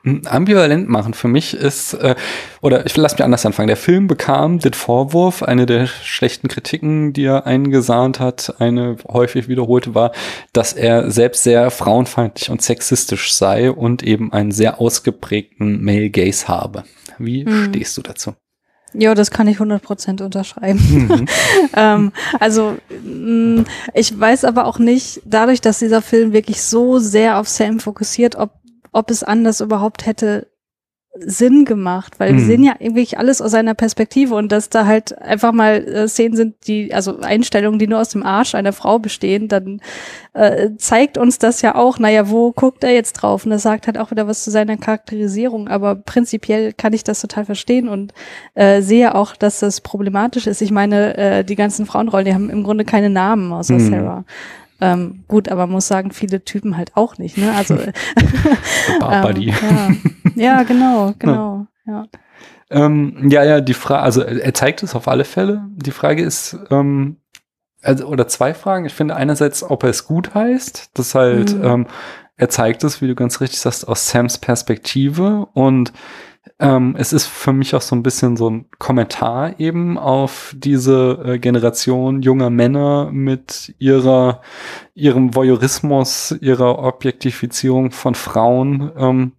ambivalent 0.05 0.89
machen 0.89 1.15
für 1.15 1.29
mich 1.29 1.55
ist, 1.55 1.95
äh, 1.95 2.15
oder 2.61 2.87
ich 2.87 2.97
lass 2.97 3.13
mich 3.13 3.23
anders 3.23 3.47
anfangen. 3.47 3.69
Der 3.69 3.77
Film 3.77 4.07
bekam 4.07 4.59
den 4.59 4.73
Vorwurf, 4.73 5.43
eine 5.43 5.67
der 5.67 5.87
schlechten 5.87 6.49
Kritiken, 6.49 7.13
die 7.13 7.25
er 7.25 7.47
eingesahnt 7.47 8.19
hat, 8.19 8.57
eine 8.59 8.97
häufig 9.09 9.49
wiederholte 9.49 9.95
war, 9.95 10.13
dass 10.53 10.73
er 10.73 11.11
selbst 11.11 11.45
sehr 11.45 11.71
frauenfeindlich 11.71 12.51
und 12.51 12.63
sexistisch 12.63 13.33
sei 13.35 13.71
und 13.71 14.03
eben 14.03 14.33
einen 14.33 14.53
sehr 14.53 14.81
ausgeprägten 14.81 15.83
Male 15.83 16.11
Gaze 16.11 16.49
habe. 16.49 16.85
Wie 17.19 17.45
hm. 17.45 17.67
stehst 17.69 17.97
du 17.97 18.03
dazu? 18.03 18.35
Ja, 18.95 19.15
das 19.15 19.31
kann 19.31 19.49
ich 19.49 19.59
100% 19.59 20.23
unterschreiben. 20.23 20.81
Mhm. 21.09 21.27
ähm, 21.77 22.13
also 22.39 22.77
mh, 22.91 23.61
mm, 23.61 23.65
ich 23.95 24.19
weiß 24.19 24.45
aber 24.45 24.67
auch 24.67 24.79
nicht, 24.79 25.23
dadurch, 25.25 25.61
dass 25.61 25.79
dieser 25.79 26.03
Film 26.03 26.33
wirklich 26.33 26.63
so 26.63 26.99
sehr 26.99 27.39
auf 27.39 27.49
Sam 27.49 27.81
fokussiert, 27.81 28.37
ob 28.37 28.51
ob 28.93 29.11
es 29.11 29.23
anders 29.23 29.61
überhaupt 29.61 30.07
hätte 30.07 30.53
Sinn 31.15 31.67
gemacht, 31.67 32.19
weil 32.19 32.33
mhm. 32.33 32.39
wir 32.39 32.45
sehen 32.47 32.65
ja 32.65 32.75
wirklich 32.81 33.19
alles 33.19 33.43
aus 33.43 33.51
seiner 33.51 33.75
Perspektive 33.75 34.35
und 34.35 34.51
dass 34.51 34.71
da 34.71 34.87
halt 34.87 35.21
einfach 35.21 35.53
mal 35.53 35.87
äh, 35.87 36.09
Szenen 36.09 36.37
sind, 36.37 36.67
die, 36.67 36.95
also 36.95 37.19
Einstellungen, 37.21 37.79
die 37.79 37.87
nur 37.87 38.01
aus 38.01 38.09
dem 38.09 38.23
Arsch 38.23 38.55
einer 38.55 38.73
Frau 38.73 38.99
bestehen, 38.99 39.47
dann 39.47 39.83
äh, 40.33 40.71
zeigt 40.79 41.19
uns 41.19 41.39
das 41.39 41.61
ja 41.61 41.75
auch, 41.75 41.99
naja, 41.99 42.31
wo 42.31 42.53
guckt 42.53 42.83
er 42.83 42.95
jetzt 42.95 43.13
drauf? 43.13 43.45
Und 43.45 43.51
das 43.51 43.63
sagt 43.63 43.89
halt 43.89 43.99
auch 43.99 44.11
wieder 44.11 44.27
was 44.27 44.43
zu 44.43 44.51
seiner 44.51 44.79
Charakterisierung, 44.79 45.69
aber 45.69 45.97
prinzipiell 45.97 46.73
kann 46.73 46.95
ich 46.95 47.05
das 47.05 47.21
total 47.21 47.45
verstehen 47.45 47.91
und 47.91 48.15
äh, 48.55 48.81
sehe 48.81 49.15
auch, 49.15 49.37
dass 49.37 49.61
das 49.61 49.83
problematisch 49.83 50.47
ist. 50.47 50.63
Ich 50.63 50.71
meine, 50.71 51.15
äh, 51.19 51.45
die 51.45 51.57
ganzen 51.57 51.85
Frauenrollen, 51.85 52.25
die 52.25 52.35
haben 52.35 52.49
im 52.49 52.63
Grunde 52.63 52.87
keine 52.87 53.11
Namen 53.11 53.53
außer 53.53 53.75
mhm. 53.75 53.91
Sarah. 53.91 54.25
Ähm, 54.83 55.23
gut, 55.29 55.49
aber 55.49 55.69
muss 55.69 55.87
sagen, 55.87 56.11
viele 56.11 56.45
Typen 56.45 56.77
halt 56.77 56.97
auch 56.97 57.17
nicht, 57.17 57.39
ne? 57.39 57.55
Also 57.55 57.75
ähm, 57.79 59.37
ja. 59.39 59.55
ja, 60.35 60.63
genau, 60.65 61.15
genau, 61.21 61.69
ja. 61.87 62.07
Ähm, 62.69 63.29
ja, 63.31 63.45
ja, 63.45 63.61
die 63.61 63.75
Frage, 63.75 64.03
also 64.03 64.23
er 64.23 64.55
zeigt 64.55 64.83
es 64.83 64.97
auf 64.97 65.07
alle 65.07 65.25
Fälle. 65.25 65.65
Die 65.77 65.93
Frage 65.93 66.25
ist, 66.25 66.59
ähm, 66.71 67.19
also, 67.81 68.07
oder 68.07 68.27
zwei 68.27 68.55
Fragen. 68.55 68.85
Ich 68.85 68.95
finde 68.95 69.15
einerseits, 69.15 69.63
ob 69.63 69.85
er 69.85 69.91
es 69.91 70.05
gut 70.05 70.35
heißt, 70.35 70.91
das 70.95 71.15
halt, 71.15 71.57
mhm. 71.57 71.65
ähm, 71.65 71.87
er 72.37 72.49
zeigt 72.49 72.83
es, 72.83 73.01
wie 73.01 73.07
du 73.07 73.15
ganz 73.15 73.41
richtig 73.41 73.61
sagst, 73.61 73.87
aus 73.87 74.09
Sams 74.09 74.39
Perspektive 74.39 75.47
und 75.53 75.93
ähm, 76.59 76.97
es 76.99 77.13
ist 77.13 77.27
für 77.27 77.53
mich 77.53 77.75
auch 77.75 77.83
so 77.83 77.95
ein 77.95 78.03
bisschen 78.03 78.37
so 78.37 78.51
ein 78.51 78.67
Kommentar 78.79 79.61
eben 79.61 79.97
auf 79.97 80.55
diese 80.57 81.21
äh, 81.25 81.39
Generation 81.39 82.23
junger 82.23 82.51
Männer 82.51 83.11
mit 83.13 83.75
ihrer, 83.79 84.41
ihrem 84.95 85.35
Voyeurismus, 85.35 86.35
ihrer 86.41 86.81
Objektifizierung 86.81 87.93
von 87.93 88.15
Frauen, 88.15 88.91
ähm, 88.97 89.33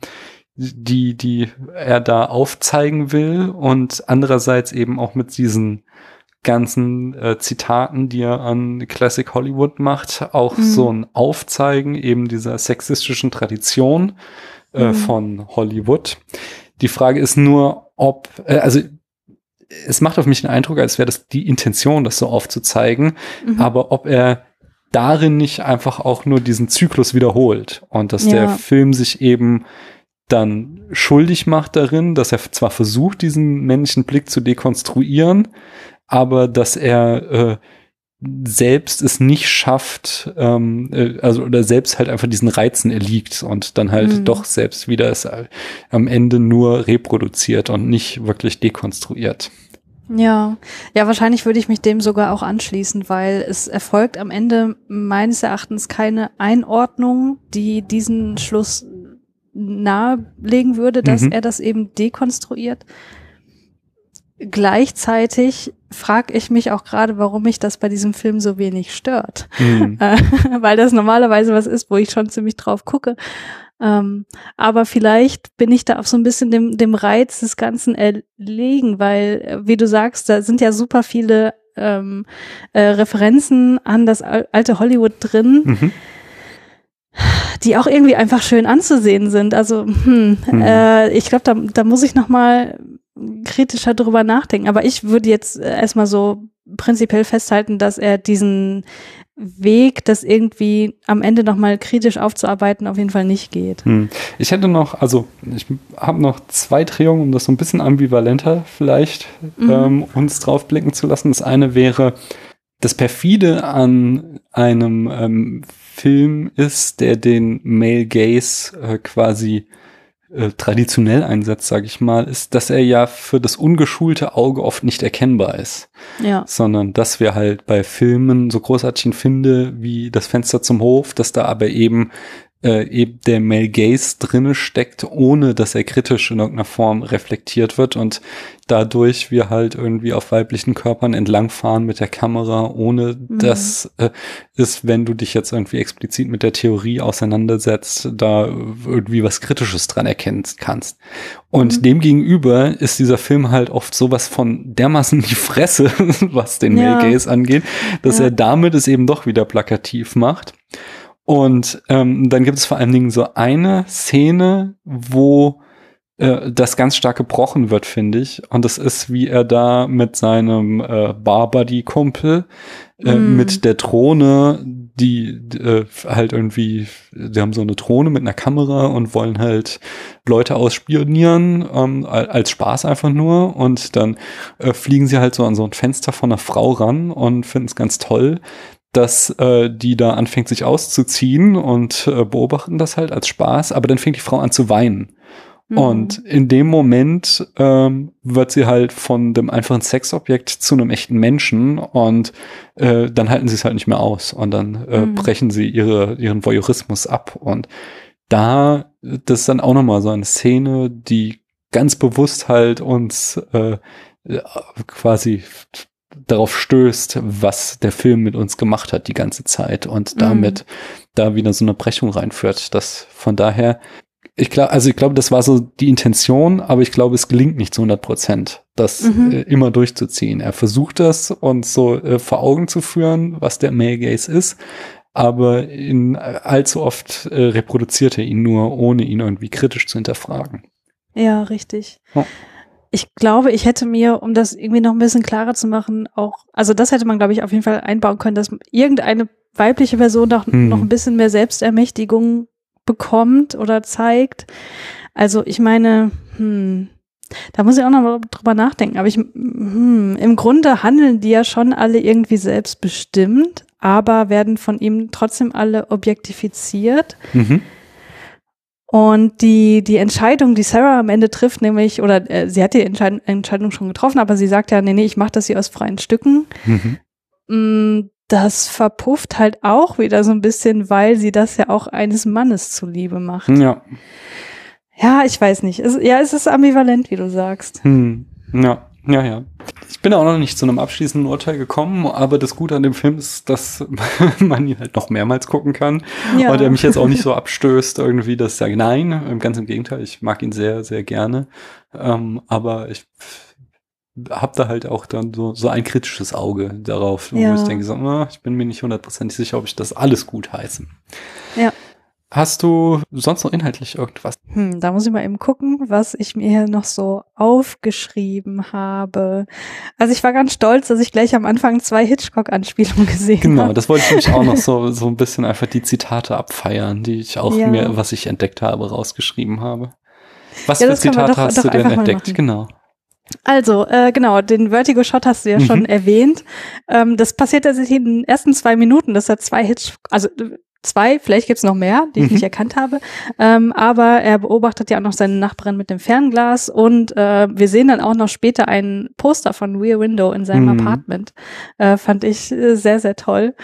die, 0.55 1.17
die 1.17 1.49
er 1.73 1.99
da 1.99 2.25
aufzeigen 2.25 3.11
will 3.11 3.49
und 3.49 4.07
andererseits 4.07 4.71
eben 4.71 4.99
auch 4.99 5.15
mit 5.15 5.37
diesen 5.37 5.83
ganzen 6.43 7.13
äh, 7.15 7.37
Zitaten, 7.37 8.09
die 8.09 8.21
er 8.21 8.41
an 8.41 8.85
Classic 8.87 9.33
Hollywood 9.33 9.79
macht, 9.79 10.33
auch 10.33 10.57
mhm. 10.57 10.63
so 10.63 10.91
ein 10.91 11.05
Aufzeigen 11.13 11.95
eben 11.95 12.27
dieser 12.27 12.57
sexistischen 12.57 13.31
Tradition 13.31 14.13
äh, 14.73 14.87
mhm. 14.87 14.93
von 14.93 15.47
Hollywood. 15.47 16.17
Die 16.81 16.87
Frage 16.87 17.19
ist 17.19 17.37
nur, 17.37 17.91
ob, 17.95 18.29
äh, 18.45 18.57
also 18.57 18.81
es 19.87 20.01
macht 20.01 20.19
auf 20.19 20.25
mich 20.25 20.41
den 20.41 20.49
Eindruck, 20.49 20.79
als 20.79 20.97
wäre 20.97 21.05
das 21.05 21.27
die 21.27 21.47
Intention, 21.47 22.03
das 22.03 22.17
so 22.17 22.27
aufzuzeigen, 22.27 23.13
mhm. 23.45 23.59
aber 23.59 23.91
ob 23.91 24.05
er 24.05 24.43
darin 24.91 25.37
nicht 25.37 25.61
einfach 25.61 25.99
auch 25.99 26.25
nur 26.25 26.39
diesen 26.39 26.67
Zyklus 26.67 27.13
wiederholt 27.13 27.83
und 27.89 28.13
dass 28.13 28.25
ja. 28.25 28.31
der 28.31 28.49
Film 28.49 28.93
sich 28.93 29.21
eben 29.21 29.65
dann 30.27 30.81
schuldig 30.91 31.47
macht 31.47 31.75
darin, 31.75 32.15
dass 32.15 32.31
er 32.31 32.39
zwar 32.51 32.69
versucht, 32.69 33.21
diesen 33.21 33.61
männlichen 33.61 34.05
Blick 34.05 34.29
zu 34.29 34.39
dekonstruieren, 34.39 35.49
aber 36.07 36.47
dass 36.47 36.75
er 36.75 37.31
äh, 37.31 37.57
selbst 38.45 39.01
es 39.01 39.19
nicht 39.19 39.49
schafft, 39.49 40.31
ähm, 40.37 40.89
äh, 40.93 41.19
also 41.21 41.43
oder 41.43 41.63
selbst 41.63 41.99
halt 41.99 42.09
einfach 42.09 42.27
diesen 42.27 42.47
Reizen 42.47 42.91
erliegt 42.91 43.43
und 43.43 43.77
dann 43.77 43.91
halt 43.91 44.13
mhm. 44.13 44.25
doch 44.25 44.45
selbst 44.45 44.87
wieder 44.87 45.09
es 45.09 45.25
äh, 45.25 45.45
am 45.89 46.07
Ende 46.07 46.39
nur 46.39 46.87
reproduziert 46.87 47.69
und 47.69 47.89
nicht 47.89 48.25
wirklich 48.25 48.59
dekonstruiert. 48.59 49.51
Ja, 50.09 50.57
ja, 50.93 51.07
wahrscheinlich 51.07 51.45
würde 51.45 51.59
ich 51.59 51.69
mich 51.69 51.81
dem 51.81 52.01
sogar 52.01 52.33
auch 52.33 52.43
anschließen, 52.43 53.07
weil 53.07 53.45
es 53.47 53.67
erfolgt 53.67 54.17
am 54.17 54.31
Ende 54.31 54.75
meines 54.87 55.43
Erachtens 55.43 55.87
keine 55.87 56.31
Einordnung, 56.37 57.39
die 57.53 57.81
diesen 57.81 58.37
Schluss 58.37 58.85
nahelegen 59.53 60.77
würde, 60.77 61.03
dass 61.03 61.21
mhm. 61.21 61.31
er 61.31 61.41
das 61.41 61.59
eben 61.59 61.93
dekonstruiert. 61.95 62.85
Gleichzeitig 64.49 65.73
frage 65.91 66.33
ich 66.33 66.49
mich 66.49 66.71
auch 66.71 66.83
gerade, 66.83 67.17
warum 67.17 67.43
mich 67.43 67.59
das 67.59 67.77
bei 67.77 67.89
diesem 67.89 68.13
Film 68.13 68.39
so 68.39 68.57
wenig 68.57 68.95
stört. 68.95 69.47
Mhm. 69.59 69.97
Äh, 69.99 70.17
weil 70.59 70.77
das 70.77 70.91
normalerweise 70.91 71.53
was 71.53 71.67
ist, 71.67 71.89
wo 71.89 71.97
ich 71.97 72.09
schon 72.09 72.29
ziemlich 72.29 72.55
drauf 72.55 72.85
gucke. 72.85 73.15
Ähm, 73.79 74.25
aber 74.57 74.85
vielleicht 74.85 75.55
bin 75.57 75.71
ich 75.71 75.85
da 75.85 75.97
auf 75.97 76.07
so 76.07 76.17
ein 76.17 76.23
bisschen 76.23 76.51
dem, 76.51 76.77
dem 76.77 76.95
Reiz 76.95 77.41
des 77.41 77.57
Ganzen 77.57 77.95
erlegen, 77.95 78.99
weil, 78.99 79.41
äh, 79.45 79.67
wie 79.67 79.77
du 79.77 79.87
sagst, 79.87 80.29
da 80.29 80.41
sind 80.41 80.61
ja 80.61 80.71
super 80.71 81.03
viele 81.03 81.53
ähm, 81.75 82.25
äh, 82.71 82.81
Referenzen 82.81 83.79
an 83.85 84.05
das 84.05 84.21
alte 84.21 84.79
Hollywood 84.79 85.13
drin. 85.19 85.63
Mhm 85.65 85.91
die 87.63 87.77
auch 87.77 87.87
irgendwie 87.87 88.15
einfach 88.15 88.41
schön 88.41 88.65
anzusehen 88.65 89.29
sind. 89.29 89.53
Also 89.53 89.85
hm, 89.85 90.37
mhm. 90.51 90.61
äh, 90.61 91.09
ich 91.09 91.25
glaube, 91.25 91.43
da, 91.43 91.53
da 91.53 91.83
muss 91.83 92.03
ich 92.03 92.15
noch 92.15 92.27
mal 92.27 92.77
kritischer 93.45 93.93
drüber 93.93 94.23
nachdenken. 94.23 94.67
Aber 94.67 94.85
ich 94.85 95.03
würde 95.03 95.29
jetzt 95.29 95.57
erstmal 95.57 96.07
so 96.07 96.43
prinzipiell 96.77 97.23
festhalten, 97.23 97.77
dass 97.77 97.97
er 97.97 98.17
diesen 98.17 98.85
Weg, 99.35 100.05
das 100.05 100.23
irgendwie 100.23 100.95
am 101.07 101.23
Ende 101.23 101.43
nochmal 101.43 101.79
kritisch 101.79 102.17
aufzuarbeiten, 102.17 102.85
auf 102.85 102.97
jeden 102.97 103.09
Fall 103.09 103.25
nicht 103.25 103.51
geht. 103.51 103.83
Hm. 103.83 104.09
Ich 104.37 104.51
hätte 104.51 104.67
noch, 104.67 105.01
also 105.01 105.27
ich 105.55 105.65
habe 105.97 106.21
noch 106.21 106.39
zwei 106.47 106.83
Drehungen, 106.83 107.23
um 107.23 107.31
das 107.31 107.45
so 107.45 107.51
ein 107.51 107.57
bisschen 107.57 107.81
ambivalenter 107.81 108.63
vielleicht 108.65 109.27
mhm. 109.57 109.69
ähm, 109.71 110.05
uns 110.13 110.39
drauf 110.39 110.67
blicken 110.67 110.93
zu 110.93 111.07
lassen. 111.07 111.29
Das 111.29 111.41
eine 111.41 111.73
wäre, 111.73 112.13
das 112.79 112.93
perfide 112.93 113.63
an 113.63 114.39
einem 114.51 115.09
ähm, 115.11 115.61
Film 115.95 116.51
ist, 116.55 116.99
der 116.99 117.15
den 117.15 117.59
Male 117.63 118.05
Gaze 118.05 118.79
äh, 118.81 118.97
quasi 118.99 119.65
äh, 120.35 120.51
traditionell 120.57 121.23
einsetzt, 121.23 121.67
sage 121.67 121.85
ich 121.85 122.01
mal, 122.01 122.25
ist, 122.25 122.55
dass 122.55 122.69
er 122.69 122.83
ja 122.83 123.07
für 123.07 123.39
das 123.39 123.55
ungeschulte 123.55 124.35
Auge 124.35 124.63
oft 124.63 124.83
nicht 124.83 125.03
erkennbar 125.03 125.59
ist. 125.59 125.89
Ja. 126.23 126.43
Sondern 126.47 126.93
dass 126.93 127.19
wir 127.19 127.35
halt 127.35 127.65
bei 127.65 127.83
Filmen 127.83 128.49
so 128.49 128.59
großartig 128.59 129.15
finde 129.15 129.73
wie 129.81 130.11
das 130.11 130.27
Fenster 130.27 130.61
zum 130.61 130.81
Hof, 130.81 131.13
dass 131.13 131.31
da 131.31 131.45
aber 131.45 131.67
eben 131.67 132.11
äh, 132.63 132.87
eben 132.87 133.19
der 133.25 133.39
Male 133.39 133.69
Gaze 133.69 134.15
drinne 134.19 134.55
steckt, 134.55 135.03
ohne 135.03 135.53
dass 135.53 135.75
er 135.75 135.83
kritisch 135.83 136.31
in 136.31 136.39
irgendeiner 136.39 136.65
Form 136.65 137.03
reflektiert 137.03 137.77
wird 137.77 137.95
und 137.95 138.21
dadurch 138.67 139.29
wir 139.29 139.49
halt 139.49 139.75
irgendwie 139.75 140.13
auf 140.13 140.31
weiblichen 140.31 140.73
Körpern 140.73 141.13
entlangfahren 141.13 141.85
mit 141.85 141.99
der 141.99 142.07
Kamera, 142.07 142.71
ohne 142.71 143.17
mhm. 143.17 143.39
dass 143.39 143.91
äh, 143.97 144.09
ist, 144.55 144.87
wenn 144.87 145.05
du 145.05 145.13
dich 145.13 145.33
jetzt 145.33 145.51
irgendwie 145.51 145.79
explizit 145.79 146.29
mit 146.29 146.43
der 146.43 146.53
Theorie 146.53 147.01
auseinandersetzt, 147.01 148.09
da 148.13 148.45
irgendwie 148.45 149.23
was 149.23 149.41
Kritisches 149.41 149.87
dran 149.87 150.05
erkennen 150.05 150.43
kannst. 150.57 150.97
Und 151.49 151.77
mhm. 151.77 151.81
dem 151.81 151.99
gegenüber 151.99 152.79
ist 152.79 152.99
dieser 152.99 153.17
Film 153.17 153.51
halt 153.51 153.69
oft 153.69 153.93
sowas 153.93 154.27
von 154.27 154.73
dermaßen 154.73 155.21
die 155.21 155.35
Fresse, 155.35 155.91
was 156.21 156.59
den 156.59 156.77
ja. 156.77 156.95
Male 156.95 157.11
Gaze 157.11 157.29
angeht, 157.29 157.63
dass 158.01 158.19
ja. 158.19 158.25
er 158.25 158.31
damit 158.31 158.73
es 158.75 158.87
eben 158.87 159.07
doch 159.07 159.25
wieder 159.25 159.43
plakativ 159.45 160.15
macht. 160.15 160.53
Und 161.25 161.81
ähm, 161.89 162.29
dann 162.29 162.43
gibt 162.43 162.57
es 162.57 162.65
vor 162.65 162.77
allen 162.77 162.91
Dingen 162.91 163.11
so 163.11 163.33
eine 163.33 163.85
Szene, 163.87 164.75
wo 164.83 165.61
äh, 166.17 166.51
das 166.51 166.77
ganz 166.77 166.95
stark 166.95 167.17
gebrochen 167.17 167.69
wird, 167.69 167.85
finde 167.85 168.19
ich. 168.19 168.41
Und 168.49 168.65
das 168.65 168.77
ist, 168.77 169.11
wie 169.11 169.27
er 169.27 169.43
da 169.43 169.87
mit 169.87 170.15
seinem 170.15 170.79
äh, 170.81 171.13
Barbuddy-Kumpel 171.13 172.45
äh, 172.99 173.15
mm. 173.15 173.35
mit 173.35 173.65
der 173.65 173.73
Drohne, 173.73 174.59
die 174.65 175.29
äh, 175.57 175.85
halt 176.07 176.33
irgendwie, 176.33 176.87
die 177.13 177.41
haben 177.41 177.53
so 177.53 177.61
eine 177.61 177.75
Drohne 177.75 178.11
mit 178.11 178.21
einer 178.21 178.33
Kamera 178.33 178.85
und 178.85 179.15
wollen 179.15 179.39
halt 179.39 179.79
Leute 180.27 180.55
ausspionieren, 180.55 181.67
ähm, 181.73 182.05
als 182.05 182.51
Spaß 182.51 182.85
einfach 182.85 183.09
nur. 183.09 183.55
Und 183.55 183.95
dann 183.95 184.17
äh, 184.59 184.73
fliegen 184.73 185.07
sie 185.07 185.17
halt 185.17 185.33
so 185.33 185.45
an 185.45 185.55
so 185.55 185.65
ein 185.65 185.73
Fenster 185.73 186.11
von 186.11 186.31
einer 186.31 186.37
Frau 186.37 186.73
ran 186.73 187.09
und 187.09 187.45
finden 187.45 187.67
es 187.67 187.75
ganz 187.75 187.97
toll, 187.97 188.39
dass 188.93 189.31
äh, 189.31 189.69
die 189.69 189.97
da 189.97 190.11
anfängt, 190.11 190.47
sich 190.47 190.63
auszuziehen 190.63 191.55
und 191.55 192.07
äh, 192.07 192.23
beobachten 192.23 192.77
das 192.77 192.95
halt 192.95 193.11
als 193.11 193.27
Spaß, 193.27 193.71
aber 193.71 193.87
dann 193.87 193.97
fängt 193.97 194.15
die 194.15 194.21
Frau 194.21 194.39
an 194.39 194.51
zu 194.51 194.69
weinen. 194.69 195.15
Mhm. 195.67 195.77
Und 195.77 196.17
in 196.19 196.47
dem 196.47 196.67
Moment 196.67 197.47
ähm, 197.57 198.11
wird 198.21 198.51
sie 198.51 198.65
halt 198.65 198.93
von 198.93 199.33
dem 199.33 199.49
einfachen 199.49 199.81
Sexobjekt 199.81 200.49
zu 200.49 200.75
einem 200.75 200.91
echten 200.91 201.17
Menschen 201.17 201.79
und 201.79 202.33
äh, 202.75 203.09
dann 203.11 203.29
halten 203.29 203.47
sie 203.47 203.55
es 203.55 203.65
halt 203.65 203.73
nicht 203.73 203.87
mehr 203.87 203.99
aus 203.99 204.31
und 204.31 204.51
dann 204.51 204.87
äh, 204.87 205.05
mhm. 205.05 205.15
brechen 205.15 205.49
sie 205.49 205.67
ihre, 205.67 206.15
ihren 206.15 206.45
Voyeurismus 206.45 207.07
ab. 207.07 207.35
Und 207.39 207.67
da, 208.29 208.93
das 209.01 209.41
ist 209.41 209.49
dann 209.49 209.59
auch 209.59 209.73
nochmal 209.73 210.01
so 210.01 210.09
eine 210.09 210.25
Szene, 210.25 210.89
die 210.91 211.39
ganz 211.71 211.95
bewusst 211.95 212.47
halt 212.47 212.79
uns 212.81 213.37
äh, 213.53 213.77
quasi 214.85 215.43
darauf 216.27 216.57
stößt, 216.57 217.19
was 217.21 217.79
der 217.79 217.91
Film 217.91 218.21
mit 218.21 218.35
uns 218.35 218.57
gemacht 218.57 218.93
hat 218.93 219.07
die 219.07 219.13
ganze 219.13 219.43
Zeit 219.43 219.87
und 219.87 220.21
damit 220.21 220.65
mhm. 220.65 221.03
da 221.15 221.35
wieder 221.35 221.53
so 221.53 221.65
eine 221.65 221.73
Brechung 221.73 222.09
reinführt. 222.09 222.73
Das 222.73 223.07
von 223.09 223.35
daher, 223.35 223.79
ich 224.35 224.49
glaube, 224.49 224.71
also 224.71 224.89
ich 224.89 224.95
glaube, 224.95 225.15
das 225.15 225.31
war 225.31 225.43
so 225.43 225.59
die 225.59 225.89
Intention, 225.89 226.59
aber 226.59 226.81
ich 226.81 226.91
glaube, 226.91 227.15
es 227.15 227.27
gelingt 227.27 227.57
nicht 227.57 227.73
zu 227.73 227.81
100 227.81 228.01
Prozent, 228.01 228.63
das 228.75 229.01
mhm. 229.01 229.31
äh, 229.31 229.41
immer 229.41 229.71
durchzuziehen. 229.71 230.39
Er 230.41 230.53
versucht 230.53 230.99
das 230.99 231.31
uns 231.31 231.73
so 231.73 231.95
äh, 231.95 232.19
vor 232.19 232.41
Augen 232.41 232.67
zu 232.67 232.81
führen, 232.81 233.39
was 233.39 233.59
der 233.59 233.71
Male 233.71 233.99
Gaze 233.99 234.31
ist, 234.31 234.57
aber 235.13 235.69
in 235.69 236.15
allzu 236.15 236.81
oft 236.81 237.27
äh, 237.27 237.43
reproduziert 237.43 238.17
er 238.17 238.23
ihn 238.23 238.41
nur, 238.41 238.77
ohne 238.77 239.03
ihn 239.03 239.19
irgendwie 239.19 239.49
kritisch 239.49 239.87
zu 239.87 239.97
hinterfragen. 239.97 240.63
Ja, 241.13 241.43
richtig. 241.43 241.99
Oh. 242.15 242.25
Ich 242.93 243.15
glaube, 243.15 243.51
ich 243.51 243.65
hätte 243.65 243.87
mir, 243.87 244.21
um 244.21 244.35
das 244.35 244.53
irgendwie 244.53 244.79
noch 244.79 244.91
ein 244.91 244.99
bisschen 244.99 245.23
klarer 245.23 245.55
zu 245.55 245.65
machen, 245.65 246.07
auch, 246.13 246.45
also 246.53 246.75
das 246.75 246.91
hätte 246.91 247.05
man, 247.05 247.17
glaube 247.17 247.33
ich, 247.33 247.41
auf 247.41 247.51
jeden 247.51 247.63
Fall 247.63 247.81
einbauen 247.81 248.19
können, 248.19 248.35
dass 248.35 248.55
irgendeine 248.69 249.27
weibliche 249.55 249.97
Person 249.97 250.29
noch, 250.29 250.45
hm. 250.45 250.69
noch 250.69 250.79
ein 250.79 250.89
bisschen 250.89 251.15
mehr 251.15 251.31
Selbstermächtigung 251.31 252.47
bekommt 252.85 253.55
oder 253.55 253.81
zeigt. 253.81 254.45
Also 255.15 255.41
ich 255.45 255.59
meine, 255.59 256.11
hm, 256.37 256.89
da 257.53 257.63
muss 257.63 257.77
ich 257.77 257.83
auch 257.83 257.89
noch 257.89 258.01
mal 258.01 258.21
drüber 258.29 258.53
nachdenken. 258.53 258.97
Aber 258.97 259.07
ich, 259.07 259.15
hm, 259.15 260.15
im 260.19 260.35
Grunde 260.35 260.83
handeln 260.83 261.19
die 261.19 261.29
ja 261.29 261.43
schon 261.43 261.73
alle 261.73 261.99
irgendwie 261.99 262.37
selbstbestimmt, 262.37 263.65
aber 263.79 264.29
werden 264.29 264.57
von 264.57 264.77
ihm 264.79 265.09
trotzdem 265.11 265.53
alle 265.53 265.89
objektifiziert. 265.89 267.17
Mhm. 267.33 267.61
Und 268.93 269.41
die, 269.41 269.83
die 269.83 269.97
Entscheidung, 269.97 270.53
die 270.53 270.61
Sarah 270.61 270.99
am 270.99 271.09
Ende 271.09 271.31
trifft, 271.31 271.63
nämlich, 271.63 271.99
oder 272.03 272.29
äh, 272.29 272.47
sie 272.47 272.61
hat 272.61 272.75
die 272.75 272.83
Entscheid 272.83 273.23
Entscheidung 273.25 273.71
schon 273.71 273.87
getroffen, 273.87 274.19
aber 274.19 274.37
sie 274.37 274.45
sagt 274.45 274.69
ja, 274.69 274.83
nee, 274.83 274.93
nee, 274.93 275.03
ich 275.03 275.17
mache 275.17 275.31
das 275.31 275.47
hier 275.47 275.57
aus 275.57 275.67
freien 275.67 275.97
Stücken. 275.97 276.45
Mhm. 276.65 276.97
Mm, 277.47 278.09
das 278.27 278.67
verpufft 278.67 279.39
halt 279.39 279.63
auch 279.63 279.97
wieder 279.97 280.23
so 280.23 280.29
ein 280.29 280.41
bisschen, 280.41 280.91
weil 280.91 281.15
sie 281.15 281.31
das 281.31 281.57
ja 281.57 281.69
auch 281.69 281.87
eines 281.87 282.27
Mannes 282.27 282.69
zuliebe 282.69 283.19
macht. 283.19 283.49
Ja. 283.49 283.81
Ja, 284.95 285.23
ich 285.25 285.41
weiß 285.41 285.63
nicht. 285.63 285.79
Es, 285.79 285.97
ja, 285.99 286.21
es 286.21 286.33
ist 286.33 286.47
ambivalent, 286.47 287.09
wie 287.09 287.15
du 287.15 287.31
sagst. 287.31 287.83
Hm. 287.83 288.27
Ja, 288.53 288.91
ja, 289.07 289.23
ja. 289.23 289.43
Ich 289.89 290.01
bin 290.01 290.13
auch 290.13 290.23
noch 290.23 290.37
nicht 290.37 290.57
zu 290.57 290.65
einem 290.65 290.79
abschließenden 290.79 291.29
Urteil 291.29 291.57
gekommen, 291.57 292.07
aber 292.07 292.37
das 292.37 292.55
Gute 292.55 292.75
an 292.75 292.83
dem 292.83 292.93
Film 292.93 293.17
ist, 293.17 293.49
dass 293.49 293.85
man 294.39 294.67
ihn 294.67 294.79
halt 294.79 294.95
noch 294.95 295.09
mehrmals 295.09 295.47
gucken 295.47 295.73
kann. 295.73 296.03
Ja. 296.37 296.51
Und 296.51 296.61
er 296.61 296.69
mich 296.69 296.83
jetzt 296.83 296.97
auch 296.97 297.07
nicht 297.07 297.21
so 297.21 297.33
abstößt, 297.33 297.99
irgendwie, 297.99 298.37
dass 298.37 298.53
ich 298.53 298.57
sage, 298.57 298.77
nein, 298.77 299.39
ganz 299.39 299.57
im 299.57 299.65
Gegenteil, 299.65 300.01
ich 300.01 300.21
mag 300.21 300.41
ihn 300.41 300.51
sehr, 300.51 300.83
sehr 300.83 301.03
gerne. 301.03 301.47
Ähm, 301.93 302.41
aber 302.47 302.89
ich 302.89 303.05
habe 304.29 304.53
da 304.55 304.67
halt 304.67 304.85
auch 304.85 305.05
dann 305.05 305.33
so, 305.33 305.53
so 305.55 305.69
ein 305.69 305.83
kritisches 305.83 306.33
Auge 306.33 306.73
darauf, 306.73 307.31
ja. 307.31 307.51
wo 307.51 307.55
ich 307.55 307.67
denke, 307.67 307.83
so, 307.83 308.27
ich 308.29 308.41
bin 308.41 308.53
mir 308.53 308.65
nicht 308.65 308.83
hundertprozentig 308.83 309.35
sicher, 309.35 309.57
ob 309.57 309.65
ich 309.65 309.75
das 309.75 309.93
alles 309.93 310.27
gut 310.27 310.53
heiße. 310.53 310.85
Ja. 311.55 311.73
Hast 312.33 312.63
du 312.63 312.99
sonst 313.11 313.43
noch 313.43 313.53
inhaltlich 313.53 313.95
irgendwas? 313.95 314.39
Hm, 314.47 314.79
da 314.79 314.91
muss 314.91 315.05
ich 315.05 315.11
mal 315.11 315.23
eben 315.23 315.37
gucken, 315.37 315.77
was 315.87 316.15
ich 316.15 316.35
mir 316.35 316.49
hier 316.49 316.67
noch 316.67 316.83
so 316.83 317.21
aufgeschrieben 317.35 318.73
habe. 318.73 319.45
Also 319.99 320.13
ich 320.13 320.23
war 320.23 320.33
ganz 320.33 320.53
stolz, 320.53 320.87
dass 320.87 320.99
ich 320.99 321.11
gleich 321.11 321.35
am 321.35 321.45
Anfang 321.45 321.79
zwei 321.79 322.03
Hitchcock-Anspielungen 322.03 323.05
gesehen 323.05 323.39
genau, 323.39 323.61
habe. 323.61 323.67
Genau, 323.67 323.73
das 323.73 323.87
wollte 323.87 324.05
ich 324.05 324.09
nämlich 324.09 324.31
auch 324.31 324.43
noch 324.43 324.57
so, 324.57 324.91
so 324.91 325.05
ein 325.05 325.15
bisschen 325.15 325.45
einfach 325.45 325.67
die 325.67 325.83
Zitate 325.83 326.35
abfeiern, 326.35 327.03
die 327.03 327.19
ich 327.19 327.37
auch 327.37 327.55
ja. 327.55 327.67
mir, 327.67 327.97
was 327.97 328.11
ich 328.11 328.25
entdeckt 328.25 328.63
habe, 328.63 328.89
rausgeschrieben 328.89 329.61
habe. 329.61 329.93
Was 330.65 330.79
ja, 330.79 330.87
für 330.87 330.95
Zitate 330.95 331.33
doch, 331.33 331.37
hast 331.37 331.59
doch 331.59 331.63
du 331.63 331.69
denn 331.69 331.91
entdeckt? 331.91 332.33
Genau. 332.33 332.67
Also, 333.43 333.85
äh, 333.85 334.11
genau, 334.11 334.41
den 334.41 334.71
Vertigo-Shot 334.71 335.27
hast 335.27 335.45
du 335.45 335.51
ja 335.51 335.59
mhm. 335.59 335.65
schon 335.65 335.85
erwähnt. 335.85 336.43
Ähm, 336.89 337.15
das 337.15 337.35
passiert 337.35 337.65
tatsächlich 337.65 337.97
in 337.97 338.05
den 338.05 338.23
ersten 338.23 338.55
zwei 338.55 338.75
Minuten, 338.75 339.13
dass 339.13 339.29
er 339.29 339.37
zwei 339.37 339.63
Hitchcock, 339.63 340.07
also 340.09 340.29
zwei, 340.83 341.17
vielleicht 341.17 341.47
gibt's 341.47 341.63
noch 341.63 341.73
mehr, 341.73 342.05
die 342.15 342.21
ich 342.21 342.27
mhm. 342.27 342.33
nicht 342.33 342.43
erkannt 342.43 342.75
habe. 342.75 342.99
Ähm, 343.39 343.71
aber 343.73 344.21
er 344.21 344.37
beobachtet 344.37 344.89
ja 344.89 344.97
auch 344.97 345.01
noch 345.01 345.13
seine 345.13 345.35
Nachbarin 345.35 345.77
mit 345.77 345.89
dem 345.89 345.99
Fernglas 345.99 346.69
und 346.69 347.15
äh, 347.17 347.47
wir 347.49 347.67
sehen 347.67 347.87
dann 347.87 348.01
auch 348.01 348.15
noch 348.15 348.27
später 348.27 348.67
ein 348.67 349.09
Poster 349.17 349.53
von 349.53 349.77
Rear 349.77 349.99
Window 349.99 350.31
in 350.31 350.45
seinem 350.45 350.73
mhm. 350.73 350.79
Apartment. 350.79 351.33
Äh, 351.77 351.97
fand 351.97 352.23
ich 352.23 352.51
äh, 352.51 352.75
sehr, 352.75 352.99
sehr 352.99 353.15
toll. 353.15 353.55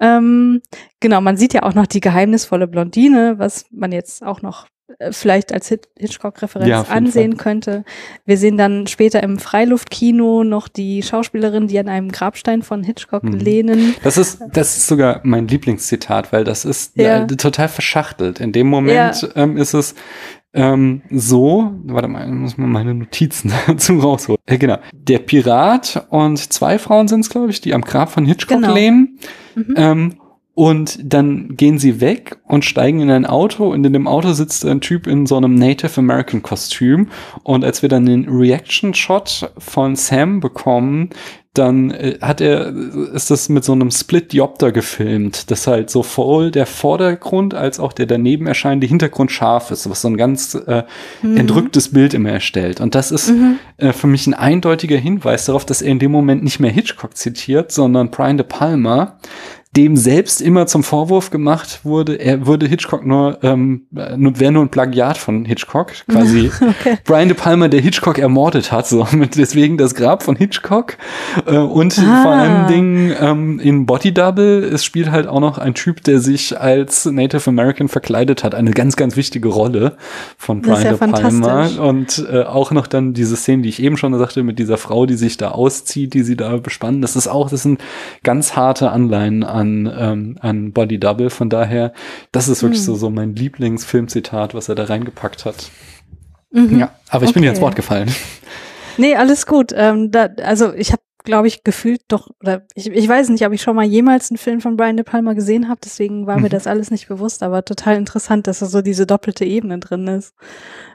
Ähm, 0.00 0.62
genau, 1.00 1.20
man 1.20 1.36
sieht 1.36 1.52
ja 1.52 1.62
auch 1.62 1.74
noch 1.74 1.86
die 1.86 2.00
geheimnisvolle 2.00 2.66
Blondine, 2.66 3.38
was 3.38 3.66
man 3.70 3.92
jetzt 3.92 4.24
auch 4.24 4.40
noch 4.40 4.66
vielleicht 5.10 5.52
als 5.52 5.68
Hitchcock-Referenz 5.68 6.68
ja, 6.68 6.82
ansehen 6.82 7.32
Fall. 7.32 7.42
könnte. 7.42 7.84
Wir 8.24 8.36
sehen 8.36 8.56
dann 8.56 8.86
später 8.86 9.22
im 9.22 9.38
Freiluftkino 9.38 10.44
noch 10.44 10.68
die 10.68 11.02
Schauspielerin, 11.02 11.68
die 11.68 11.78
an 11.78 11.88
einem 11.88 12.10
Grabstein 12.10 12.62
von 12.62 12.82
Hitchcock 12.82 13.24
mhm. 13.24 13.32
lehnen. 13.38 13.94
Das 14.02 14.18
ist, 14.18 14.40
das 14.52 14.76
ist 14.76 14.86
sogar 14.86 15.20
mein 15.22 15.48
Lieblingszitat, 15.48 16.32
weil 16.32 16.44
das 16.44 16.64
ist 16.64 16.96
ja. 16.96 17.24
äh, 17.24 17.26
total 17.26 17.68
verschachtelt. 17.68 18.40
In 18.40 18.52
dem 18.52 18.66
Moment 18.66 19.22
ja. 19.22 19.28
ähm, 19.36 19.56
ist 19.56 19.74
es 19.74 19.94
ähm, 20.52 21.02
so, 21.10 21.72
warte 21.84 22.08
mal, 22.08 22.26
muss 22.26 22.58
man 22.58 22.70
meine 22.70 22.94
Notizen 22.94 23.52
dazu 23.66 23.98
rausholen. 23.98 24.40
Äh, 24.46 24.58
genau. 24.58 24.78
Der 24.92 25.18
Pirat 25.20 26.06
und 26.10 26.38
zwei 26.38 26.78
Frauen 26.78 27.06
sind 27.08 27.20
es, 27.20 27.30
glaube 27.30 27.50
ich, 27.50 27.60
die 27.60 27.72
am 27.72 27.82
Grab 27.82 28.10
von 28.10 28.24
Hitchcock 28.24 28.60
genau. 28.60 28.74
lehnen. 28.74 29.18
Mhm. 29.54 29.74
Ähm, 29.76 30.19
und 30.60 30.98
dann 31.02 31.56
gehen 31.56 31.78
sie 31.78 32.02
weg 32.02 32.36
und 32.44 32.66
steigen 32.66 33.00
in 33.00 33.10
ein 33.10 33.24
Auto 33.24 33.72
und 33.72 33.82
in 33.82 33.94
dem 33.94 34.06
Auto 34.06 34.34
sitzt 34.34 34.66
ein 34.66 34.82
Typ 34.82 35.06
in 35.06 35.24
so 35.24 35.38
einem 35.38 35.54
Native 35.54 35.98
American 35.98 36.42
Kostüm. 36.42 37.08
Und 37.44 37.64
als 37.64 37.80
wir 37.80 37.88
dann 37.88 38.04
den 38.04 38.28
Reaction 38.28 38.92
Shot 38.92 39.50
von 39.56 39.96
Sam 39.96 40.40
bekommen, 40.40 41.08
dann 41.54 41.90
äh, 41.90 42.18
hat 42.20 42.42
er, 42.42 42.74
ist 43.12 43.30
das 43.30 43.48
mit 43.48 43.64
so 43.64 43.72
einem 43.72 43.90
Split 43.90 44.32
Diopter 44.32 44.70
gefilmt, 44.70 45.50
dass 45.50 45.66
halt 45.66 45.88
sowohl 45.88 46.50
der 46.50 46.66
Vordergrund 46.66 47.54
als 47.54 47.80
auch 47.80 47.94
der 47.94 48.06
daneben 48.06 48.46
erscheinende 48.46 48.86
Hintergrund 48.86 49.32
scharf 49.32 49.70
ist, 49.70 49.88
was 49.88 50.02
so 50.02 50.08
ein 50.08 50.16
ganz 50.18 50.54
äh, 50.54 50.84
mhm. 51.22 51.38
entrücktes 51.38 51.92
Bild 51.92 52.12
immer 52.12 52.30
erstellt. 52.30 52.80
Und 52.80 52.94
das 52.94 53.10
ist 53.10 53.30
mhm. 53.30 53.58
äh, 53.78 53.92
für 53.92 54.06
mich 54.06 54.26
ein 54.26 54.34
eindeutiger 54.34 54.98
Hinweis 54.98 55.46
darauf, 55.46 55.64
dass 55.64 55.80
er 55.82 55.90
in 55.90 55.98
dem 55.98 56.12
Moment 56.12 56.44
nicht 56.44 56.60
mehr 56.60 56.70
Hitchcock 56.70 57.16
zitiert, 57.16 57.72
sondern 57.72 58.10
Brian 58.10 58.36
De 58.36 58.46
Palma, 58.46 59.18
dem 59.76 59.96
selbst 59.96 60.40
immer 60.40 60.66
zum 60.66 60.82
Vorwurf 60.82 61.30
gemacht 61.30 61.84
wurde, 61.84 62.16
er 62.16 62.44
würde 62.44 62.66
Hitchcock 62.66 63.06
nur, 63.06 63.38
ähm, 63.42 63.82
wäre 63.92 64.50
nur 64.50 64.64
ein 64.64 64.68
Plagiat 64.68 65.16
von 65.16 65.44
Hitchcock, 65.44 65.92
quasi 66.08 66.50
okay. 66.60 66.98
Brian 67.04 67.28
De 67.28 67.36
Palma, 67.36 67.68
der 67.68 67.80
Hitchcock 67.80 68.18
ermordet 68.18 68.72
hat, 68.72 68.88
so 68.88 69.06
mit 69.12 69.36
deswegen 69.36 69.78
das 69.78 69.94
Grab 69.94 70.24
von 70.24 70.34
Hitchcock 70.34 70.96
äh, 71.46 71.56
und 71.56 71.96
ah. 72.00 72.22
vor 72.22 72.32
allen 72.32 72.66
Dingen 72.66 73.14
ähm, 73.20 73.60
in 73.60 73.86
Body 73.86 74.12
Double, 74.12 74.64
es 74.64 74.84
spielt 74.84 75.12
halt 75.12 75.28
auch 75.28 75.38
noch 75.38 75.56
ein 75.56 75.74
Typ, 75.74 76.02
der 76.02 76.18
sich 76.18 76.60
als 76.60 77.04
Native 77.04 77.48
American 77.48 77.86
verkleidet 77.86 78.42
hat, 78.42 78.56
eine 78.56 78.72
ganz, 78.72 78.96
ganz 78.96 79.14
wichtige 79.14 79.50
Rolle 79.50 79.96
von 80.36 80.62
Brian 80.62 80.82
ja 80.82 80.92
De 80.94 81.08
Palma 81.12 81.68
und 81.78 82.26
äh, 82.28 82.42
auch 82.42 82.72
noch 82.72 82.88
dann 82.88 83.14
diese 83.14 83.36
Szene, 83.36 83.62
die 83.62 83.68
ich 83.68 83.80
eben 83.80 83.96
schon 83.96 84.18
sagte, 84.18 84.42
mit 84.42 84.58
dieser 84.58 84.78
Frau, 84.78 85.06
die 85.06 85.14
sich 85.14 85.36
da 85.36 85.52
auszieht, 85.52 86.12
die 86.12 86.24
sie 86.24 86.36
da 86.36 86.56
bespannen, 86.56 87.02
das 87.02 87.14
ist 87.14 87.28
auch, 87.28 87.50
das 87.50 87.62
sind 87.62 87.80
ganz 88.24 88.56
harte 88.56 88.90
Anleihen 88.90 89.44
an 89.44 89.59
an, 89.60 89.92
ähm, 89.98 90.36
an 90.40 90.72
Body 90.72 90.98
Double. 90.98 91.30
Von 91.30 91.50
daher, 91.50 91.92
das 92.32 92.48
ist 92.48 92.62
wirklich 92.62 92.80
mhm. 92.80 92.86
so, 92.86 92.94
so 92.96 93.10
mein 93.10 93.34
Lieblingsfilmzitat, 93.34 94.54
was 94.54 94.68
er 94.68 94.74
da 94.74 94.84
reingepackt 94.84 95.44
hat. 95.44 95.70
Mhm. 96.50 96.78
Ja, 96.78 96.92
aber 97.08 97.24
ich 97.24 97.30
okay. 97.30 97.34
bin 97.34 97.42
dir 97.44 97.50
ins 97.50 97.60
Wort 97.60 97.76
gefallen. 97.76 98.10
Nee, 98.96 99.14
alles 99.14 99.46
gut. 99.46 99.72
Ähm, 99.74 100.10
da, 100.10 100.28
also 100.42 100.74
ich 100.74 100.92
habe 100.92 101.00
glaube 101.24 101.48
ich, 101.48 101.64
gefühlt 101.64 102.02
doch, 102.08 102.30
oder 102.40 102.66
ich, 102.74 102.88
ich 102.88 103.08
weiß 103.08 103.28
nicht, 103.28 103.46
ob 103.46 103.52
ich 103.52 103.62
schon 103.62 103.76
mal 103.76 103.84
jemals 103.84 104.30
einen 104.30 104.38
Film 104.38 104.60
von 104.60 104.76
Brian 104.76 104.96
De 104.96 105.04
Palma 105.04 105.32
gesehen 105.34 105.68
habe, 105.68 105.80
deswegen 105.82 106.26
war 106.26 106.36
mhm. 106.36 106.44
mir 106.44 106.48
das 106.48 106.66
alles 106.66 106.90
nicht 106.90 107.08
bewusst, 107.08 107.42
aber 107.42 107.64
total 107.64 107.96
interessant, 107.96 108.46
dass 108.46 108.60
da 108.60 108.66
so 108.66 108.82
diese 108.82 109.06
doppelte 109.06 109.44
Ebene 109.44 109.78
drin 109.78 110.06
ist. 110.06 110.34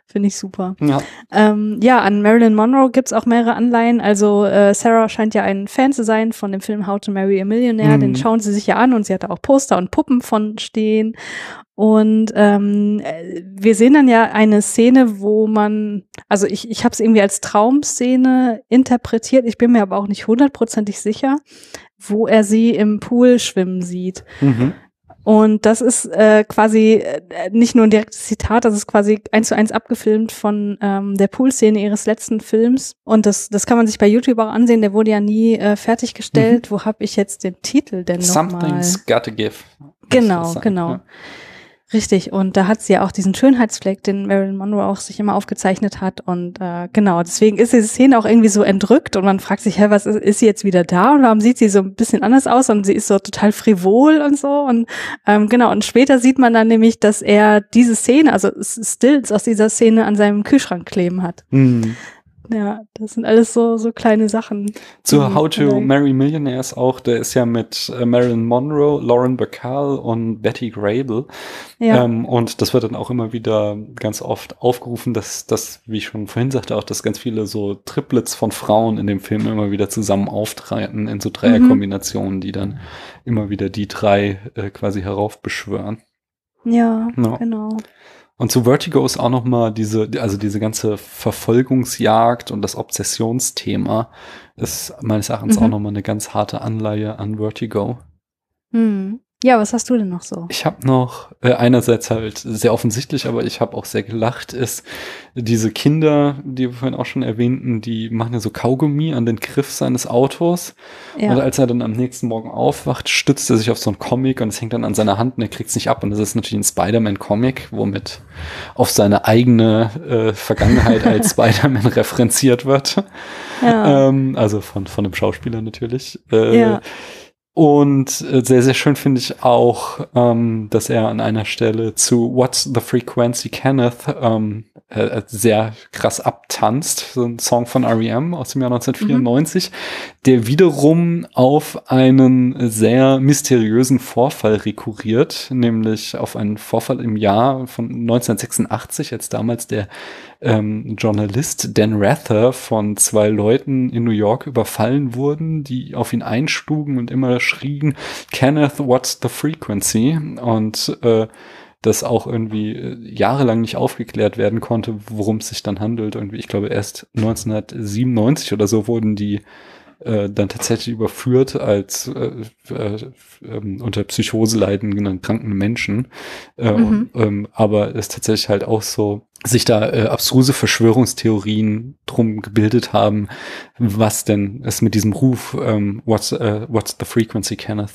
Finde 0.07 0.27
ich 0.27 0.37
super. 0.37 0.75
Ja. 0.79 1.01
Ähm, 1.31 1.79
ja, 1.81 1.99
an 1.99 2.21
Marilyn 2.21 2.53
Monroe 2.53 2.91
gibt's 2.91 3.11
auch 3.11 3.25
mehrere 3.25 3.55
Anleihen. 3.55 3.99
Also 3.99 4.45
äh, 4.45 4.73
Sarah 4.73 5.09
scheint 5.09 5.33
ja 5.33 5.41
ein 5.41 5.67
Fan 5.67 5.93
zu 5.93 6.03
sein 6.03 6.31
von 6.31 6.51
dem 6.51 6.61
Film 6.61 6.85
How 6.85 6.99
to 6.99 7.11
Marry 7.11 7.41
a 7.41 7.45
Millionaire. 7.45 7.97
Mhm. 7.97 8.01
Den 8.01 8.15
schauen 8.15 8.39
sie 8.39 8.53
sich 8.53 8.67
ja 8.67 8.75
an 8.75 8.93
und 8.93 9.05
sie 9.05 9.13
hat 9.13 9.23
da 9.23 9.29
auch 9.29 9.41
Poster 9.41 9.77
und 9.77 9.89
Puppen 9.89 10.21
von 10.21 10.57
stehen. 10.59 11.15
Und 11.73 12.31
ähm, 12.35 13.01
wir 13.43 13.75
sehen 13.75 13.95
dann 13.95 14.07
ja 14.07 14.31
eine 14.31 14.61
Szene, 14.61 15.19
wo 15.19 15.47
man, 15.47 16.03
also 16.29 16.47
ich, 16.47 16.69
ich 16.69 16.85
habe 16.85 16.93
es 16.93 17.01
irgendwie 17.01 17.21
als 17.21 17.41
Traumszene 17.41 18.61
interpretiert, 18.69 19.45
ich 19.45 19.57
bin 19.57 19.73
mir 19.73 19.81
aber 19.81 19.97
auch 19.97 20.07
nicht 20.07 20.27
hundertprozentig 20.27 21.01
sicher, 21.01 21.37
wo 21.99 22.27
er 22.27 22.45
sie 22.45 22.69
im 22.69 23.01
Pool 23.01 23.39
schwimmen 23.39 23.81
sieht. 23.81 24.23
Mhm. 24.39 24.73
Und 25.25 25.65
das 25.65 25.81
ist 25.81 26.05
äh, 26.05 26.43
quasi 26.43 27.03
äh, 27.03 27.49
nicht 27.51 27.73
nur 27.73 27.85
ein 27.85 27.89
direktes 27.89 28.25
Zitat, 28.25 28.63
das 28.63 28.75
ist 28.75 28.85
quasi 28.85 29.21
eins 29.31 29.47
zu 29.47 29.55
eins 29.55 29.71
abgefilmt 29.71 30.31
von 30.31 30.77
ähm, 30.81 31.17
der 31.17 31.27
Poolszene 31.27 31.79
ihres 31.79 32.05
letzten 32.05 32.41
Films. 32.41 32.95
Und 33.03 33.25
das, 33.25 33.49
das 33.49 33.65
kann 33.65 33.75
man 33.75 33.87
sich 33.87 33.97
bei 33.97 34.05
YouTube 34.05 34.37
auch 34.37 34.51
ansehen, 34.51 34.81
der 34.81 34.93
wurde 34.93 35.09
ja 35.09 35.19
nie 35.19 35.55
äh, 35.55 35.75
fertiggestellt. 35.77 36.69
Mhm. 36.69 36.75
Wo 36.75 36.85
habe 36.85 37.03
ich 37.03 37.15
jetzt 37.15 37.43
den 37.43 37.59
Titel 37.63 38.03
denn 38.03 38.19
nochmal? 38.19 38.51
Something's 38.51 39.03
gotta 39.07 39.31
give. 39.31 39.55
Genau, 40.09 40.53
genau. 40.61 40.89
Ja. 40.91 41.03
Richtig, 41.95 42.33
und 42.33 42.57
da 42.57 42.67
hat 42.67 42.81
sie 42.81 42.91
ja 42.91 43.05
auch 43.05 43.11
diesen 43.13 43.33
Schönheitsfleck, 43.33 44.03
den 44.03 44.27
Marilyn 44.27 44.57
Monroe 44.57 44.83
auch 44.83 44.97
sich 44.97 45.17
immer 45.17 45.33
aufgezeichnet 45.33 46.01
hat. 46.01 46.19
Und 46.19 46.59
äh, 46.59 46.89
genau, 46.91 47.23
deswegen 47.23 47.57
ist 47.57 47.71
diese 47.71 47.87
Szene 47.87 48.19
auch 48.19 48.25
irgendwie 48.25 48.49
so 48.49 48.63
entrückt 48.63 49.15
und 49.15 49.23
man 49.23 49.39
fragt 49.39 49.61
sich, 49.61 49.79
hä, 49.79 49.85
was 49.89 50.05
ist, 50.05 50.17
ist 50.17 50.39
sie 50.39 50.45
jetzt 50.45 50.65
wieder 50.65 50.83
da 50.83 51.13
und 51.13 51.23
warum 51.23 51.39
sieht 51.39 51.57
sie 51.57 51.69
so 51.69 51.79
ein 51.79 51.95
bisschen 51.95 52.21
anders 52.21 52.47
aus 52.47 52.69
und 52.69 52.85
sie 52.85 52.91
ist 52.91 53.07
so 53.07 53.17
total 53.17 53.53
frivol 53.53 54.17
und 54.17 54.37
so. 54.37 54.49
Und 54.49 54.89
ähm, 55.25 55.47
genau, 55.47 55.71
und 55.71 55.85
später 55.85 56.19
sieht 56.19 56.37
man 56.37 56.53
dann 56.53 56.67
nämlich, 56.67 56.99
dass 56.99 57.21
er 57.21 57.61
diese 57.61 57.95
Szene, 57.95 58.33
also 58.33 58.51
Stills 58.61 59.31
aus 59.31 59.43
dieser 59.43 59.69
Szene 59.69 60.03
an 60.03 60.17
seinem 60.17 60.43
Kühlschrank 60.43 60.85
kleben 60.85 61.23
hat. 61.23 61.45
Mhm. 61.49 61.95
Ja, 62.53 62.81
das 62.93 63.13
sind 63.13 63.25
alles 63.25 63.53
so, 63.53 63.77
so 63.77 63.91
kleine 63.91 64.29
Sachen. 64.29 64.71
Zu 65.03 65.33
How 65.33 65.49
to 65.49 65.81
Marry 65.81 66.13
Millionaires 66.13 66.75
auch, 66.75 66.99
der 66.99 67.17
ist 67.17 67.33
ja 67.33 67.45
mit 67.45 67.91
äh, 67.99 68.05
Marilyn 68.05 68.45
Monroe, 68.45 69.01
Lauren 69.01 69.37
Bacall 69.37 69.97
und 69.97 70.41
Betty 70.41 70.69
Grable. 70.69 71.25
Ja. 71.79 72.03
Ähm, 72.03 72.25
und 72.25 72.61
das 72.61 72.73
wird 72.73 72.83
dann 72.83 72.95
auch 72.95 73.09
immer 73.09 73.33
wieder 73.33 73.77
ganz 73.95 74.21
oft 74.21 74.61
aufgerufen, 74.61 75.13
dass 75.13 75.45
das, 75.45 75.81
wie 75.85 75.97
ich 75.97 76.05
schon 76.05 76.27
vorhin 76.27 76.51
sagte, 76.51 76.75
auch, 76.75 76.83
dass 76.83 77.03
ganz 77.03 77.19
viele 77.19 77.47
so 77.47 77.75
Triplets 77.75 78.35
von 78.35 78.51
Frauen 78.51 78.97
in 78.97 79.07
dem 79.07 79.19
Film 79.19 79.47
immer 79.47 79.71
wieder 79.71 79.89
zusammen 79.89 80.27
auftreten 80.27 81.07
in 81.07 81.19
so 81.19 81.29
Dreierkombinationen, 81.31 82.35
mhm. 82.35 82.41
die 82.41 82.51
dann 82.51 82.79
immer 83.25 83.49
wieder 83.49 83.69
die 83.69 83.87
drei 83.87 84.39
äh, 84.55 84.69
quasi 84.69 85.01
heraufbeschwören. 85.01 86.01
Ja, 86.65 87.09
no. 87.15 87.37
genau. 87.37 87.77
Und 88.37 88.51
zu 88.51 88.63
Vertigo 88.63 89.05
ist 89.05 89.17
auch 89.17 89.29
noch 89.29 89.45
mal 89.45 89.71
diese, 89.71 90.09
also 90.19 90.37
diese 90.37 90.59
ganze 90.59 90.97
Verfolgungsjagd 90.97 92.51
und 92.51 92.61
das 92.61 92.75
Obsessionsthema 92.75 94.11
ist 94.57 94.93
meines 95.01 95.29
Erachtens 95.29 95.57
mhm. 95.57 95.65
auch 95.65 95.69
noch 95.69 95.79
mal 95.79 95.89
eine 95.89 96.03
ganz 96.03 96.33
harte 96.33 96.61
Anleihe 96.61 97.17
an 97.17 97.37
Vertigo. 97.37 97.99
Mhm. 98.71 99.21
Ja, 99.45 99.59
was 99.59 99.73
hast 99.73 99.87
du 99.91 99.95
denn 99.95 100.09
noch 100.09 100.23
so? 100.23 100.47
Ich 100.49 100.65
habe 100.65 100.87
noch 100.87 101.29
äh, 101.41 101.53
einerseits 101.53 102.09
halt 102.09 102.39
sehr 102.39 102.73
offensichtlich, 102.73 103.27
aber 103.27 103.43
ich 103.43 103.61
habe 103.61 103.77
auch 103.77 103.85
sehr 103.85 104.01
gelacht, 104.01 104.53
ist 104.53 104.83
diese 105.35 105.69
Kinder, 105.69 106.37
die 106.43 106.69
wir 106.69 106.73
vorhin 106.73 106.97
auch 106.97 107.05
schon 107.05 107.21
erwähnten, 107.21 107.79
die 107.79 108.09
machen 108.09 108.33
ja 108.33 108.39
so 108.39 108.49
Kaugummi 108.49 109.13
an 109.13 109.27
den 109.27 109.35
Griff 109.35 109.69
seines 109.69 110.07
Autos. 110.07 110.73
Ja. 111.19 111.29
Und 111.29 111.41
als 111.41 111.59
er 111.59 111.67
dann 111.67 111.83
am 111.83 111.91
nächsten 111.91 112.27
Morgen 112.27 112.49
aufwacht, 112.49 113.07
stützt 113.07 113.47
er 113.51 113.57
sich 113.57 113.69
auf 113.69 113.77
so 113.77 113.91
einen 113.91 113.99
Comic 113.99 114.41
und 114.41 114.47
es 114.47 114.59
hängt 114.59 114.73
dann 114.73 114.83
an 114.83 114.95
seiner 114.95 115.19
Hand 115.19 115.37
und 115.37 115.43
er 115.43 115.49
kriegt 115.49 115.69
es 115.69 115.75
nicht 115.75 115.91
ab. 115.91 116.03
Und 116.03 116.09
das 116.09 116.17
ist 116.17 116.33
natürlich 116.33 116.59
ein 116.59 116.63
Spider-Man-Comic, 116.63 117.67
womit 117.69 118.21
auf 118.73 118.89
seine 118.89 119.25
eigene 119.25 119.91
äh, 120.09 120.33
Vergangenheit 120.33 121.05
als 121.05 121.29
Spider-Man 121.29 121.85
referenziert 121.85 122.65
wird. 122.65 123.03
Ja. 123.61 124.07
Ähm, 124.07 124.35
also 124.37 124.59
von, 124.59 124.87
von 124.87 125.03
dem 125.03 125.13
Schauspieler 125.13 125.61
natürlich. 125.61 126.19
Äh, 126.31 126.59
ja. 126.59 126.81
Und 127.55 128.19
äh, 128.19 128.43
sehr, 128.43 128.61
sehr 128.61 128.73
schön 128.73 128.97
finde 128.97 129.19
ich 129.19 129.41
auch, 129.41 130.05
ähm, 130.13 130.67
dass 130.71 130.89
er 130.89 131.07
an 131.07 131.21
einer 131.21 131.45
Stelle 131.45 131.95
zu 131.95 132.35
What's 132.35 132.65
the 132.65 132.81
Frequency 132.81 133.47
Kenneth 133.47 134.13
ähm, 134.21 134.65
äh, 134.89 135.21
sehr 135.25 135.73
krass 135.93 136.19
abtanzt. 136.19 137.13
So 137.13 137.23
ein 137.23 137.39
Song 137.39 137.65
von 137.65 137.85
R.E.M. 137.85 138.33
aus 138.33 138.51
dem 138.51 138.61
Jahr 138.61 138.71
1994, 138.71 139.71
mhm. 139.71 139.73
der 140.25 140.47
wiederum 140.47 141.27
auf 141.33 141.89
einen 141.89 142.69
sehr 142.69 143.21
mysteriösen 143.21 143.99
Vorfall 143.99 144.55
rekurriert, 144.55 145.47
nämlich 145.49 146.17
auf 146.17 146.35
einen 146.35 146.57
Vorfall 146.57 146.99
im 146.99 147.15
Jahr 147.15 147.67
von 147.67 147.85
1986, 147.85 149.13
als 149.13 149.29
damals 149.29 149.67
der 149.67 149.87
ähm, 150.41 150.95
Journalist 150.97 151.77
Dan 151.77 151.93
Rather 152.01 152.53
von 152.53 152.97
zwei 152.97 153.29
Leuten 153.29 153.89
in 153.89 154.03
New 154.03 154.11
York 154.11 154.45
überfallen 154.45 155.15
wurden, 155.15 155.63
die 155.63 155.95
auf 155.95 156.13
ihn 156.13 156.21
einstugen 156.21 156.97
und 156.97 157.09
immer 157.09 157.39
schrien, 157.45 157.95
Kenneth, 158.31 158.79
what's 158.79 159.19
the 159.21 159.29
frequency? 159.29 160.17
Und 160.41 160.97
äh, 161.01 161.27
das 161.81 162.03
auch 162.03 162.27
irgendwie 162.27 162.71
äh, 162.71 162.97
jahrelang 163.01 163.61
nicht 163.61 163.75
aufgeklärt 163.75 164.37
werden 164.37 164.59
konnte, 164.59 164.95
worum 165.09 165.37
es 165.37 165.49
sich 165.49 165.63
dann 165.63 165.79
handelt. 165.79 166.15
Irgendwie, 166.15 166.37
ich 166.37 166.47
glaube, 166.47 166.67
erst 166.67 167.07
1997 167.15 168.53
oder 168.53 168.67
so 168.67 168.87
wurden 168.87 169.15
die 169.15 169.41
äh, 169.99 170.29
dann 170.29 170.49
tatsächlich 170.49 170.93
überführt 170.93 171.55
als 171.55 172.07
äh, 172.07 172.31
äh, 172.69 172.95
äh, 173.41 173.81
unter 173.81 174.03
Psychose 174.03 174.57
leidenden 174.57 175.21
kranken 175.21 175.53
Menschen. 175.53 176.07
Äh, 176.57 176.73
mhm. 176.73 177.09
ähm, 177.13 177.47
aber 177.53 177.95
es 177.95 178.07
tatsächlich 178.07 178.49
halt 178.49 178.63
auch 178.65 178.81
so 178.81 179.27
sich 179.45 179.65
da 179.65 179.91
äh, 179.91 180.07
abstruse 180.07 180.53
Verschwörungstheorien 180.53 181.97
drum 182.05 182.41
gebildet 182.41 182.93
haben, 182.93 183.27
was 183.77 184.25
denn 184.25 184.61
es 184.65 184.81
mit 184.81 184.95
diesem 184.95 185.13
Ruf 185.13 185.55
ähm, 185.59 186.01
What's, 186.05 186.31
uh, 186.31 186.65
What's 186.67 186.95
the 186.99 187.05
Frequency 187.05 187.55
Kenneth 187.55 187.93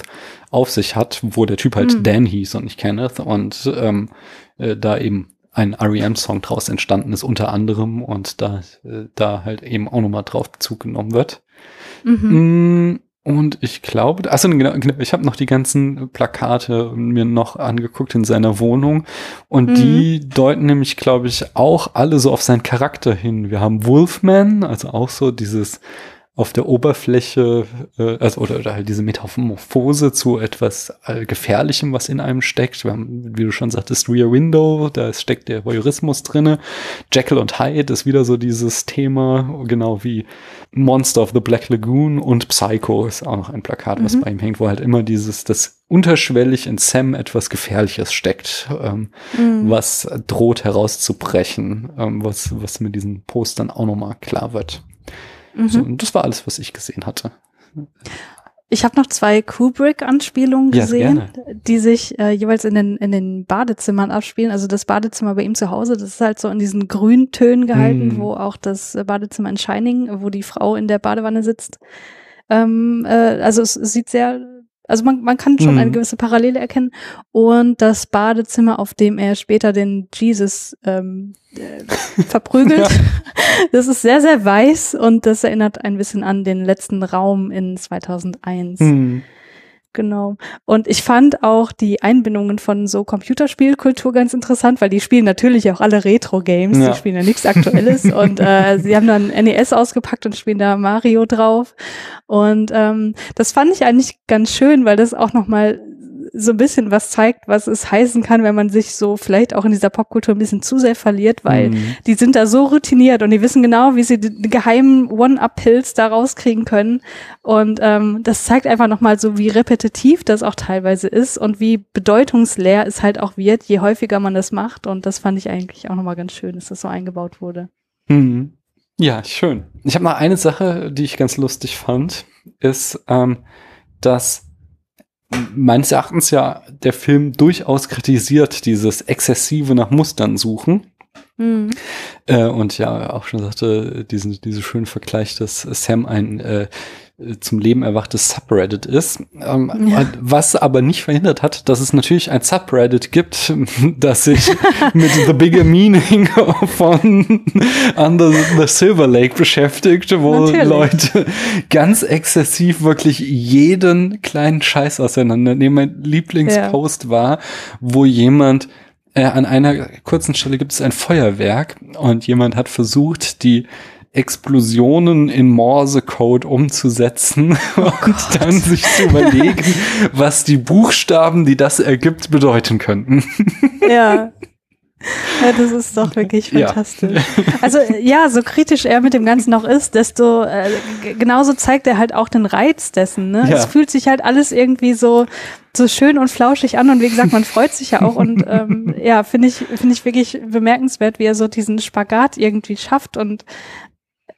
auf 0.51 0.70
sich 0.70 0.96
hat, 0.96 1.20
wo 1.22 1.46
der 1.46 1.57
Typ 1.57 1.76
halt 1.76 1.94
mhm. 1.94 2.03
Dan 2.03 2.26
hieß 2.26 2.55
und 2.55 2.64
nicht 2.64 2.78
Kenneth 2.78 3.20
und 3.20 3.70
ähm, 3.76 4.11
äh, 4.59 4.76
da 4.76 4.98
eben 4.98 5.28
ein 5.53 5.74
REM-Song 5.74 6.42
draus 6.42 6.68
entstanden 6.68 7.12
ist 7.12 7.24
unter 7.24 7.53
anderem 7.53 8.03
und 8.03 8.40
da, 8.40 8.61
äh, 8.84 9.07
da 9.14 9.44
halt 9.44 9.62
eben 9.62 9.88
auch 9.88 10.01
nochmal 10.01 10.22
drauf 10.24 10.51
Bezug 10.51 10.80
genommen 10.80 11.12
wird. 11.12 11.42
Mhm. 12.05 12.90
Mm, 12.92 13.01
und 13.38 13.58
ich 13.60 13.82
glaube, 13.82 14.30
also 14.30 14.48
genau, 14.48 14.74
ich 14.98 15.12
habe 15.12 15.24
noch 15.24 15.36
die 15.36 15.46
ganzen 15.46 16.10
Plakate 16.10 16.92
mir 16.94 17.24
noch 17.24 17.56
angeguckt 17.56 18.14
in 18.14 18.24
seiner 18.24 18.58
Wohnung 18.58 19.04
und 19.48 19.70
mhm. 19.70 19.74
die 19.74 20.28
deuten 20.28 20.66
nämlich, 20.66 20.96
glaube 20.96 21.28
ich, 21.28 21.44
auch 21.54 21.94
alle 21.94 22.18
so 22.18 22.32
auf 22.32 22.42
seinen 22.42 22.62
Charakter 22.62 23.14
hin. 23.14 23.50
Wir 23.50 23.60
haben 23.60 23.86
Wolfman, 23.86 24.64
also 24.64 24.90
auch 24.90 25.08
so 25.08 25.30
dieses 25.30 25.80
auf 26.40 26.54
der 26.54 26.66
Oberfläche, 26.66 27.66
äh, 27.98 28.16
also 28.18 28.40
oder, 28.40 28.60
oder 28.60 28.72
halt 28.72 28.88
diese 28.88 29.02
Metamorphose 29.02 30.10
zu 30.12 30.38
etwas 30.38 30.90
äh, 31.04 31.26
Gefährlichem, 31.26 31.92
was 31.92 32.08
in 32.08 32.18
einem 32.18 32.40
steckt. 32.40 32.82
Wir 32.82 32.92
haben, 32.92 33.36
wie 33.36 33.44
du 33.44 33.52
schon 33.52 33.70
sagtest, 33.70 34.08
Rear 34.08 34.32
Window, 34.32 34.88
da 34.90 35.12
steckt 35.12 35.48
der 35.48 35.66
Voyeurismus 35.66 36.22
drinne. 36.22 36.58
Jekyll 37.12 37.36
und 37.36 37.58
Hyde 37.58 37.92
ist 37.92 38.06
wieder 38.06 38.24
so 38.24 38.38
dieses 38.38 38.86
Thema, 38.86 39.64
genau 39.66 40.02
wie 40.02 40.24
Monster 40.72 41.22
of 41.22 41.32
the 41.34 41.40
Black 41.40 41.68
Lagoon 41.68 42.20
und 42.20 42.46
Psycho 42.48 43.06
ist 43.06 43.26
auch 43.26 43.36
noch 43.36 43.50
ein 43.50 43.62
Plakat, 43.62 44.02
was 44.04 44.14
mhm. 44.14 44.20
bei 44.20 44.30
ihm 44.30 44.38
hängt, 44.38 44.60
wo 44.60 44.68
halt 44.68 44.80
immer 44.80 45.02
dieses, 45.02 45.42
das 45.42 45.82
unterschwellig 45.88 46.68
in 46.68 46.78
Sam 46.78 47.14
etwas 47.14 47.50
Gefährliches 47.50 48.12
steckt, 48.12 48.68
ähm, 48.80 49.10
mhm. 49.36 49.68
was 49.68 50.08
droht 50.28 50.62
herauszubrechen, 50.62 51.90
ähm, 51.98 52.24
was, 52.24 52.50
was 52.62 52.78
mit 52.78 52.94
diesen 52.94 53.24
Postern 53.24 53.70
auch 53.70 53.86
nochmal 53.86 54.14
klar 54.20 54.52
wird. 54.52 54.84
Mhm. 55.54 55.68
So, 55.68 55.80
und 55.80 56.02
das 56.02 56.14
war 56.14 56.22
alles, 56.22 56.46
was 56.46 56.60
ich 56.60 56.72
gesehen 56.72 57.04
hatte. 57.04 57.32
Ich 58.72 58.84
habe 58.84 58.96
noch 58.96 59.06
zwei 59.06 59.42
Kubrick-Anspielungen 59.42 60.70
gesehen, 60.70 61.16
ja, 61.16 61.54
die 61.66 61.78
sich 61.78 62.16
äh, 62.20 62.30
jeweils 62.30 62.64
in 62.64 62.76
den, 62.76 62.96
in 62.98 63.10
den 63.10 63.44
Badezimmern 63.44 64.12
abspielen. 64.12 64.52
Also 64.52 64.68
das 64.68 64.84
Badezimmer 64.84 65.34
bei 65.34 65.42
ihm 65.42 65.56
zu 65.56 65.70
Hause, 65.70 65.94
das 65.94 66.04
ist 66.04 66.20
halt 66.20 66.38
so 66.38 66.48
in 66.48 66.60
diesen 66.60 66.86
Grüntönen 66.86 67.66
gehalten, 67.66 68.12
hm. 68.12 68.18
wo 68.20 68.32
auch 68.34 68.56
das 68.56 68.96
Badezimmer 69.04 69.50
in 69.50 69.56
Shining, 69.56 70.22
wo 70.22 70.30
die 70.30 70.44
Frau 70.44 70.76
in 70.76 70.86
der 70.86 71.00
Badewanne 71.00 71.42
sitzt. 71.42 71.80
Ähm, 72.48 73.04
äh, 73.08 73.40
also 73.42 73.60
es, 73.60 73.74
es 73.74 73.92
sieht 73.92 74.08
sehr 74.08 74.40
also 74.88 75.04
man, 75.04 75.22
man 75.22 75.36
kann 75.36 75.58
schon 75.58 75.74
mhm. 75.74 75.78
eine 75.78 75.90
gewisse 75.90 76.16
Parallele 76.16 76.58
erkennen. 76.58 76.90
Und 77.32 77.80
das 77.80 78.06
Badezimmer, 78.06 78.78
auf 78.78 78.94
dem 78.94 79.18
er 79.18 79.36
später 79.36 79.72
den 79.72 80.08
Jesus 80.14 80.76
ähm, 80.84 81.34
äh, 81.54 81.84
verprügelt, 82.22 82.80
ja. 82.80 82.88
das 83.72 83.86
ist 83.86 84.02
sehr, 84.02 84.20
sehr 84.20 84.44
weiß 84.44 84.94
und 84.94 85.26
das 85.26 85.44
erinnert 85.44 85.84
ein 85.84 85.96
bisschen 85.96 86.24
an 86.24 86.44
den 86.44 86.64
letzten 86.64 87.02
Raum 87.02 87.50
in 87.50 87.76
2001. 87.76 88.80
Mhm. 88.80 89.22
Genau. 89.93 90.36
Und 90.66 90.86
ich 90.86 91.03
fand 91.03 91.43
auch 91.43 91.72
die 91.72 92.01
Einbindungen 92.01 92.61
von 92.61 92.86
so 92.86 93.03
Computerspielkultur 93.03 94.12
ganz 94.12 94.32
interessant, 94.34 94.80
weil 94.80 94.88
die 94.88 95.01
spielen 95.01 95.24
natürlich 95.24 95.68
auch 95.72 95.80
alle 95.80 96.05
Retro-Games, 96.05 96.78
ja. 96.78 96.91
die 96.91 96.97
spielen 96.97 97.16
ja 97.16 97.24
nichts 97.24 97.45
Aktuelles 97.45 98.05
und 98.12 98.38
äh, 98.38 98.78
sie 98.78 98.95
haben 98.95 99.09
dann 99.09 99.28
NES 99.28 99.72
ausgepackt 99.72 100.26
und 100.26 100.36
spielen 100.36 100.59
da 100.59 100.76
Mario 100.76 101.26
drauf. 101.26 101.74
Und 102.26 102.70
ähm, 102.72 103.14
das 103.34 103.51
fand 103.51 103.72
ich 103.72 103.84
eigentlich 103.84 104.20
ganz 104.28 104.53
schön, 104.53 104.84
weil 104.84 104.97
das 104.97 105.12
auch 105.12 105.32
nochmal 105.32 105.80
so 106.32 106.52
ein 106.52 106.56
bisschen 106.56 106.90
was 106.90 107.10
zeigt, 107.10 107.48
was 107.48 107.66
es 107.66 107.90
heißen 107.90 108.22
kann, 108.22 108.42
wenn 108.42 108.54
man 108.54 108.70
sich 108.70 108.94
so 108.94 109.16
vielleicht 109.16 109.54
auch 109.54 109.64
in 109.64 109.72
dieser 109.72 109.90
Popkultur 109.90 110.34
ein 110.34 110.38
bisschen 110.38 110.62
zu 110.62 110.78
sehr 110.78 110.94
verliert, 110.94 111.44
weil 111.44 111.70
mhm. 111.70 111.96
die 112.06 112.14
sind 112.14 112.36
da 112.36 112.46
so 112.46 112.66
routiniert 112.66 113.22
und 113.22 113.30
die 113.30 113.42
wissen 113.42 113.62
genau, 113.62 113.96
wie 113.96 114.02
sie 114.02 114.20
die, 114.20 114.42
geheimen 114.42 115.10
One-Up-Pills 115.10 115.94
da 115.94 116.08
rauskriegen 116.08 116.64
können. 116.64 117.02
Und 117.42 117.80
ähm, 117.82 118.20
das 118.22 118.44
zeigt 118.44 118.66
einfach 118.66 118.86
nochmal 118.86 119.18
so, 119.18 119.38
wie 119.38 119.48
repetitiv 119.48 120.24
das 120.24 120.42
auch 120.42 120.54
teilweise 120.54 121.08
ist 121.08 121.38
und 121.38 121.60
wie 121.60 121.78
bedeutungsleer 121.92 122.86
es 122.86 123.02
halt 123.02 123.20
auch 123.20 123.36
wird, 123.36 123.64
je 123.64 123.80
häufiger 123.80 124.20
man 124.20 124.34
das 124.34 124.52
macht. 124.52 124.86
Und 124.86 125.06
das 125.06 125.18
fand 125.18 125.38
ich 125.38 125.50
eigentlich 125.50 125.90
auch 125.90 125.94
nochmal 125.94 126.16
ganz 126.16 126.32
schön, 126.32 126.54
dass 126.54 126.66
das 126.66 126.80
so 126.80 126.88
eingebaut 126.88 127.40
wurde. 127.40 127.68
Mhm. 128.08 128.54
Ja, 128.98 129.24
schön. 129.24 129.64
Ich 129.82 129.94
habe 129.94 130.04
noch 130.04 130.14
eine 130.14 130.36
Sache, 130.36 130.92
die 130.92 131.04
ich 131.04 131.16
ganz 131.16 131.38
lustig 131.38 131.78
fand, 131.78 132.26
ist, 132.58 133.02
ähm, 133.08 133.38
dass 134.02 134.49
meines 135.54 135.92
Erachtens 135.92 136.30
ja 136.30 136.62
der 136.68 136.92
Film 136.92 137.32
durchaus 137.32 137.88
kritisiert, 137.88 138.66
dieses 138.66 139.02
exzessive 139.02 139.74
nach 139.74 139.90
Mustern 139.90 140.36
suchen. 140.36 140.86
Mhm. 141.36 141.70
Äh, 142.26 142.44
und 142.44 142.78
ja, 142.78 143.10
auch 143.10 143.24
schon 143.24 143.40
sagte, 143.40 144.04
diesen, 144.04 144.40
diese 144.40 144.62
schönen 144.62 144.86
Vergleich, 144.86 145.36
dass 145.36 145.62
Sam 145.62 146.06
ein 146.06 146.40
äh, 146.40 146.68
zum 147.40 147.58
Leben 147.58 147.82
erwachtes 147.82 148.28
Subreddit 148.30 148.86
ist, 148.86 149.22
ähm, 149.40 149.88
ja. 149.88 150.06
was 150.20 150.56
aber 150.56 150.82
nicht 150.82 151.02
verhindert 151.02 151.42
hat, 151.42 151.68
dass 151.68 151.80
es 151.80 151.92
natürlich 151.92 152.30
ein 152.30 152.40
Subreddit 152.40 153.12
gibt, 153.12 153.52
das 153.98 154.24
sich 154.24 154.50
mit 154.94 155.10
The 155.26 155.32
Bigger 155.32 155.64
Meaning 155.64 156.28
von 156.76 157.44
Under 157.96 158.32
the 158.32 158.66
Silver 158.66 159.06
Lake 159.06 159.34
beschäftigt, 159.34 160.14
wo 160.18 160.46
natürlich. 160.46 160.64
Leute 160.64 161.26
ganz 161.68 162.02
exzessiv 162.02 162.82
wirklich 162.82 163.18
jeden 163.18 164.22
kleinen 164.22 164.62
Scheiß 164.62 165.00
auseinandernehmen. 165.00 165.74
Mein 165.74 166.02
Lieblingspost 166.02 167.04
ja. 167.04 167.10
war, 167.10 167.38
wo 167.80 168.04
jemand 168.04 168.68
äh, 169.14 169.24
an 169.24 169.44
einer 169.44 169.88
kurzen 170.04 170.34
Stelle 170.34 170.58
gibt 170.58 170.72
es 170.72 170.80
ein 170.80 170.92
Feuerwerk 170.92 171.76
und 171.98 172.26
jemand 172.26 172.56
hat 172.56 172.68
versucht, 172.68 173.42
die 173.42 173.66
Explosionen 174.12 175.28
in 175.28 175.48
Morsecode 175.48 176.44
umzusetzen 176.44 177.56
oh 177.76 177.92
und 178.04 178.16
dann 178.40 178.52
sich 178.52 178.82
zu 178.82 179.04
überlegen, 179.04 179.74
was 180.12 180.42
die 180.42 180.56
Buchstaben, 180.56 181.44
die 181.44 181.56
das 181.56 181.78
ergibt, 181.80 182.30
bedeuten 182.30 182.78
könnten. 182.78 183.24
Ja. 183.88 184.30
Ja, 185.42 185.52
das 185.56 185.72
ist 185.72 185.96
doch 185.96 186.14
wirklich 186.14 186.50
fantastisch. 186.50 187.22
Ja. 187.36 187.44
Also 187.61 187.78
ja, 187.98 188.28
so 188.28 188.42
kritisch 188.42 188.84
er 188.84 189.00
mit 189.00 189.14
dem 189.14 189.24
Ganzen 189.24 189.50
noch 189.50 189.64
ist, 189.64 189.94
desto 189.96 190.44
äh, 190.44 190.70
genauso 191.18 191.54
zeigt 191.54 191.88
er 191.88 191.98
halt 191.98 192.14
auch 192.14 192.28
den 192.28 192.46
Reiz 192.46 192.92
dessen. 192.92 193.32
Ne? 193.32 193.46
Ja. 193.48 193.56
Es 193.56 193.64
fühlt 193.64 193.90
sich 193.90 194.06
halt 194.06 194.22
alles 194.22 194.52
irgendwie 194.52 194.92
so 194.92 195.26
so 195.74 195.88
schön 195.88 196.18
und 196.18 196.28
flauschig 196.28 196.78
an 196.78 196.90
und 196.90 197.00
wie 197.00 197.08
gesagt, 197.08 197.32
man 197.32 197.44
freut 197.44 197.72
sich 197.72 197.92
ja 197.92 198.02
auch 198.02 198.16
und 198.16 198.44
ähm, 198.46 198.94
ja, 199.02 199.22
finde 199.24 199.48
ich 199.48 199.54
finde 199.54 199.92
ich 199.92 200.04
wirklich 200.04 200.40
bemerkenswert, 200.46 201.18
wie 201.18 201.24
er 201.24 201.34
so 201.34 201.48
diesen 201.48 201.78
Spagat 201.78 202.36
irgendwie 202.36 202.76
schafft 202.76 203.16
und 203.16 203.44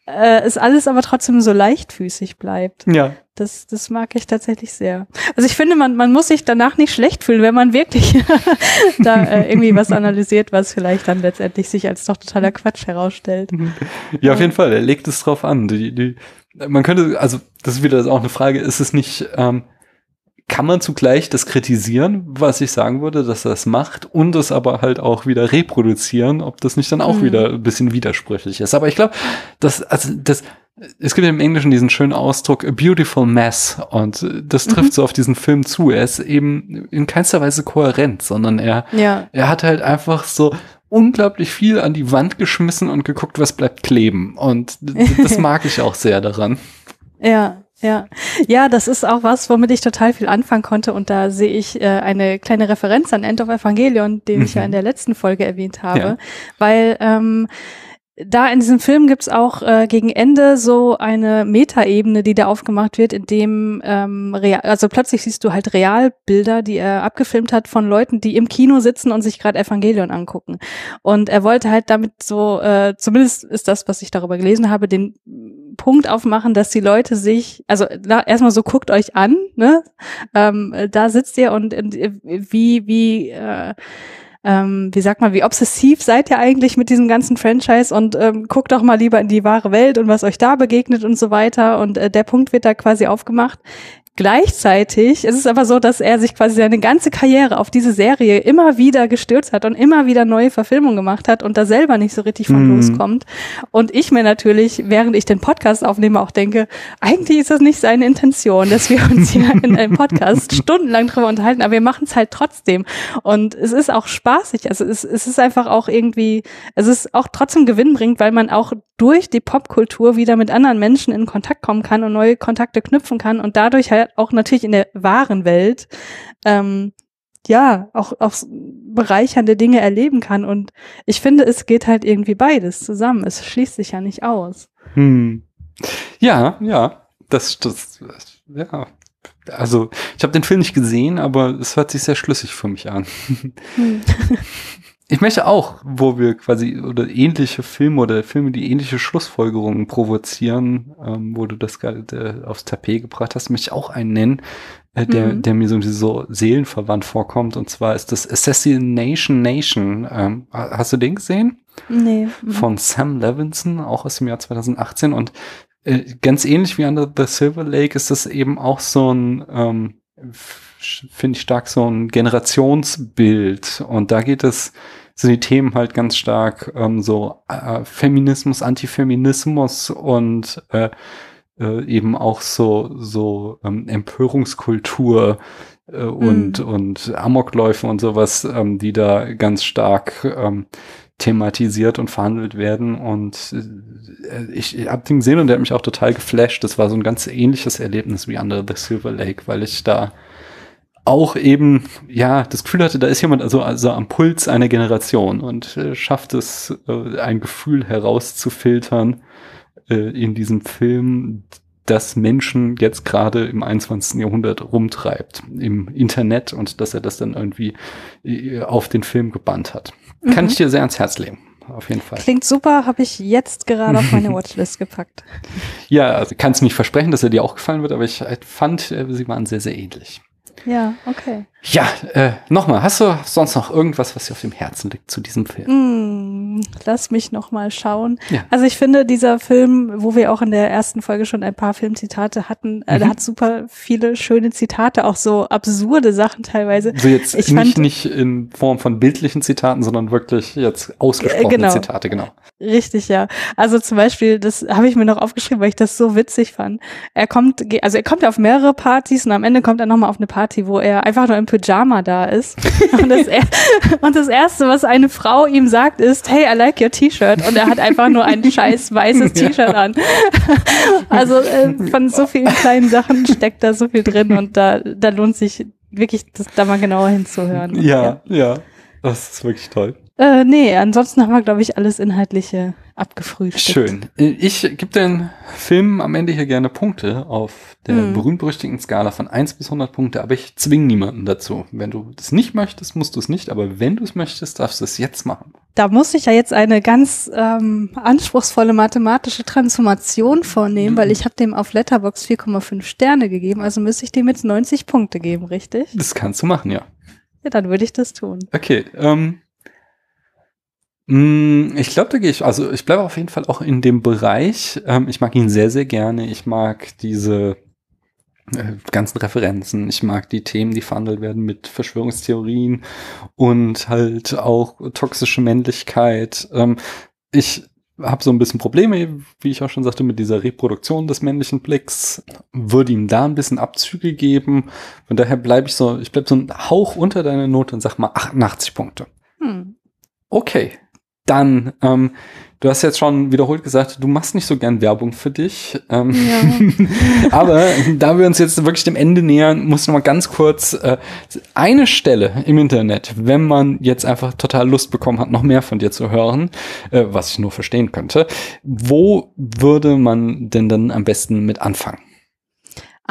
äh, 0.06 0.40
es 0.42 0.58
alles 0.58 0.88
aber 0.88 1.02
trotzdem 1.02 1.40
so 1.40 1.52
leichtfüßig 1.52 2.36
bleibt. 2.36 2.84
Ja. 2.86 3.14
Das, 3.34 3.66
das 3.66 3.88
mag 3.88 4.14
ich 4.14 4.26
tatsächlich 4.26 4.72
sehr. 4.72 5.06
Also 5.36 5.46
ich 5.46 5.56
finde, 5.56 5.74
man, 5.74 5.96
man 5.96 6.12
muss 6.12 6.28
sich 6.28 6.44
danach 6.44 6.76
nicht 6.76 6.92
schlecht 6.92 7.24
fühlen, 7.24 7.40
wenn 7.40 7.54
man 7.54 7.72
wirklich 7.72 8.14
da 8.98 9.22
äh, 9.24 9.50
irgendwie 9.50 9.74
was 9.74 9.90
analysiert, 9.90 10.52
was 10.52 10.74
vielleicht 10.74 11.08
dann 11.08 11.22
letztendlich 11.22 11.68
sich 11.68 11.88
als 11.88 12.04
doch 12.04 12.18
totaler 12.18 12.52
Quatsch 12.52 12.86
herausstellt. 12.86 13.50
Ja, 14.20 14.34
auf 14.34 14.40
jeden 14.40 14.52
Fall. 14.52 14.72
Er 14.72 14.82
legt 14.82 15.08
es 15.08 15.22
drauf 15.22 15.44
an. 15.44 15.68
Die, 15.68 15.94
die, 15.94 16.16
man 16.54 16.82
könnte, 16.82 17.18
also 17.18 17.40
das 17.62 17.76
ist 17.76 17.82
wieder 17.82 18.04
auch 18.06 18.20
eine 18.20 18.28
Frage, 18.28 18.58
ist 18.60 18.80
es 18.80 18.92
nicht, 18.92 19.28
ähm, 19.36 19.64
kann 20.52 20.66
man 20.66 20.82
zugleich 20.82 21.30
das 21.30 21.46
kritisieren, 21.46 22.26
was 22.26 22.60
ich 22.60 22.72
sagen 22.72 23.00
würde, 23.00 23.24
dass 23.24 23.46
er 23.46 23.52
das 23.52 23.64
macht 23.64 24.04
und 24.04 24.36
es 24.36 24.52
aber 24.52 24.82
halt 24.82 25.00
auch 25.00 25.24
wieder 25.24 25.50
reproduzieren, 25.50 26.42
ob 26.42 26.60
das 26.60 26.76
nicht 26.76 26.92
dann 26.92 27.00
auch 27.00 27.16
mhm. 27.16 27.22
wieder 27.22 27.48
ein 27.54 27.62
bisschen 27.62 27.92
widersprüchlich 27.92 28.60
ist. 28.60 28.74
Aber 28.74 28.86
ich 28.86 28.94
glaube, 28.94 29.14
dass, 29.60 29.82
also 29.82 30.12
das, 30.14 30.42
es 30.98 31.14
gibt 31.14 31.26
im 31.26 31.40
Englischen 31.40 31.70
diesen 31.70 31.88
schönen 31.88 32.12
Ausdruck, 32.12 32.66
a 32.66 32.70
beautiful 32.70 33.24
mess 33.24 33.78
und 33.88 34.26
das 34.44 34.66
trifft 34.66 34.90
mhm. 34.90 34.92
so 34.92 35.04
auf 35.04 35.14
diesen 35.14 35.36
Film 35.36 35.64
zu. 35.64 35.90
Er 35.90 36.04
ist 36.04 36.18
eben 36.18 36.86
in 36.90 37.06
keinster 37.06 37.40
Weise 37.40 37.62
kohärent, 37.62 38.20
sondern 38.20 38.58
er, 38.58 38.84
ja. 38.92 39.28
er 39.32 39.48
hat 39.48 39.62
halt 39.62 39.80
einfach 39.80 40.24
so 40.24 40.54
unglaublich 40.90 41.50
viel 41.50 41.80
an 41.80 41.94
die 41.94 42.12
Wand 42.12 42.36
geschmissen 42.36 42.90
und 42.90 43.06
geguckt, 43.06 43.38
was 43.38 43.54
bleibt 43.54 43.82
kleben. 43.82 44.36
Und 44.36 44.76
das 44.82 45.38
mag 45.38 45.64
ich 45.64 45.80
auch 45.80 45.94
sehr 45.94 46.20
daran. 46.20 46.58
Ja, 47.22 47.62
ja, 47.82 48.06
ja, 48.46 48.68
das 48.68 48.88
ist 48.88 49.04
auch 49.04 49.22
was, 49.22 49.50
womit 49.50 49.70
ich 49.70 49.80
total 49.80 50.12
viel 50.12 50.28
anfangen 50.28 50.62
konnte. 50.62 50.92
Und 50.92 51.10
da 51.10 51.30
sehe 51.30 51.50
ich 51.50 51.80
äh, 51.80 51.86
eine 51.86 52.38
kleine 52.38 52.68
Referenz 52.68 53.12
an 53.12 53.24
End 53.24 53.40
of 53.40 53.48
Evangelion, 53.48 54.22
den 54.24 54.38
mhm. 54.38 54.44
ich 54.44 54.54
ja 54.54 54.62
in 54.62 54.70
mhm. 54.70 54.72
der 54.72 54.82
letzten 54.82 55.14
Folge 55.14 55.44
erwähnt 55.44 55.82
habe, 55.82 55.98
ja. 55.98 56.16
weil 56.58 56.96
ähm, 57.00 57.48
da 58.16 58.48
in 58.48 58.60
diesem 58.60 58.78
Film 58.78 59.06
gibt's 59.06 59.30
auch 59.30 59.62
äh, 59.62 59.86
gegen 59.86 60.10
Ende 60.10 60.58
so 60.58 60.98
eine 60.98 61.46
Metaebene, 61.46 62.22
die 62.22 62.34
da 62.34 62.46
aufgemacht 62.46 62.98
wird, 62.98 63.14
in 63.14 63.24
dem 63.24 63.80
ähm, 63.84 64.34
real, 64.34 64.60
also 64.60 64.88
plötzlich 64.88 65.22
siehst 65.22 65.44
du 65.44 65.52
halt 65.52 65.72
Realbilder, 65.72 66.60
die 66.60 66.76
er 66.76 67.04
abgefilmt 67.04 67.54
hat 67.54 67.68
von 67.68 67.88
Leuten, 67.88 68.20
die 68.20 68.36
im 68.36 68.48
Kino 68.48 68.80
sitzen 68.80 69.12
und 69.12 69.22
sich 69.22 69.38
gerade 69.38 69.58
Evangelion 69.58 70.10
angucken. 70.10 70.58
Und 71.00 71.30
er 71.30 71.42
wollte 71.42 71.70
halt 71.70 71.88
damit 71.88 72.22
so, 72.22 72.60
äh, 72.60 72.94
zumindest 72.98 73.44
ist 73.44 73.66
das, 73.66 73.88
was 73.88 74.02
ich 74.02 74.10
darüber 74.10 74.36
gelesen 74.36 74.68
habe, 74.68 74.88
den 74.88 75.14
Punkt 75.78 76.06
aufmachen, 76.06 76.52
dass 76.52 76.68
die 76.68 76.80
Leute 76.80 77.16
sich, 77.16 77.64
also 77.66 77.86
na, 78.06 78.26
erstmal 78.26 78.50
so 78.50 78.62
guckt 78.62 78.90
euch 78.90 79.16
an, 79.16 79.36
ne? 79.56 79.82
Ähm, 80.34 80.74
da 80.90 81.08
sitzt 81.08 81.38
ihr 81.38 81.52
und, 81.52 81.72
und 81.72 81.94
wie, 81.94 82.86
wie 82.86 83.30
äh, 83.30 83.72
ähm, 84.44 84.90
wie 84.92 85.00
sagt 85.00 85.20
man, 85.20 85.32
wie 85.32 85.44
obsessiv 85.44 86.02
seid 86.02 86.30
ihr 86.30 86.38
eigentlich 86.38 86.76
mit 86.76 86.90
diesem 86.90 87.06
ganzen 87.06 87.36
Franchise 87.36 87.94
und 87.94 88.16
ähm, 88.16 88.48
guckt 88.48 88.72
doch 88.72 88.82
mal 88.82 88.98
lieber 88.98 89.20
in 89.20 89.28
die 89.28 89.44
wahre 89.44 89.70
Welt 89.70 89.98
und 89.98 90.08
was 90.08 90.24
euch 90.24 90.36
da 90.36 90.56
begegnet 90.56 91.04
und 91.04 91.16
so 91.16 91.30
weiter. 91.30 91.78
Und 91.78 91.96
äh, 91.96 92.10
der 92.10 92.24
Punkt 92.24 92.52
wird 92.52 92.64
da 92.64 92.74
quasi 92.74 93.06
aufgemacht. 93.06 93.60
Gleichzeitig 94.14 95.24
ist 95.24 95.38
es 95.38 95.46
aber 95.46 95.64
so, 95.64 95.78
dass 95.78 96.02
er 96.02 96.18
sich 96.18 96.34
quasi 96.34 96.56
seine 96.56 96.78
ganze 96.78 97.10
Karriere 97.10 97.58
auf 97.58 97.70
diese 97.70 97.94
Serie 97.94 98.40
immer 98.40 98.76
wieder 98.76 99.08
gestürzt 99.08 99.54
hat 99.54 99.64
und 99.64 99.74
immer 99.74 100.04
wieder 100.04 100.26
neue 100.26 100.50
Verfilmungen 100.50 100.96
gemacht 100.96 101.28
hat 101.28 101.42
und 101.42 101.56
da 101.56 101.64
selber 101.64 101.96
nicht 101.96 102.12
so 102.12 102.20
richtig 102.20 102.48
von 102.48 102.68
mhm. 102.68 102.76
loskommt. 102.76 103.24
Und 103.70 103.94
ich 103.94 104.12
mir 104.12 104.22
natürlich, 104.22 104.82
während 104.86 105.16
ich 105.16 105.24
den 105.24 105.40
Podcast 105.40 105.82
aufnehme, 105.82 106.20
auch 106.20 106.30
denke, 106.30 106.68
eigentlich 107.00 107.38
ist 107.38 107.50
das 107.50 107.62
nicht 107.62 107.80
seine 107.80 108.04
Intention, 108.04 108.68
dass 108.68 108.90
wir 108.90 109.02
uns 109.10 109.30
hier 109.30 109.50
in 109.62 109.78
einem 109.78 109.96
Podcast 109.96 110.54
stundenlang 110.54 111.06
drüber 111.06 111.28
unterhalten, 111.28 111.62
aber 111.62 111.72
wir 111.72 111.80
machen 111.80 112.04
es 112.04 112.14
halt 112.14 112.30
trotzdem. 112.30 112.84
Und 113.22 113.54
es 113.54 113.72
ist 113.72 113.90
auch 113.90 114.08
spaßig. 114.08 114.68
Also 114.68 114.84
es, 114.84 115.04
es 115.04 115.26
ist 115.26 115.40
einfach 115.40 115.66
auch 115.66 115.88
irgendwie, 115.88 116.42
es 116.74 116.86
ist 116.86 117.14
auch 117.14 117.28
trotzdem 117.32 117.64
gewinnbringend, 117.64 118.20
weil 118.20 118.32
man 118.32 118.50
auch 118.50 118.74
durch 118.98 119.30
die 119.30 119.40
Popkultur 119.40 120.16
wieder 120.16 120.36
mit 120.36 120.50
anderen 120.50 120.78
Menschen 120.78 121.12
in 121.12 121.26
Kontakt 121.26 121.62
kommen 121.62 121.82
kann 121.82 122.04
und 122.04 122.12
neue 122.12 122.36
Kontakte 122.36 122.82
knüpfen 122.82 123.18
kann 123.18 123.40
und 123.40 123.56
dadurch 123.56 123.90
halt 123.90 124.01
auch 124.16 124.32
natürlich 124.32 124.64
in 124.64 124.72
der 124.72 124.88
wahren 124.94 125.44
Welt 125.44 125.88
ähm, 126.44 126.92
ja 127.46 127.90
auch 127.92 128.12
auch 128.20 128.34
bereichernde 128.48 129.56
Dinge 129.56 129.80
erleben 129.80 130.20
kann. 130.20 130.44
Und 130.44 130.72
ich 131.06 131.20
finde 131.20 131.44
es 131.44 131.66
geht 131.66 131.86
halt 131.86 132.04
irgendwie 132.04 132.34
beides 132.34 132.80
zusammen. 132.80 133.24
Es 133.24 133.44
schließt 133.44 133.76
sich 133.76 133.92
ja 133.92 134.00
nicht 134.00 134.22
aus. 134.22 134.68
Hm. 134.94 135.44
ja 136.18 136.58
ja 136.60 137.06
das 137.28 137.58
das 137.58 138.00
ja. 138.48 138.86
Also 139.50 139.90
ich 140.16 140.22
habe 140.22 140.32
den 140.32 140.42
Film 140.42 140.60
nicht 140.60 140.74
gesehen 140.74 141.18
aber 141.18 141.58
es 141.60 141.76
hört 141.76 141.90
sich 141.90 142.02
sehr 142.02 142.16
schlüssig 142.16 142.54
für 142.54 142.68
mich 142.68 142.90
an. 142.90 143.06
Hm. 143.76 144.02
Ich 145.12 145.20
möchte 145.20 145.46
auch, 145.46 145.74
wo 145.84 146.18
wir 146.18 146.38
quasi 146.38 146.80
oder 146.80 147.06
ähnliche 147.06 147.62
Filme 147.62 148.00
oder 148.00 148.24
Filme, 148.24 148.50
die 148.50 148.70
ähnliche 148.70 148.98
Schlussfolgerungen 148.98 149.86
provozieren, 149.86 150.94
ähm, 151.04 151.36
wo 151.36 151.44
du 151.44 151.56
das 151.56 151.78
gerade 151.78 152.40
äh, 152.42 152.46
aufs 152.46 152.64
Tapet 152.64 153.02
gebracht 153.02 153.34
hast, 153.34 153.50
möchte 153.50 153.66
ich 153.66 153.72
auch 153.72 153.90
einen 153.90 154.14
nennen, 154.14 154.42
äh, 154.94 155.04
der, 155.04 155.34
mhm. 155.34 155.42
der 155.42 155.52
mir 155.52 155.68
so, 155.68 155.78
so 155.82 156.24
seelenverwandt 156.30 157.04
vorkommt. 157.04 157.58
Und 157.58 157.68
zwar 157.68 157.94
ist 157.94 158.10
das 158.10 158.26
Assassination 158.26 159.42
Nation. 159.42 160.08
Ähm, 160.10 160.46
hast 160.50 160.94
du 160.94 160.96
den 160.96 161.16
gesehen? 161.16 161.58
Nee. 161.90 162.28
Mhm. 162.40 162.50
Von 162.50 162.78
Sam 162.78 163.20
Levinson, 163.20 163.80
auch 163.80 164.06
aus 164.06 164.16
dem 164.16 164.28
Jahr 164.28 164.38
2018. 164.38 165.12
Und 165.12 165.30
äh, 165.84 166.04
ganz 166.22 166.46
ähnlich 166.46 166.78
wie 166.78 166.86
Under 166.86 167.12
the 167.14 167.26
Silver 167.26 167.64
Lake 167.64 167.96
ist 167.96 168.10
das 168.10 168.24
eben 168.24 168.58
auch 168.58 168.80
so 168.80 169.12
ein 169.12 169.44
ähm, 169.50 169.94
finde 170.82 171.36
ich 171.36 171.42
stark 171.42 171.68
so 171.68 171.88
ein 171.88 172.08
Generationsbild. 172.08 173.84
Und 173.86 174.10
da 174.10 174.22
geht 174.22 174.42
es 174.44 174.72
sind 175.22 175.30
die 175.30 175.40
Themen 175.40 175.74
halt 175.74 175.94
ganz 175.94 176.16
stark 176.16 176.72
ähm, 176.76 177.02
so 177.02 177.42
äh, 177.48 177.84
Feminismus, 177.84 178.62
Antifeminismus 178.62 179.90
und 179.90 180.62
äh, 180.70 180.90
äh, 181.58 181.84
eben 181.86 182.16
auch 182.16 182.40
so 182.40 182.94
so 182.98 183.58
ähm, 183.64 183.88
Empörungskultur 183.88 185.38
äh, 185.86 186.04
und 186.04 186.58
mhm. 186.58 186.68
und 186.68 187.14
Amokläufe 187.14 187.86
und 187.86 188.00
sowas, 188.00 188.44
ähm, 188.44 188.78
die 188.78 188.92
da 188.92 189.32
ganz 189.32 189.64
stark 189.64 190.24
ähm, 190.24 190.66
thematisiert 191.18 191.98
und 191.98 192.10
verhandelt 192.10 192.56
werden 192.56 192.96
und 192.96 193.54
äh, 194.28 194.52
ich, 194.52 194.76
ich 194.76 194.88
habe 194.88 195.04
den 195.08 195.18
gesehen 195.18 195.38
und 195.38 195.46
der 195.46 195.54
hat 195.54 195.60
mich 195.60 195.72
auch 195.72 195.82
total 195.82 196.14
geflasht. 196.14 196.64
Das 196.64 196.78
war 196.78 196.90
so 196.90 196.96
ein 196.96 197.02
ganz 197.02 197.26
ähnliches 197.26 197.80
Erlebnis 197.80 198.26
wie 198.28 198.38
Under 198.38 198.64
the 198.66 198.74
Silver 198.76 199.12
Lake, 199.12 199.44
weil 199.46 199.62
ich 199.62 199.84
da 199.84 200.12
auch 201.04 201.36
eben, 201.36 201.84
ja, 202.08 202.44
das 202.44 202.62
Gefühl 202.62 202.84
hatte, 202.84 202.98
da 202.98 203.08
ist 203.08 203.20
jemand 203.20 203.42
also, 203.42 203.62
also 203.62 203.90
am 203.90 204.08
Puls 204.08 204.46
einer 204.46 204.68
Generation 204.68 205.40
und 205.40 205.76
äh, 205.76 205.94
schafft 205.94 206.34
es, 206.34 206.78
äh, 206.86 207.18
ein 207.18 207.40
Gefühl 207.40 207.84
herauszufiltern 207.84 209.22
äh, 209.90 209.94
in 209.94 210.34
diesem 210.34 210.60
Film, 210.60 211.44
das 211.86 212.14
Menschen 212.14 212.76
jetzt 212.78 213.04
gerade 213.04 213.46
im 213.46 213.64
21. 213.64 214.20
Jahrhundert 214.20 214.72
rumtreibt 214.72 215.42
im 215.58 215.88
Internet 215.88 216.52
und 216.52 216.80
dass 216.80 216.94
er 216.94 217.00
das 217.00 217.16
dann 217.16 217.34
irgendwie 217.34 217.74
äh, 218.24 218.60
auf 218.60 218.88
den 218.88 219.02
Film 219.02 219.32
gebannt 219.32 219.74
hat. 219.74 219.92
Mhm. 220.22 220.30
Kann 220.30 220.46
ich 220.46 220.54
dir 220.54 220.68
sehr 220.68 220.80
ans 220.80 221.00
Herz 221.00 221.18
legen. 221.18 221.38
Auf 221.68 221.88
jeden 221.88 222.00
Fall. 222.00 222.18
Klingt 222.18 222.44
super, 222.44 222.86
habe 222.86 223.02
ich 223.02 223.18
jetzt 223.18 223.66
gerade 223.66 223.98
auf 223.98 224.12
meine 224.12 224.32
Watchlist 224.32 224.78
gepackt. 224.78 225.22
Ja, 225.88 226.12
also 226.12 226.34
kannst 226.36 226.62
nicht 226.62 226.74
versprechen, 226.74 227.10
dass 227.10 227.22
er 227.22 227.30
dir 227.30 227.42
auch 227.42 227.54
gefallen 227.54 227.82
wird, 227.82 227.92
aber 227.92 228.04
ich 228.04 228.22
fand, 228.44 228.90
äh, 228.92 229.06
sie 229.10 229.26
waren 229.26 229.46
sehr, 229.46 229.60
sehr 229.60 229.76
ähnlich. 229.76 230.20
Ja, 230.60 231.00
okay. 231.04 231.46
Ja, 231.64 231.86
äh, 232.14 232.32
nochmal, 232.48 232.82
hast 232.82 233.00
du 233.00 233.16
sonst 233.24 233.54
noch 233.54 233.70
irgendwas, 233.70 234.16
was 234.16 234.26
dir 234.26 234.32
auf 234.32 234.40
dem 234.40 234.50
Herzen 234.50 234.90
liegt 234.90 235.08
zu 235.08 235.20
diesem 235.20 235.46
Film? 235.46 236.56
Mm, 236.56 236.60
lass 236.84 237.12
mich 237.12 237.30
nochmal 237.30 237.70
schauen. 237.70 238.18
Ja. 238.30 238.40
Also 238.50 238.64
ich 238.64 238.76
finde, 238.76 239.06
dieser 239.06 239.38
Film, 239.38 239.92
wo 239.96 240.16
wir 240.16 240.32
auch 240.32 240.42
in 240.42 240.50
der 240.50 240.68
ersten 240.68 241.02
Folge 241.02 241.24
schon 241.24 241.44
ein 241.44 241.54
paar 241.54 241.72
Filmzitate 241.72 242.48
hatten, 242.48 242.82
äh, 242.88 242.96
mhm. 242.96 242.98
der 242.98 243.08
hat 243.08 243.20
super 243.20 243.64
viele 243.68 244.16
schöne 244.16 244.50
Zitate, 244.50 245.04
auch 245.04 245.14
so 245.14 245.46
absurde 245.48 246.12
Sachen 246.12 246.42
teilweise. 246.42 246.94
So 246.96 247.06
jetzt 247.06 247.36
ich 247.36 247.52
nicht, 247.52 247.74
fand, 247.74 247.78
nicht 247.78 248.06
in 248.06 248.50
Form 248.50 248.80
von 248.80 248.98
bildlichen 248.98 249.40
Zitaten, 249.40 249.84
sondern 249.84 250.10
wirklich 250.10 250.56
jetzt 250.56 251.00
ausgesprochene 251.00 251.48
genau. 251.48 251.70
Zitate, 251.70 252.10
genau. 252.10 252.28
Richtig, 252.60 253.06
ja. 253.06 253.28
Also 253.56 253.78
zum 253.78 253.96
Beispiel, 253.96 254.40
das 254.40 254.66
habe 254.68 254.88
ich 254.88 254.96
mir 254.96 255.04
noch 255.04 255.18
aufgeschrieben, 255.18 255.60
weil 255.60 255.68
ich 255.68 255.76
das 255.76 255.96
so 255.96 256.16
witzig 256.16 256.52
fand. 256.52 256.80
Er 257.14 257.28
kommt, 257.28 257.62
also 257.82 257.98
er 257.98 258.02
kommt 258.02 258.24
auf 258.24 258.38
mehrere 258.38 258.74
Partys 258.74 259.26
und 259.26 259.32
am 259.32 259.44
Ende 259.44 259.62
kommt 259.62 259.78
er 259.78 259.86
nochmal 259.86 260.10
auf 260.10 260.18
eine 260.18 260.26
Party, 260.26 260.66
wo 260.66 260.80
er 260.80 261.04
einfach 261.04 261.28
nur 261.28 261.36
im 261.36 261.46
Pyjama 261.58 262.02
da 262.02 262.26
ist. 262.26 262.58
und, 262.92 263.08
das, 263.08 263.26
und 264.00 264.16
das 264.16 264.28
Erste, 264.28 264.68
was 264.68 264.84
eine 264.84 265.08
Frau 265.08 265.46
ihm 265.46 265.68
sagt, 265.68 266.00
ist, 266.00 266.30
hey, 266.30 266.42
hey, 266.42 266.54
I 266.54 266.56
like 266.56 266.80
your 266.80 266.90
T-Shirt. 266.90 267.46
Und 267.46 267.56
er 267.56 267.66
hat 267.66 267.78
einfach 267.78 268.08
nur 268.08 268.24
ein 268.24 268.42
scheiß 268.44 268.92
weißes 268.92 269.32
T-Shirt 269.32 269.74
an. 269.74 269.94
also 271.08 271.38
äh, 271.38 271.72
von 271.90 272.08
so 272.08 272.26
vielen 272.26 272.46
kleinen 272.46 272.88
Sachen 272.88 273.26
steckt 273.26 273.62
da 273.62 273.74
so 273.74 273.88
viel 273.88 274.02
drin 274.02 274.36
und 274.36 274.56
da, 274.56 274.80
da 274.80 275.08
lohnt 275.10 275.36
sich 275.36 275.66
wirklich, 275.90 276.24
das, 276.32 276.46
da 276.54 276.64
mal 276.64 276.78
genauer 276.78 277.08
hinzuhören. 277.08 277.76
Ja, 277.76 278.20
ja, 278.26 278.36
ja. 278.36 278.54
Das 279.02 279.32
ist 279.32 279.44
wirklich 279.44 279.68
toll. 279.68 279.94
Äh, 280.18 280.44
nee, 280.44 280.76
ansonsten 280.76 281.22
haben 281.22 281.32
wir, 281.32 281.42
glaube 281.42 281.62
ich, 281.62 281.76
alles 281.76 281.98
Inhaltliche 281.98 282.74
abgefrühstückt. 282.94 283.60
Schön. 283.60 284.06
Ich 284.16 284.60
gebe 284.62 284.86
den 284.86 285.30
Film 285.54 286.00
am 286.00 286.14
Ende 286.14 286.32
hier 286.32 286.44
gerne 286.46 286.68
Punkte 286.68 287.26
auf 287.26 287.76
der 287.86 287.96
hm. 287.96 288.12
berühmt-berüchtigten 288.12 288.78
Skala 288.78 289.10
von 289.10 289.26
1 289.26 289.54
bis 289.54 289.68
100 289.68 289.90
Punkte, 289.90 290.22
aber 290.22 290.34
ich 290.34 290.56
zwinge 290.56 290.84
niemanden 290.84 291.24
dazu. 291.24 291.64
Wenn 291.72 291.90
du 291.90 292.12
das 292.14 292.30
nicht 292.30 292.54
möchtest, 292.54 292.94
musst 292.94 293.16
du 293.16 293.20
es 293.20 293.28
nicht, 293.28 293.50
aber 293.50 293.80
wenn 293.80 293.96
du 293.96 294.04
es 294.04 294.14
möchtest, 294.14 294.60
darfst 294.60 294.80
du 294.80 294.84
es 294.84 294.98
jetzt 294.98 295.24
machen. 295.24 295.54
Da 295.74 295.88
muss 295.88 296.12
ich 296.12 296.26
ja 296.26 296.32
jetzt 296.32 296.52
eine 296.52 296.82
ganz 296.82 297.30
ähm, 297.34 297.90
anspruchsvolle 297.94 298.74
mathematische 298.74 299.44
Transformation 299.44 300.44
vornehmen, 300.44 300.94
mhm. 300.94 300.98
weil 300.98 301.10
ich 301.10 301.24
habe 301.24 301.34
dem 301.34 301.54
auf 301.54 301.72
Letterbox 301.72 302.26
4,5 302.26 302.82
Sterne 302.82 303.30
gegeben, 303.30 303.62
also 303.62 303.80
müsste 303.80 304.04
ich 304.04 304.12
dem 304.12 304.28
jetzt 304.28 304.44
90 304.44 304.84
Punkte 304.84 305.18
geben, 305.18 305.46
richtig? 305.46 305.88
Das 305.94 306.14
kannst 306.14 306.42
du 306.42 306.46
machen, 306.46 306.70
ja. 306.70 306.82
Ja, 307.42 307.50
dann 307.50 307.70
würde 307.70 307.84
ich 307.84 307.94
das 307.94 308.12
tun. 308.12 308.40
Okay, 308.52 308.84
ähm, 308.94 309.40
ich 311.14 311.90
glaube, 311.90 312.08
da 312.10 312.18
gehe 312.18 312.30
ich, 312.30 312.42
also 312.42 312.70
ich 312.72 312.86
bleibe 312.86 313.02
auf 313.02 313.18
jeden 313.18 313.28
Fall 313.28 313.44
auch 313.44 313.60
in 313.60 313.82
dem 313.82 314.00
Bereich. 314.00 314.80
Ähm, 314.86 315.08
ich 315.08 315.20
mag 315.20 315.34
ihn 315.34 315.50
sehr, 315.50 315.68
sehr 315.68 315.84
gerne. 315.84 316.26
Ich 316.30 316.46
mag 316.46 316.96
diese 316.98 317.58
äh, 318.56 318.76
ganzen 318.90 319.18
Referenzen. 319.18 319.90
Ich 319.90 320.02
mag 320.02 320.30
die 320.30 320.42
Themen, 320.42 320.72
die 320.72 320.80
verhandelt 320.80 321.20
werden 321.20 321.42
mit 321.42 321.66
Verschwörungstheorien 321.66 322.84
und 323.34 323.90
halt 323.90 324.38
auch 324.38 324.80
toxische 324.94 325.42
Männlichkeit. 325.42 326.48
Ähm, 326.52 326.76
ich 327.30 327.64
habe 328.00 328.24
so 328.24 328.30
ein 328.30 328.38
bisschen 328.38 328.58
Probleme, 328.58 329.20
wie 329.40 329.50
ich 329.50 329.62
auch 329.62 329.68
schon 329.68 329.84
sagte, 329.84 330.04
mit 330.04 330.18
dieser 330.18 330.42
Reproduktion 330.42 331.08
des 331.08 331.20
männlichen 331.20 331.60
Blicks. 331.60 332.24
Würde 332.54 332.92
ihm 332.92 333.06
da 333.06 333.26
ein 333.26 333.34
bisschen 333.34 333.58
Abzüge 333.58 334.14
geben. 334.14 334.70
Von 335.06 335.18
daher 335.18 335.36
bleibe 335.36 335.68
ich 335.68 335.74
so, 335.74 335.98
ich 335.98 336.10
bleibe 336.10 336.28
so 336.28 336.36
ein 336.36 336.70
Hauch 336.70 336.96
unter 336.96 337.22
deiner 337.22 337.48
Note 337.48 337.74
und 337.74 337.82
sag 337.82 337.98
mal 337.98 338.12
88 338.14 338.72
Punkte. 338.72 339.08
Hm. 339.40 339.76
Okay, 340.30 340.78
dann, 341.26 341.72
ähm, 341.82 342.12
du 342.60 342.68
hast 342.68 342.82
jetzt 342.82 342.98
schon 342.98 343.32
wiederholt 343.32 343.62
gesagt, 343.62 343.98
du 344.00 344.08
machst 344.08 344.34
nicht 344.34 344.46
so 344.46 344.56
gern 344.56 344.80
Werbung 344.80 345.12
für 345.12 345.30
dich. 345.30 345.78
Ähm, 345.88 346.12
ja. 346.12 347.30
aber 347.30 347.66
da 347.96 348.18
wir 348.18 348.26
uns 348.26 348.38
jetzt 348.38 348.64
wirklich 348.64 348.84
dem 348.84 348.96
Ende 348.96 349.22
nähern, 349.22 349.66
muss 349.66 349.82
ich 349.82 349.88
noch 349.88 349.94
mal 349.94 350.00
ganz 350.00 350.28
kurz 350.28 350.72
äh, 350.74 350.96
eine 351.54 351.86
Stelle 351.86 352.44
im 352.46 352.58
Internet, 352.58 353.14
wenn 353.16 353.42
man 353.42 353.78
jetzt 353.80 354.04
einfach 354.04 354.34
total 354.34 354.68
Lust 354.68 354.90
bekommen 354.90 355.18
hat, 355.18 355.30
noch 355.30 355.42
mehr 355.42 355.62
von 355.62 355.78
dir 355.78 355.90
zu 355.90 356.10
hören, 356.10 356.50
äh, 356.90 357.04
was 357.08 357.30
ich 357.30 357.38
nur 357.38 357.50
verstehen 357.50 357.92
könnte, 357.92 358.26
wo 358.62 359.32
würde 359.36 359.96
man 359.96 360.50
denn 360.50 360.68
dann 360.68 360.90
am 360.90 361.04
besten 361.04 361.44
mit 361.46 361.60
anfangen? 361.60 361.98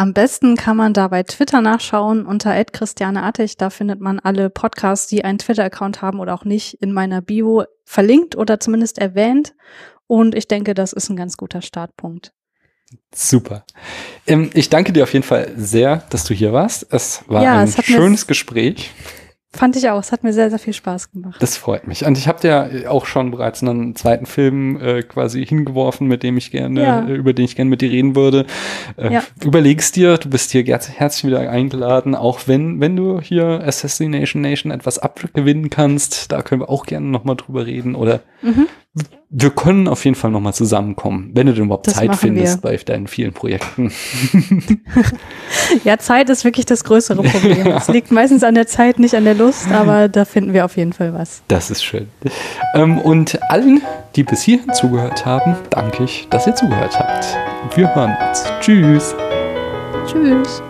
Am 0.02 0.14
besten 0.14 0.56
kann 0.56 0.78
man 0.78 0.94
da 0.94 1.10
bei 1.10 1.22
Twitter 1.22 1.62
nachschauen 1.62 2.26
unter 2.26 2.66
@christianeartig. 2.66 3.58
Da 3.58 3.70
findet 3.70 4.02
man 4.02 4.18
alle 4.18 4.50
Podcasts, 4.50 5.06
die 5.06 5.24
einen 5.24 5.38
Twitter-Account 5.38 6.02
haben 6.02 6.20
oder 6.20 6.34
auch 6.34 6.44
nicht, 6.44 6.74
in 6.82 6.92
meiner 6.92 7.22
Bio 7.22 7.66
verlinkt 7.86 8.36
oder 8.36 8.60
zumindest 8.60 8.98
erwähnt. 8.98 9.54
Und 10.08 10.34
ich 10.34 10.48
denke, 10.48 10.74
das 10.74 10.92
ist 10.92 11.12
ein 11.12 11.18
ganz 11.18 11.38
guter 11.38 11.62
Startpunkt. 11.62 12.34
Super. 13.14 13.64
Ähm, 14.26 14.50
ich 14.56 14.72
danke 14.72 14.92
dir 14.92 15.04
auf 15.04 15.14
jeden 15.14 15.22
Fall 15.22 15.52
sehr, 15.56 15.98
dass 16.10 16.24
du 16.24 16.34
hier 16.34 16.52
warst. 16.52 16.88
Es 16.90 17.22
war 17.28 17.44
ja, 17.44 17.60
ein 17.60 17.68
es 17.68 17.86
schönes 17.86 18.26
Gespräch. 18.26 18.90
Fand 19.54 19.76
ich 19.76 19.90
auch. 19.90 20.00
Es 20.00 20.14
hat 20.14 20.24
mir 20.24 20.32
sehr, 20.32 20.50
sehr 20.50 20.60
viel 20.60 20.72
Spaß 20.72 21.12
gemacht. 21.12 21.42
Das 21.42 21.58
freut 21.58 21.86
mich. 21.86 22.06
Und 22.06 22.18
ich 22.18 22.30
habe 22.30 22.40
dir 22.40 22.90
auch 22.90 23.06
schon 23.06 23.32
bereits 23.32 23.62
einen 23.62 23.96
zweiten 23.96 24.26
Film 24.26 24.80
äh, 24.80 25.04
quasi 25.04 25.46
hingeworfen, 25.46 26.08
mit 26.08 26.24
dem 26.24 26.38
ich 26.38 26.52
gerne, 26.52 26.82
ja. 26.82 27.06
äh, 27.06 27.14
über 27.14 27.34
den 27.34 27.44
ich 27.44 27.58
gerne 27.58 27.70
mit 27.70 27.82
dir 27.82 27.92
reden 27.92 28.16
würde. 28.16 28.46
Äh, 28.96 29.14
ja. 29.14 29.24
Überlegst 29.44 29.98
dir, 29.98 30.18
du 30.18 30.30
bist 30.30 30.52
hier 30.52 30.64
herzlich 30.64 31.26
wieder 31.26 31.50
eingeladen, 31.50 32.16
auch 32.16 32.48
wenn, 32.48 32.80
wenn 32.80 32.96
du 32.96 33.20
hier 33.20 33.62
Assassination 33.66 34.42
Nation 34.42 34.72
etwas 34.72 35.00
abgewinnen 35.00 35.70
kannst, 35.70 36.32
da 36.32 36.42
können 36.44 36.62
wir 36.62 36.70
auch 36.70 36.86
gerne 36.86 37.08
nochmal 37.08 37.36
drüber 37.36 37.66
reden. 37.66 37.96
Oder 37.96 38.22
mhm 38.42 38.68
wir 39.30 39.50
können 39.52 39.88
auf 39.88 40.04
jeden 40.04 40.16
Fall 40.16 40.32
nochmal 40.32 40.54
zusammenkommen, 40.54 41.32
wenn 41.34 41.48
du 41.48 41.54
denn 41.54 41.66
überhaupt 41.66 41.88
das 41.88 41.96
Zeit 41.96 42.14
findest 42.16 42.62
wir. 42.62 42.70
bei 42.70 42.76
deinen 42.76 43.08
vielen 43.08 43.32
Projekten. 43.32 43.92
ja, 45.86 45.98
Zeit 45.98 46.30
ist 46.30 46.44
wirklich 46.44 46.66
das 46.66 46.84
größere 46.84 47.24
Problem. 47.24 47.68
Es 47.72 47.88
ja. 47.88 47.94
liegt 47.94 48.12
meistens 48.12 48.44
an 48.44 48.56
der 48.56 48.68
Zeit, 48.68 49.00
nicht 49.00 49.16
an 49.16 49.24
der 49.24 49.34
Lust, 49.34 49.72
aber 49.72 50.10
da 50.10 50.26
finden 50.26 50.54
wir 50.54 50.66
auf 50.66 50.76
jeden 50.76 50.92
Fall 50.92 51.14
was. 51.14 51.42
Das 51.48 51.72
ist 51.72 51.84
schön. 51.84 52.10
Ähm, 52.76 52.98
und 52.98 53.40
allen, 53.50 53.82
die 54.16 54.24
bis 54.24 54.42
hierhin 54.42 54.74
zugehört 54.74 55.26
haben, 55.26 55.56
danke 55.70 56.04
ich, 56.04 56.28
dass 56.30 56.48
ihr 56.48 56.56
zugehört 56.56 57.00
habt. 57.00 57.38
Wir 57.76 57.96
hören 57.96 58.16
uns. 58.28 58.44
Tschüss. 58.60 59.16
Tschüss. 60.06 60.62